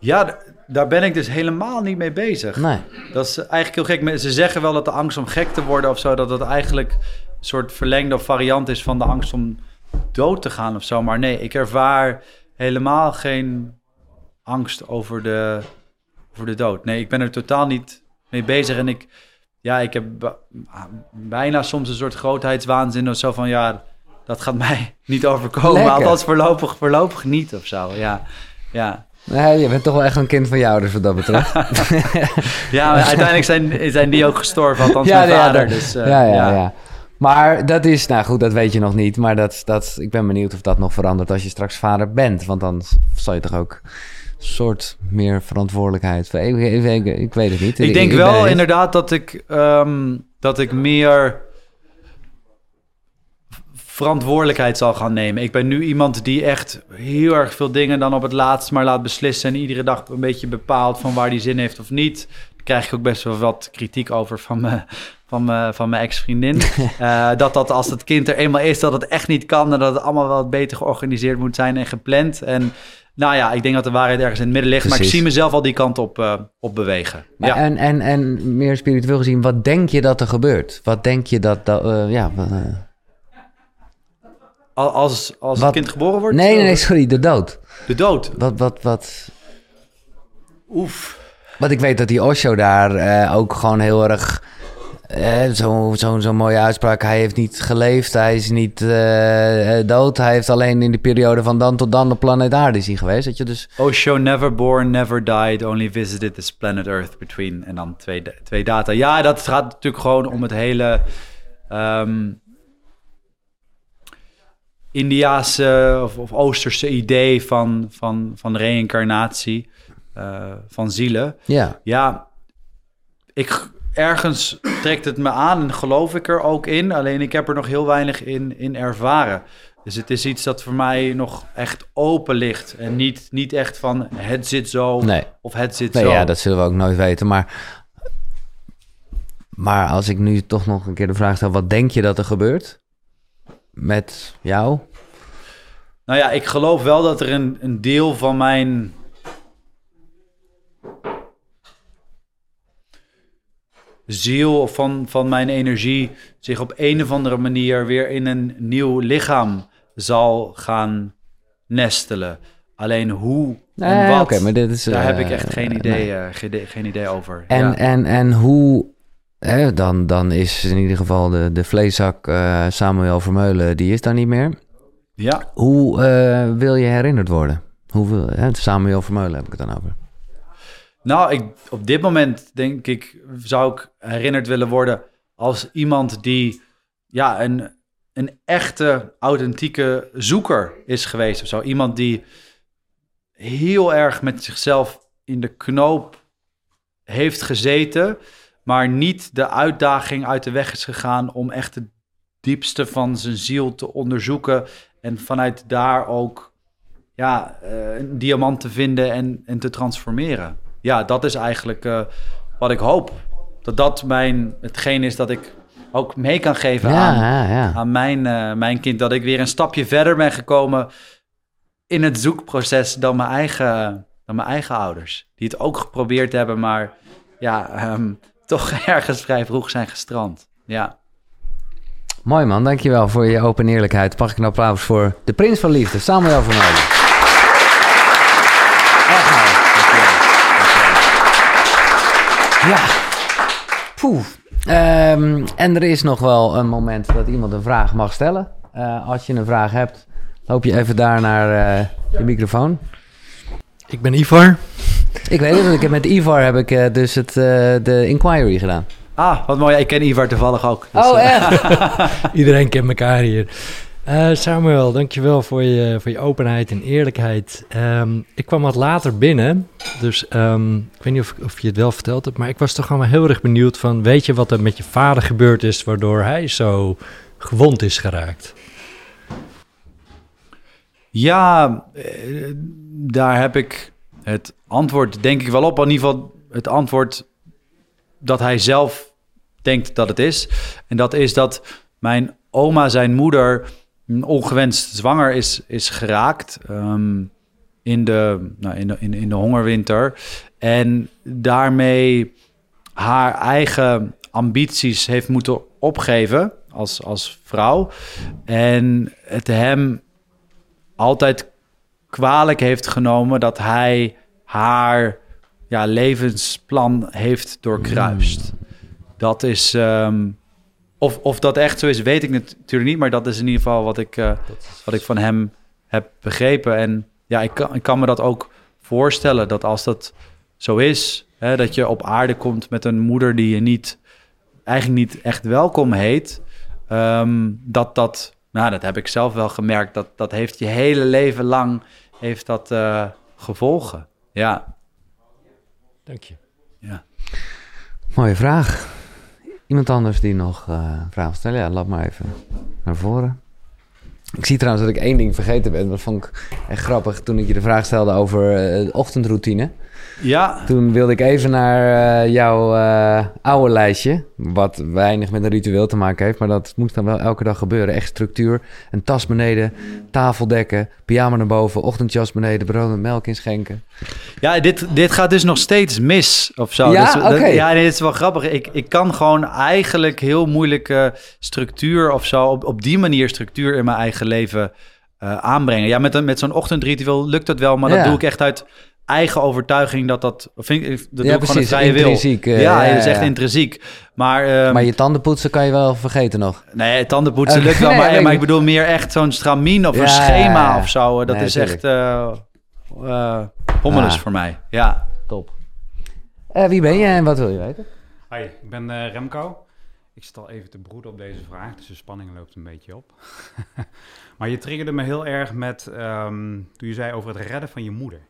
[0.00, 0.36] Ja,
[0.66, 2.56] daar ben ik dus helemaal niet mee bezig.
[2.56, 2.78] Nee.
[3.12, 4.18] Dat is eigenlijk heel gek.
[4.18, 6.92] Ze zeggen wel dat de angst om gek te worden of zo, dat dat eigenlijk
[6.92, 9.58] een soort verlengde of variant is van de angst om
[10.12, 11.02] dood te gaan of zo.
[11.02, 12.22] Maar nee, ik ervaar
[12.56, 13.74] helemaal geen
[14.42, 15.60] angst over de,
[16.32, 16.84] over de dood.
[16.84, 18.76] Nee, ik ben er totaal niet mee bezig.
[18.76, 19.08] En ik,
[19.60, 20.04] ja, ik heb
[21.10, 23.82] bijna soms een soort grootheidswaanzin of zo van, ja,
[24.24, 25.72] dat gaat mij niet overkomen.
[25.72, 25.92] Lekker.
[25.92, 28.22] Althans voorlopig, voorlopig niet of zo, ja.
[28.72, 31.52] Ja, Nee, je bent toch wel echt een kind van je ouders wat dat betreft.
[32.70, 35.60] ja, maar uiteindelijk zijn, zijn die ook gestorven, althans mijn ja, vader.
[35.60, 36.72] dat- dus, eh, ja, ja, ja,
[37.16, 39.16] Maar dat is, nou goed, dat weet je nog niet.
[39.16, 42.44] Maar dat, dat, ik ben benieuwd of dat nog verandert als je straks vader bent.
[42.44, 42.82] Want dan
[43.16, 46.32] zal je toch ook een soort meer verantwoordelijkheid...
[46.32, 47.78] Ik, ik, ik, ik weet het niet.
[47.78, 51.44] Ik denk wel inderdaad dat ik, ehm, dat ik meer
[53.96, 55.42] verantwoordelijkheid zal gaan nemen.
[55.42, 58.84] Ik ben nu iemand die echt heel erg veel dingen dan op het laatst maar
[58.84, 59.54] laat beslissen...
[59.54, 62.28] en iedere dag een beetje bepaalt van waar die zin heeft of niet.
[62.28, 64.84] Daar krijg ik ook best wel wat kritiek over van mijn,
[65.26, 66.60] van mijn, van mijn ex-vriendin.
[66.98, 69.72] Eh, dat dat als het kind er eenmaal is, dat het echt niet kan...
[69.72, 72.42] en dat het allemaal wel beter georganiseerd moet zijn en gepland.
[72.42, 72.72] En
[73.14, 74.88] nou ja, ik denk dat de waarheid ergens in het midden ligt...
[74.88, 77.24] maar ik zie mezelf al die kant op, eh, op bewegen.
[77.38, 77.56] Maar ja.
[77.56, 80.80] en, en, en meer spiritueel gezien, wat denk je dat er gebeurt?
[80.84, 81.66] Wat denk je dat...
[81.66, 82.30] dat eh, ja,
[84.84, 86.36] Als, als Wat- het kind geboren wordt?
[86.36, 87.58] nee, nee, nee, sorry, de dood.
[87.86, 88.30] De dood.
[88.38, 89.28] Wat, wat, wat...
[90.70, 91.18] Oef.
[91.58, 94.42] Want ik weet dat die Osho daar eh, ook gewoon heel erg...
[95.06, 97.02] eh, Zo'n zo, zo mooie uitspraak.
[97.02, 100.16] Hij heeft niet geleefd, hij is niet eh, dood.
[100.16, 102.96] Hij heeft alleen in de periode van dan tot dan de planeet Aarde is hij
[102.96, 103.24] geweest.
[103.26, 103.68] Dat je dus...
[103.76, 107.64] Osho never born, never died, only visited this planet Earth between.
[107.64, 108.92] En dan twee, twee data.
[108.92, 111.00] Ja, dat gaat natuurlijk gewoon om het hele
[111.68, 112.24] ehm
[114.96, 119.68] Indiaanse of, of Oosterse idee van, van, van reïncarnatie,
[120.14, 121.36] eh, van zielen.
[121.44, 122.26] Ja, Ja,
[123.32, 126.92] ik, ergens trekt het me aan en geloof ik er ook in.
[126.92, 129.42] Alleen ik heb er nog heel weinig in, in ervaren.
[129.84, 132.74] Dus het is iets dat voor mij nog echt open ligt.
[132.74, 135.24] En niet, niet echt van het zit zo nee.
[135.40, 136.10] of het zit nee zo.
[136.10, 137.26] ja, dat zullen we ook nooit weten.
[137.26, 137.74] Maar,
[139.50, 141.50] maar als ik nu toch nog een keer de vraag stel...
[141.50, 142.84] wat denk je dat er gebeurt
[143.76, 144.78] met jou?
[146.04, 148.94] Nou ja, ik geloof wel dat er een, een deel van mijn.
[154.06, 158.54] ziel of van, van mijn energie zich op een of andere manier weer in een
[158.58, 161.14] nieuw lichaam zal gaan
[161.66, 162.38] nestelen.
[162.76, 166.12] Alleen hoe en Nee, wat, maar dit is, daar eh, heb ik echt geen idee,
[166.12, 167.44] eh, geen, geen idee over.
[167.48, 167.76] En, ja.
[167.76, 168.94] en, en hoe...
[169.38, 173.76] Hè, dan, dan is in ieder geval de, de vleeszak eh, Samuel Vermeulen...
[173.76, 174.58] die is daar niet meer.
[175.14, 177.62] ja, Hoe eh, wil je herinnerd worden?
[177.88, 179.94] Hoe wil, hè, Samuel Vermeulen heb ik het dan over.
[181.02, 185.02] Nou, ik, op dit moment denk ik, zou ik herinnerd willen worden
[185.34, 186.62] als iemand die
[187.06, 187.70] ja, een,
[188.12, 191.62] een echte, authentieke zoeker is geweest of zo.
[191.62, 192.24] Iemand die
[193.32, 196.24] heel erg met zichzelf in de knoop
[197.02, 198.18] heeft gezeten,
[198.66, 201.84] maar niet de uitdaging uit de weg is gegaan om echt het
[202.40, 204.64] diepste van zijn ziel te onderzoeken
[205.00, 206.52] en vanuit daar ook
[207.14, 210.58] ja, eh, een diamant te vinden en, en te transformeren.
[210.80, 212.00] Ja, dat is eigenlijk eh,
[212.58, 213.12] wat ik hoop.
[213.62, 215.54] Dat dat mijn, hetgeen is dat ik
[215.92, 217.72] ook mee kan geven Ja, aan, ja, ja.
[217.74, 218.98] aan mijn, eh, mijn kind.
[218.98, 220.88] Dat ik weer een stapje verder ben gekomen
[221.86, 225.28] in het zoekproces dan mijn eigen, dan mijn eigen ouders.
[225.34, 226.92] Die het ook geprobeerd hebben, maar
[227.38, 228.12] ja, ehm,
[228.46, 230.48] toch ergens vrij vroeg zijn gestrand.
[230.66, 230.96] Ja.
[232.22, 234.18] Mooi man, dankjewel voor je open eerlijkheid.
[234.18, 236.38] Mag ik een applaus voor de prins van liefde, Samuel.
[236.38, 236.46] Echt
[239.30, 239.46] mooi.
[242.66, 242.78] Ja.
[243.94, 244.24] Poeh.
[244.66, 248.48] Ehm, en er is nog wel een moment dat iemand een vraag mag stellen.
[248.72, 250.06] Eh, als je een vraag hebt,
[250.44, 252.78] loop je even daar naar eh, de microfoon.
[253.86, 254.56] Ik ben Ivar.
[255.30, 257.34] Ik weet het, ik heb met Ivar heb ik eh, dus het, eh,
[257.82, 258.86] de inquiry gedaan.
[259.14, 259.76] Ah, wat mooi.
[259.76, 260.86] Ik ken Ivar toevallig ook.
[260.92, 261.62] Dus, Oh, eh, echt?
[262.32, 263.46] Iedereen kent elkaar hier.
[264.04, 267.64] Eh, Samuel, dankjewel voor je, voor je openheid en eerlijkheid.
[267.68, 269.68] Ehm, ik kwam wat later binnen,
[270.00, 272.72] dus ehm, ik weet niet of, of je het wel verteld hebt, maar ik was
[272.72, 275.62] toch gewoon wel heel erg benieuwd van, weet je wat er met je vader gebeurd
[275.62, 276.96] is, waardoor hij zo
[277.38, 278.54] gewond is geraakt?
[281.10, 281.84] Ja,
[282.92, 285.78] daar heb ik het antwoord denk ik wel op.
[285.78, 287.26] In ieder geval het antwoord
[288.18, 289.14] dat hij zelf
[289.62, 290.48] denkt dat het is.
[290.86, 291.62] En dat is dat
[291.98, 293.68] mijn oma, zijn moeder,
[294.20, 297.22] ongewenst zwanger is, is geraakt ehm,
[297.82, 300.18] in, de, nou, in, de, in, in de hongerwinter.
[300.58, 302.32] En daarmee
[302.92, 307.90] haar eigen ambities heeft moeten opgeven als, als vrouw.
[308.44, 310.02] En het hem
[310.96, 311.50] altijd
[312.10, 314.16] kwalijk heeft genomen dat hij
[314.46, 315.18] haar
[315.68, 318.52] ja, levensplan heeft doorkruist.
[319.16, 319.74] Dat is.
[319.74, 320.28] ehm,
[320.98, 322.98] of, of dat echt zo is, weet ik natuurlijk niet.
[322.98, 324.32] Maar dat is in ieder geval wat ik, eh,
[324.84, 325.52] wat ik van hem
[325.86, 326.76] heb begrepen.
[326.76, 328.50] En ja, ik kan, ik kan me dat ook
[328.80, 330.12] voorstellen dat als dat
[330.56, 333.98] zo is, hè, dat je op aarde komt met een moeder die je niet,
[334.64, 336.42] eigenlijk niet echt welkom heet,
[336.88, 341.04] ehm, dat dat, nou, dat heb ik zelf wel gemerkt, dat dat heeft je hele
[341.04, 341.82] leven lang
[342.20, 343.04] heeft dat eh,
[343.36, 344.08] gevolgen.
[344.36, 344.76] Ja.
[346.04, 346.34] Dank je.
[346.78, 347.04] Ja.
[348.14, 348.94] Mooie vraag.
[349.66, 351.58] Iemand anders die nog uh, vragen stellen?
[351.58, 352.26] Ja, laat maar even
[352.84, 353.40] naar voren.
[354.36, 355.88] Ik zie trouwens dat ik één ding vergeten ben.
[355.88, 359.70] Dat vond ik echt grappig toen ik je de vraag stelde over uh, de ochtendroutine.
[360.20, 360.64] Ja.
[360.66, 364.24] Toen wilde ik even naar uh, jouw uh, oude lijstje.
[364.36, 366.38] Wat weinig met een ritueel te maken heeft.
[366.38, 367.94] Maar dat moet dan wel elke dag gebeuren.
[367.94, 368.60] Echt structuur.
[368.90, 369.72] Een tas beneden.
[370.10, 370.88] Tafel dekken.
[371.04, 371.82] Pyjama naar boven.
[371.82, 372.66] Ochtendjas beneden.
[372.66, 373.82] Brood met melk inschenken.
[374.40, 376.92] Ja, dit, dit gaat dus nog steeds mis of zo.
[376.92, 377.54] Ja, dus.
[377.54, 378.50] Ja, dit is wel grappig.
[378.50, 382.44] Ik, ik kan gewoon eigenlijk heel moeilijke structuur of zo...
[382.44, 384.72] op, op die manier structuur in mijn eigen leven
[385.20, 385.88] uh, aanbrengen.
[385.88, 387.76] Ja, met, met zo'n ochtendritueel lukt dat wel.
[387.76, 387.96] Maar Ja.
[387.96, 388.64] dat doe ik echt uit
[389.06, 390.50] eigen overtuiging dat dat...
[390.56, 392.00] Vind ik, dat Ja, doe ik gewoon precies, vrije wil.
[392.00, 393.82] intrinsiek, eh, ja, ja, dat is echt intrinsiek.
[394.14, 396.64] Maar, ehm, Maar je tanden poetsen kan je wel vergeten nog.
[396.72, 397.88] nee, tandenpoetsen lukt wel.
[397.88, 398.40] nee, maar, maar ik.
[398.40, 400.78] bedoel meer echt zo'n stramien of Ja, een schema ja.
[400.78, 401.24] of zo.
[401.24, 401.72] Dat Nee, is tuurlijk.
[401.74, 402.32] echt eh
[403.04, 403.42] eh,
[403.82, 404.20] hommeles Ah.
[404.20, 404.58] voor mij.
[404.70, 405.06] Ja.
[405.26, 405.52] Top.
[406.48, 407.86] Eh, wie ben je en wat wil je weten?
[408.28, 409.58] Hoi, ik ben eh, Remco.
[410.14, 412.96] Ik zit al even te broeden op deze vraag, dus de spanning loopt een beetje
[412.96, 413.12] op.
[414.38, 416.34] maar je triggerde me heel erg met, ehm,
[416.76, 418.20] toen je zei over het redden van je moeder.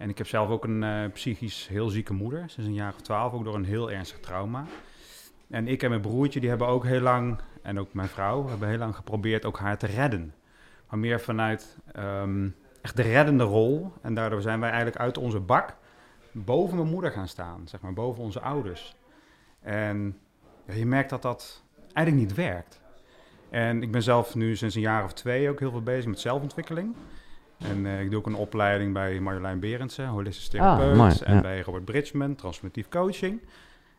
[0.00, 3.00] En ik heb zelf ook een eh, psychisch heel zieke moeder, sinds een jaar of
[3.00, 4.64] twaalf, ook door een heel ernstig trauma.
[5.48, 8.68] En ik en mijn broertje, die hebben ook heel lang, en ook mijn vrouw, hebben
[8.68, 10.34] heel lang geprobeerd ook haar te redden.
[10.88, 12.48] Maar meer vanuit ehm,
[12.82, 13.92] echt de reddende rol.
[14.02, 15.76] En daardoor zijn wij eigenlijk uit onze bak
[16.32, 18.96] boven mijn moeder gaan staan, zeg maar, boven onze ouders.
[19.60, 20.18] En
[20.66, 21.62] ja, je merkt dat dat
[21.92, 22.80] eigenlijk niet werkt.
[23.50, 26.20] En ik ben zelf nu sinds een jaar of twee ook heel veel bezig met
[26.20, 26.94] zelfontwikkeling.
[27.68, 30.90] En eh, ik doe ook een opleiding bij Marjolein Berendsen, holistisch therapeut.
[30.90, 31.40] Ah, mooi, en ja.
[31.40, 33.40] bij Robert Bridgman, transformatief coaching.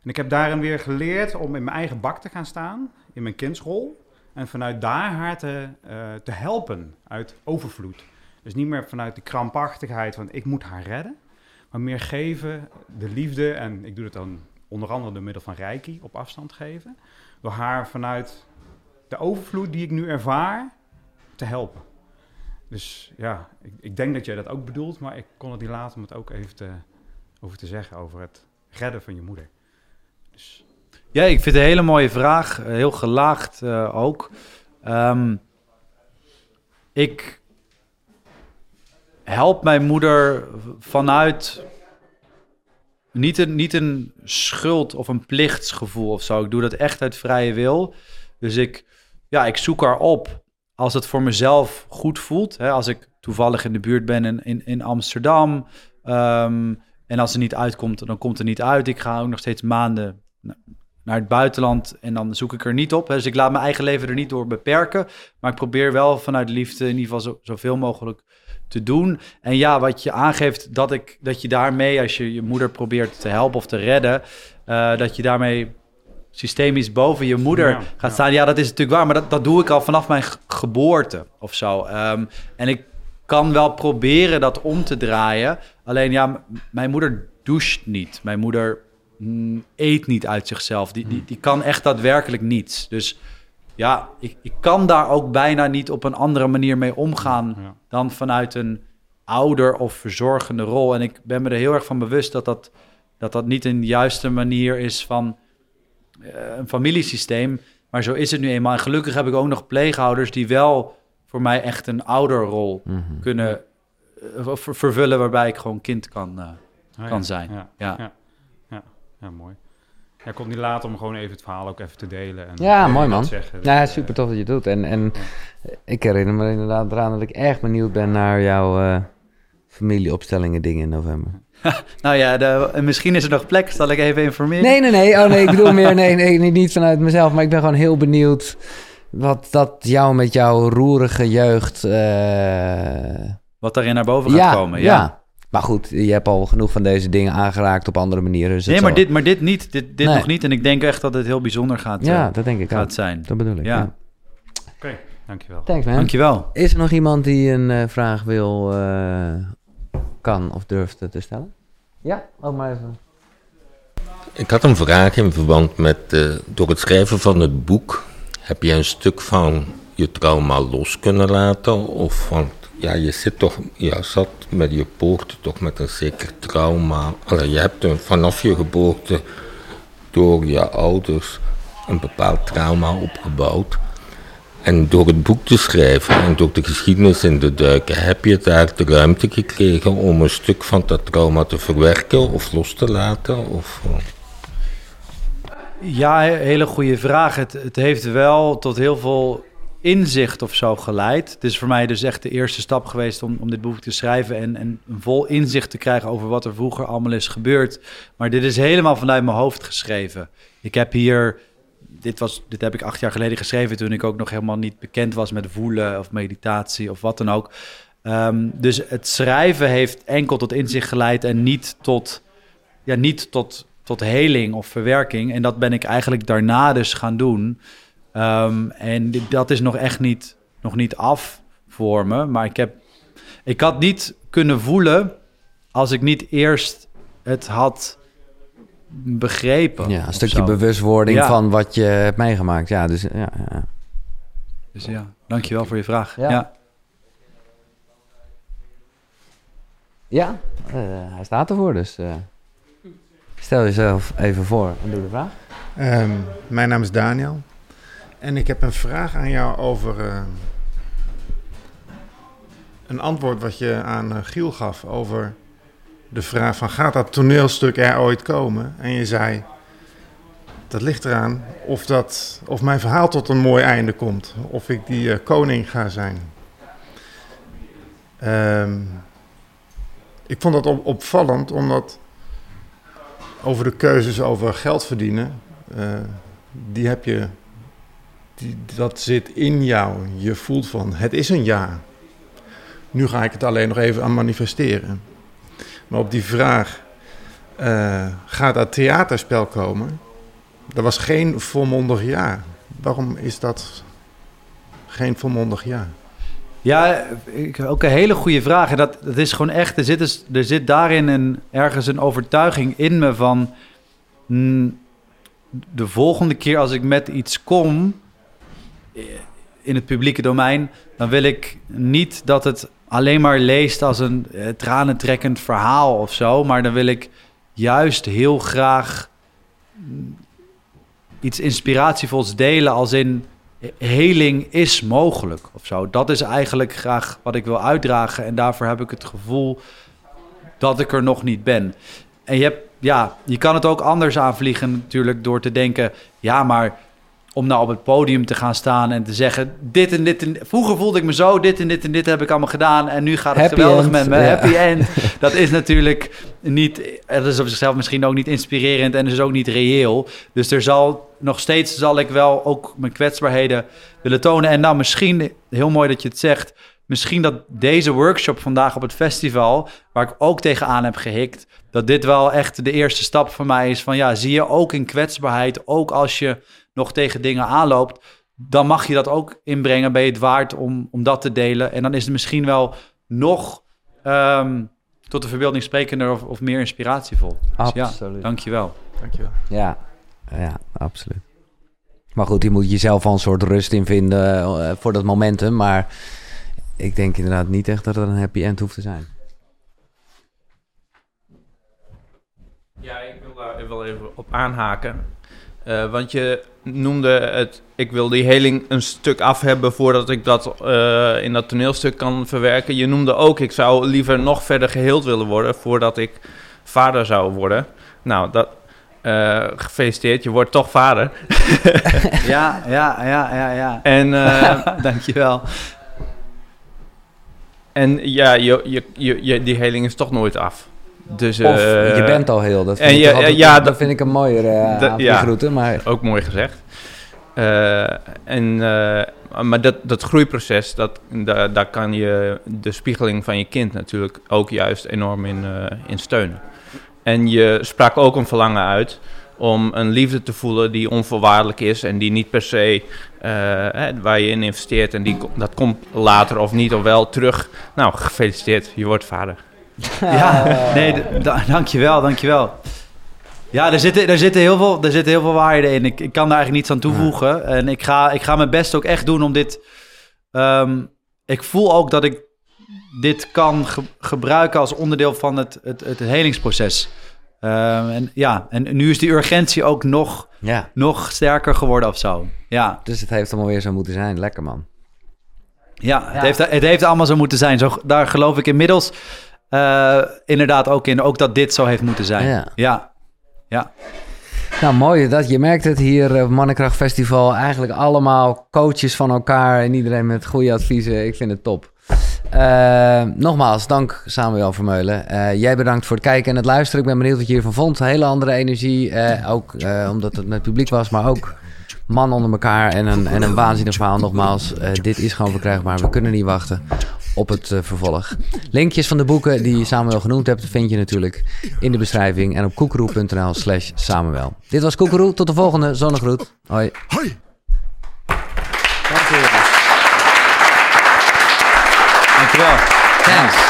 [0.04, 3.24] En ik heb daarin weer geleerd om in mijn eigen bak te gaan staan, in
[3.24, 4.06] mijn kindsrol.
[4.34, 8.04] En vanuit daar haar te, eh, te helpen uit overvloed.
[8.44, 11.16] Dus niet meer vanuit die krampachtigheid van ik moet haar redden.
[11.72, 13.52] Maar meer geven, de liefde.
[13.52, 16.98] En ik doe het dan onder andere door middel van reiki op afstand geven.
[17.42, 18.46] Door haar vanuit
[19.08, 20.74] de overvloed die ik nu ervaar
[21.36, 21.82] te helpen.
[22.72, 25.70] Dus ja, ik, ik denk dat jij dat ook bedoelt, maar ik kon het niet
[25.70, 26.86] laten om het ook even
[27.42, 29.50] over te zeggen over het redden van je moeder.
[30.32, 30.66] Dus
[31.12, 32.60] Ja, ik vind het een hele mooie vraag.
[32.60, 34.32] eh, Heel gelaagd eh, ook.
[34.82, 35.36] Ehm,
[36.94, 37.42] ik
[39.24, 40.48] help mijn moeder
[40.80, 41.64] vanuit
[43.12, 46.44] niet een, niet een schuld of een plichtsgevoel of zo.
[46.44, 47.94] Ik doe dat echt uit vrije wil.
[48.40, 48.86] Dus ik,
[49.28, 50.44] ja, ik zoek haar op
[50.82, 52.58] als het voor mezelf goed voelt.
[52.58, 55.66] Hè, als ik toevallig in de buurt ben in, in, in Amsterdam.
[56.04, 56.74] ehm,
[57.08, 58.88] en als ze niet uitkomt, dan komt er niet uit.
[58.88, 60.58] Ik ga ook nog steeds maanden na-
[61.04, 63.08] naar het buitenland en dan zoek ik er niet op.
[63.08, 63.16] hè.
[63.16, 65.08] Dus ik laat mijn eigen leven er niet door beperken.
[65.40, 68.22] Maar ik probeer wel vanuit liefde in ieder geval zo, zoveel mogelijk
[68.68, 69.20] te doen.
[69.42, 73.22] En ja, wat je aangeeft, dat, ik, dat je daarmee, als je je moeder probeert
[73.22, 74.22] te helpen of te redden,
[74.66, 75.72] eh, dat je daarmee
[76.32, 78.10] systemisch boven je moeder Ja, gaat ja.
[78.10, 78.32] staan.
[78.34, 81.26] Ja, dat is natuurlijk waar, maar dat, dat doe ik al vanaf mijn ge- geboorte
[81.40, 81.84] of zo.
[81.84, 82.26] Ehm,
[82.56, 82.84] en ik
[83.26, 85.60] kan wel proberen dat om te draaien.
[85.84, 88.20] Alleen ja, mijn moeder doucht niet.
[88.24, 88.78] Mijn moeder
[89.18, 90.92] mm, eet niet uit zichzelf.
[90.92, 92.88] Die, die, die kan echt daadwerkelijk niets.
[92.88, 93.20] Dus
[93.76, 97.76] ja, ik, ik kan daar ook bijna niet op een andere manier mee omgaan ja.
[97.90, 98.82] dan vanuit een
[99.26, 100.96] ouder of verzorgende rol.
[100.96, 102.72] En ik ben me er heel erg van bewust dat dat,
[103.18, 105.38] dat, dat niet een juiste manier is van
[106.58, 107.60] een familiesysteem.
[107.90, 108.74] Maar zo is het nu eenmaal.
[108.74, 113.20] En gelukkig heb ik ook nog pleegouders die wel voor mij echt een ouderrol Mhm.
[113.22, 113.60] kunnen
[114.38, 116.40] eh, ver- vervullen, waarbij ik gewoon kind kan.
[116.40, 116.46] eh,
[117.00, 117.24] Ah, Kan ja.
[117.24, 117.96] zijn, Ja, ja.
[117.98, 118.12] ja.
[118.70, 118.84] ja.
[119.22, 119.56] ja, mooi.
[120.24, 122.48] Ja, ik kon niet laten om gewoon even het verhaal ook even te delen.
[122.48, 123.26] En Ja, mooi, man.
[123.26, 123.60] Zeggen.
[123.64, 124.68] Nou ja, super eh, tof dat je het doet.
[124.68, 125.12] En, en
[125.86, 129.02] ik herinner me inderdaad eraan dat ik erg benieuwd ben naar jouw eh,
[129.68, 131.32] familieopstellingen dingen in november.
[132.02, 133.72] nou ja, de, misschien is er nog plek.
[133.72, 134.64] Zal ik even informeren?
[134.64, 135.14] Nee, nee, nee.
[135.24, 137.34] Oh nee, ik bedoel meer, nee, nee, niet- niet vanuit mezelf.
[137.34, 138.58] Maar ik ben gewoon heel benieuwd
[139.10, 141.84] wat dat jou met jouw roerige jeugd...
[141.84, 143.30] eh,
[143.60, 144.80] Wat daarin naar boven gaat ja, komen.
[144.80, 144.86] ja.
[144.86, 145.20] Ja.
[145.50, 148.56] Maar goed, je hebt al genoeg van deze dingen aangeraakt op andere manieren.
[148.56, 149.72] Dus het Nee, maar zal- dit, maar dit niet.
[149.72, 150.16] Dit, dit Nee.
[150.16, 150.44] nog niet.
[150.44, 152.78] En ik denk echt dat het heel bijzonder gaat, Ja, eh, dat denk ik ook.
[152.78, 153.24] gaat zijn.
[153.28, 153.78] Dat bedoel ik, ja.
[153.78, 153.94] Ja.
[154.76, 154.98] Oké,
[155.28, 155.64] dankjewel.
[155.64, 155.96] Thanks, man.
[155.96, 156.50] Dankjewel.
[156.54, 158.78] Is er nog iemand die een eh, vraag wil, eh,
[160.22, 161.54] kan of durft te stellen?
[162.02, 162.98] Ja, ook maar even.
[164.34, 168.04] Ik had een vraag in verband met, eh, door het schrijven van het boek,
[168.40, 169.66] heb je een stuk van
[169.96, 171.88] je trauma los kunnen laten?
[171.88, 172.50] Of van
[172.82, 177.14] ja, je zit toch, ja, zat met je geboorte toch met een zeker trauma.
[177.26, 179.22] Allee, je hebt een, vanaf je geboorte
[180.12, 181.40] door je ouders
[181.88, 183.78] een bepaald trauma opgebouwd.
[184.64, 188.38] En door het boek te schrijven en door de geschiedenis in te duiken, heb je
[188.38, 192.92] daar de ruimte gekregen om een stuk van dat trauma te verwerken of los te
[192.92, 193.48] laten?
[193.48, 193.92] Of, eh?
[195.80, 197.36] Ja, he- hele goede vraag.
[197.36, 199.46] Het, het heeft wel tot heel veel
[199.82, 201.32] inzicht of zo geleid.
[201.34, 203.92] Het is voor mij dus echt de eerste stap geweest om, om dit boek te
[203.92, 207.80] schrijven en, en een vol inzicht te krijgen over wat er vroeger allemaal is gebeurd.
[208.16, 210.30] Maar dit is helemaal vanuit mijn hoofd geschreven.
[210.62, 211.40] Ik heb hier,
[212.00, 214.80] dit, was, dit heb ik acht jaar geleden geschreven toen ik ook nog helemaal niet
[214.80, 217.52] bekend was met voelen of meditatie of wat dan ook.
[218.02, 222.22] Ehm, dus het schrijven heeft enkel tot inzicht geleid en niet tot,
[222.84, 225.34] ja, niet tot, tot heling of verwerking.
[225.34, 227.60] En dat ben ik eigenlijk daarna dus gaan doen.
[228.12, 232.26] Ehm, en dat is nog echt niet, nog niet af voor me.
[232.26, 232.76] Maar ik, heb,
[233.44, 235.12] ik had niet kunnen voelen
[235.72, 236.88] als ik niet eerst
[237.24, 237.98] het had
[238.94, 239.90] begrepen.
[239.90, 240.44] Ja, een stukje zo.
[240.44, 241.28] bewustwording Ja.
[241.28, 242.68] van wat je hebt meegemaakt.
[242.68, 243.64] Ja, dus ja, ja.
[244.72, 246.16] Dus ja, dankjewel voor je vraag.
[246.16, 246.30] Ja.
[246.30, 246.52] Ja.
[250.08, 250.74] Ja, eh,
[251.16, 252.14] hij staat ervoor, dus eh,
[253.40, 255.32] stel jezelf even voor en doe de vraag.
[255.76, 256.12] Ehm,
[256.48, 257.42] mijn naam is Daniel.
[258.20, 260.22] En ik heb een vraag aan jou over eh,
[262.88, 265.34] een antwoord wat je aan Giel gaf over
[266.14, 268.76] de vraag van gaat dat toneelstuk er ooit komen?
[268.78, 269.44] En je zei
[270.68, 274.36] dat ligt eraan of, dat, of mijn verhaal tot een mooi einde komt.
[274.50, 276.18] Of ik die eh, koning ga zijn.
[278.20, 278.80] Ehm,
[280.28, 282.00] ik vond dat op- opvallend omdat
[283.44, 285.42] over de keuzes over geld verdienen,
[285.78, 286.00] eh,
[286.72, 287.28] die heb je,
[288.36, 290.08] die, dat zit in jou.
[290.18, 291.80] Je voelt van, het is een ja.
[292.92, 295.02] Nu ga ik het alleen nog even aan manifesteren.
[295.92, 296.82] Maar op die vraag,
[297.56, 300.00] eh, gaat dat theaterspel komen?
[300.74, 302.44] Dat was geen volmondig ja.
[302.82, 303.84] Waarom is dat
[304.88, 305.88] geen volmondig ja?
[306.62, 307.06] Ja,
[307.66, 308.72] ook een hele goede vraag.
[308.72, 312.00] En dat, dat is gewoon echt, er zit, dus, er zit daarin een, ergens een
[312.00, 313.54] overtuiging in me van...
[314.26, 314.80] mm,
[315.50, 318.00] de volgende keer als ik met iets kom
[318.94, 319.04] eh,
[319.62, 320.70] in het publieke domein...
[320.98, 326.14] dan wil ik niet dat het alleen maar leest als een eh, tranentrekkend verhaal of
[326.14, 326.44] zo...
[326.44, 327.10] maar dan wil ik
[327.54, 329.10] juist heel graag
[329.74, 330.18] mm,
[331.20, 333.26] iets inspiratievols delen als in
[333.78, 335.90] heling is mogelijk of zo.
[335.90, 338.26] Dat is eigenlijk graag wat ik wil uitdragen.
[338.26, 339.60] En daarvoor heb ik het gevoel
[340.58, 341.74] dat ik er nog niet ben.
[342.24, 345.92] En je, hebt, ja, je kan het ook anders aanvliegen natuurlijk door te denken...
[346.20, 346.80] ja, maar
[347.34, 349.54] om nou op het podium te gaan staan en te zeggen...
[349.60, 350.38] dit en dit en...
[350.42, 352.90] Vroeger voelde ik me zo, dit en dit en dit heb ik allemaal gedaan...
[352.90, 354.24] en nu gaat het Happy geweldig end, met me, ja.
[354.24, 354.88] happy end.
[355.20, 357.02] Dat is natuurlijk niet...
[357.08, 360.08] Dat is op zichzelf misschien ook niet inspirerend en is ook niet reëel.
[360.34, 363.66] Dus er zal nog steeds zal ik wel ook mijn kwetsbaarheden
[364.04, 364.50] willen tonen.
[364.50, 366.54] En nou, misschien, heel mooi dat je het zegt...
[366.86, 369.70] misschien dat deze workshop vandaag op het festival...
[369.94, 371.48] waar ik ook tegenaan heb gehikt...
[371.70, 373.98] dat dit wel echt de eerste stap voor mij is van...
[373.98, 376.38] ja, zie je ook in kwetsbaarheid, ook als je
[376.74, 378.06] nog tegen dingen aanloopt...
[378.36, 379.92] dan mag je dat ook inbrengen.
[379.92, 381.72] Ben je het waard om, om dat te delen?
[381.72, 382.74] En dan is het misschien wel
[383.08, 383.64] nog...
[384.04, 384.64] ehm,
[385.08, 387.38] tot de verbeelding sprekender of, of meer inspiratievol.
[387.58, 388.22] Dus ja, Absoluut.
[388.22, 388.74] dankjewel.
[389.00, 389.32] Dankjewel.
[389.50, 389.78] Ja,
[390.36, 391.22] ja, absoluut.
[392.14, 395.56] Maar goed, je moet jezelf al een soort rust in vinden eh, voor dat momentum.
[395.56, 395.88] Maar
[396.76, 399.06] ik denk inderdaad niet echt dat het een happy end hoeft te zijn.
[402.80, 405.06] Ja, ik wil daar wel even op aanhaken.
[405.64, 410.24] Eh, want je noemde het, ik wil die heling een stuk af hebben voordat ik
[410.26, 412.76] dat eh, in dat toneelstuk kan verwerken.
[412.76, 416.12] Je noemde ook, ik zou liever nog verder geheeld willen worden voordat ik
[416.64, 417.66] vader zou worden.
[418.02, 418.48] Nou, dat,
[419.02, 421.12] eh, gefeliciteerd, je wordt toch vader.
[422.28, 423.80] Ja, ja, ja, ja, ja.
[423.84, 424.12] En,
[424.84, 425.42] Dankjewel.
[427.74, 428.62] en ja, je,
[428.94, 430.68] je, je- die heling is toch nooit af.
[431.08, 432.64] Dus, Of eh, je bent al heel.
[432.66, 435.14] Dat vind, en ik, altijd- ja, dat, dat- vind ik een mooiere uh, ja.
[435.52, 436.64] Maar Ook mooi gezegd.
[437.34, 438.56] Eh, en,
[439.42, 444.20] maar dat, dat groeiproces, dat, daar, daar kan je de spiegeling van je kind natuurlijk
[444.28, 445.46] ook juist enorm in,
[445.88, 446.42] in steunen.
[447.04, 449.00] En je sprak ook een verlangen uit
[449.38, 452.82] om een liefde te voelen die onvoorwaardelijk is en die niet per se
[454.02, 457.50] waar je in investeert en die, dat komt later of niet of wel terug.
[457.76, 459.36] Nou, gefeliciteerd, je wordt vader.
[460.02, 460.44] Ja,
[460.74, 461.04] nee,
[461.48, 462.60] dankjewel, dankjewel.
[463.50, 465.86] Ja, er zitten, er zitten, heel, veel, er zitten heel veel waarheden in.
[465.86, 467.46] Ik, ik kan daar eigenlijk niets aan toevoegen.
[467.46, 469.60] En ik ga, ik ga mijn best ook echt doen om dit...
[470.32, 470.82] ehm,
[471.26, 472.22] ik voel ook dat ik
[473.02, 476.90] dit kan ge- gebruiken als onderdeel van het, het, het helingsproces.
[477.40, 481.98] Ehm, en ja, en nu is die urgentie ook nog, Ja, nog sterker geworden of
[481.98, 482.28] zo.
[482.50, 484.20] Ja, dus het heeft allemaal weer zo moeten zijn.
[484.20, 484.66] Lekker man.
[485.74, 487.58] ja, Het, heeft, het heeft allemaal zo moeten zijn.
[487.58, 488.92] Zo, daar geloof ik inmiddels
[489.52, 491.02] eh, inderdaad ook in.
[491.02, 492.28] Ook dat dit zo heeft moeten zijn.
[492.28, 492.48] Ja.
[492.56, 492.92] ja.
[493.48, 493.72] ja.
[494.62, 497.36] Nou, mooi dat je merkt het hier eh, op Mannenkracht Festival.
[497.36, 501.06] Eigenlijk allemaal coaches van elkaar en iedereen met goede adviezen.
[501.06, 501.72] Ik vind het top.
[502.30, 505.08] Eh, nogmaals, dank Samuel Vermeulen.
[505.08, 506.82] Eh, jij bedankt voor het kijken en het luisteren.
[506.82, 507.80] Ik ben benieuwd wat je hiervan vond.
[507.80, 511.34] Hele andere energie, eh, ook eh, omdat het met publiek was, maar ook
[511.86, 513.98] man onder elkaar en een, en een waanzinnig verhaal.
[513.98, 515.78] Nogmaals, eh, dit is gewoon verkrijgbaar.
[515.78, 516.62] We kunnen niet wachten
[517.16, 518.16] op het eh, vervolg.
[518.52, 521.24] Linkjes van de boeken die Samuel genoemd hebt, vind je natuurlijk
[521.60, 524.34] in de beschrijving en op koekeroe.nl slash Samuel.
[524.50, 526.34] Dit was Koekeroe, tot de volgende zonnegroet.
[526.48, 526.72] Hoi.
[532.18, 532.56] Dankjewel.
[533.04, 533.41] Thanks.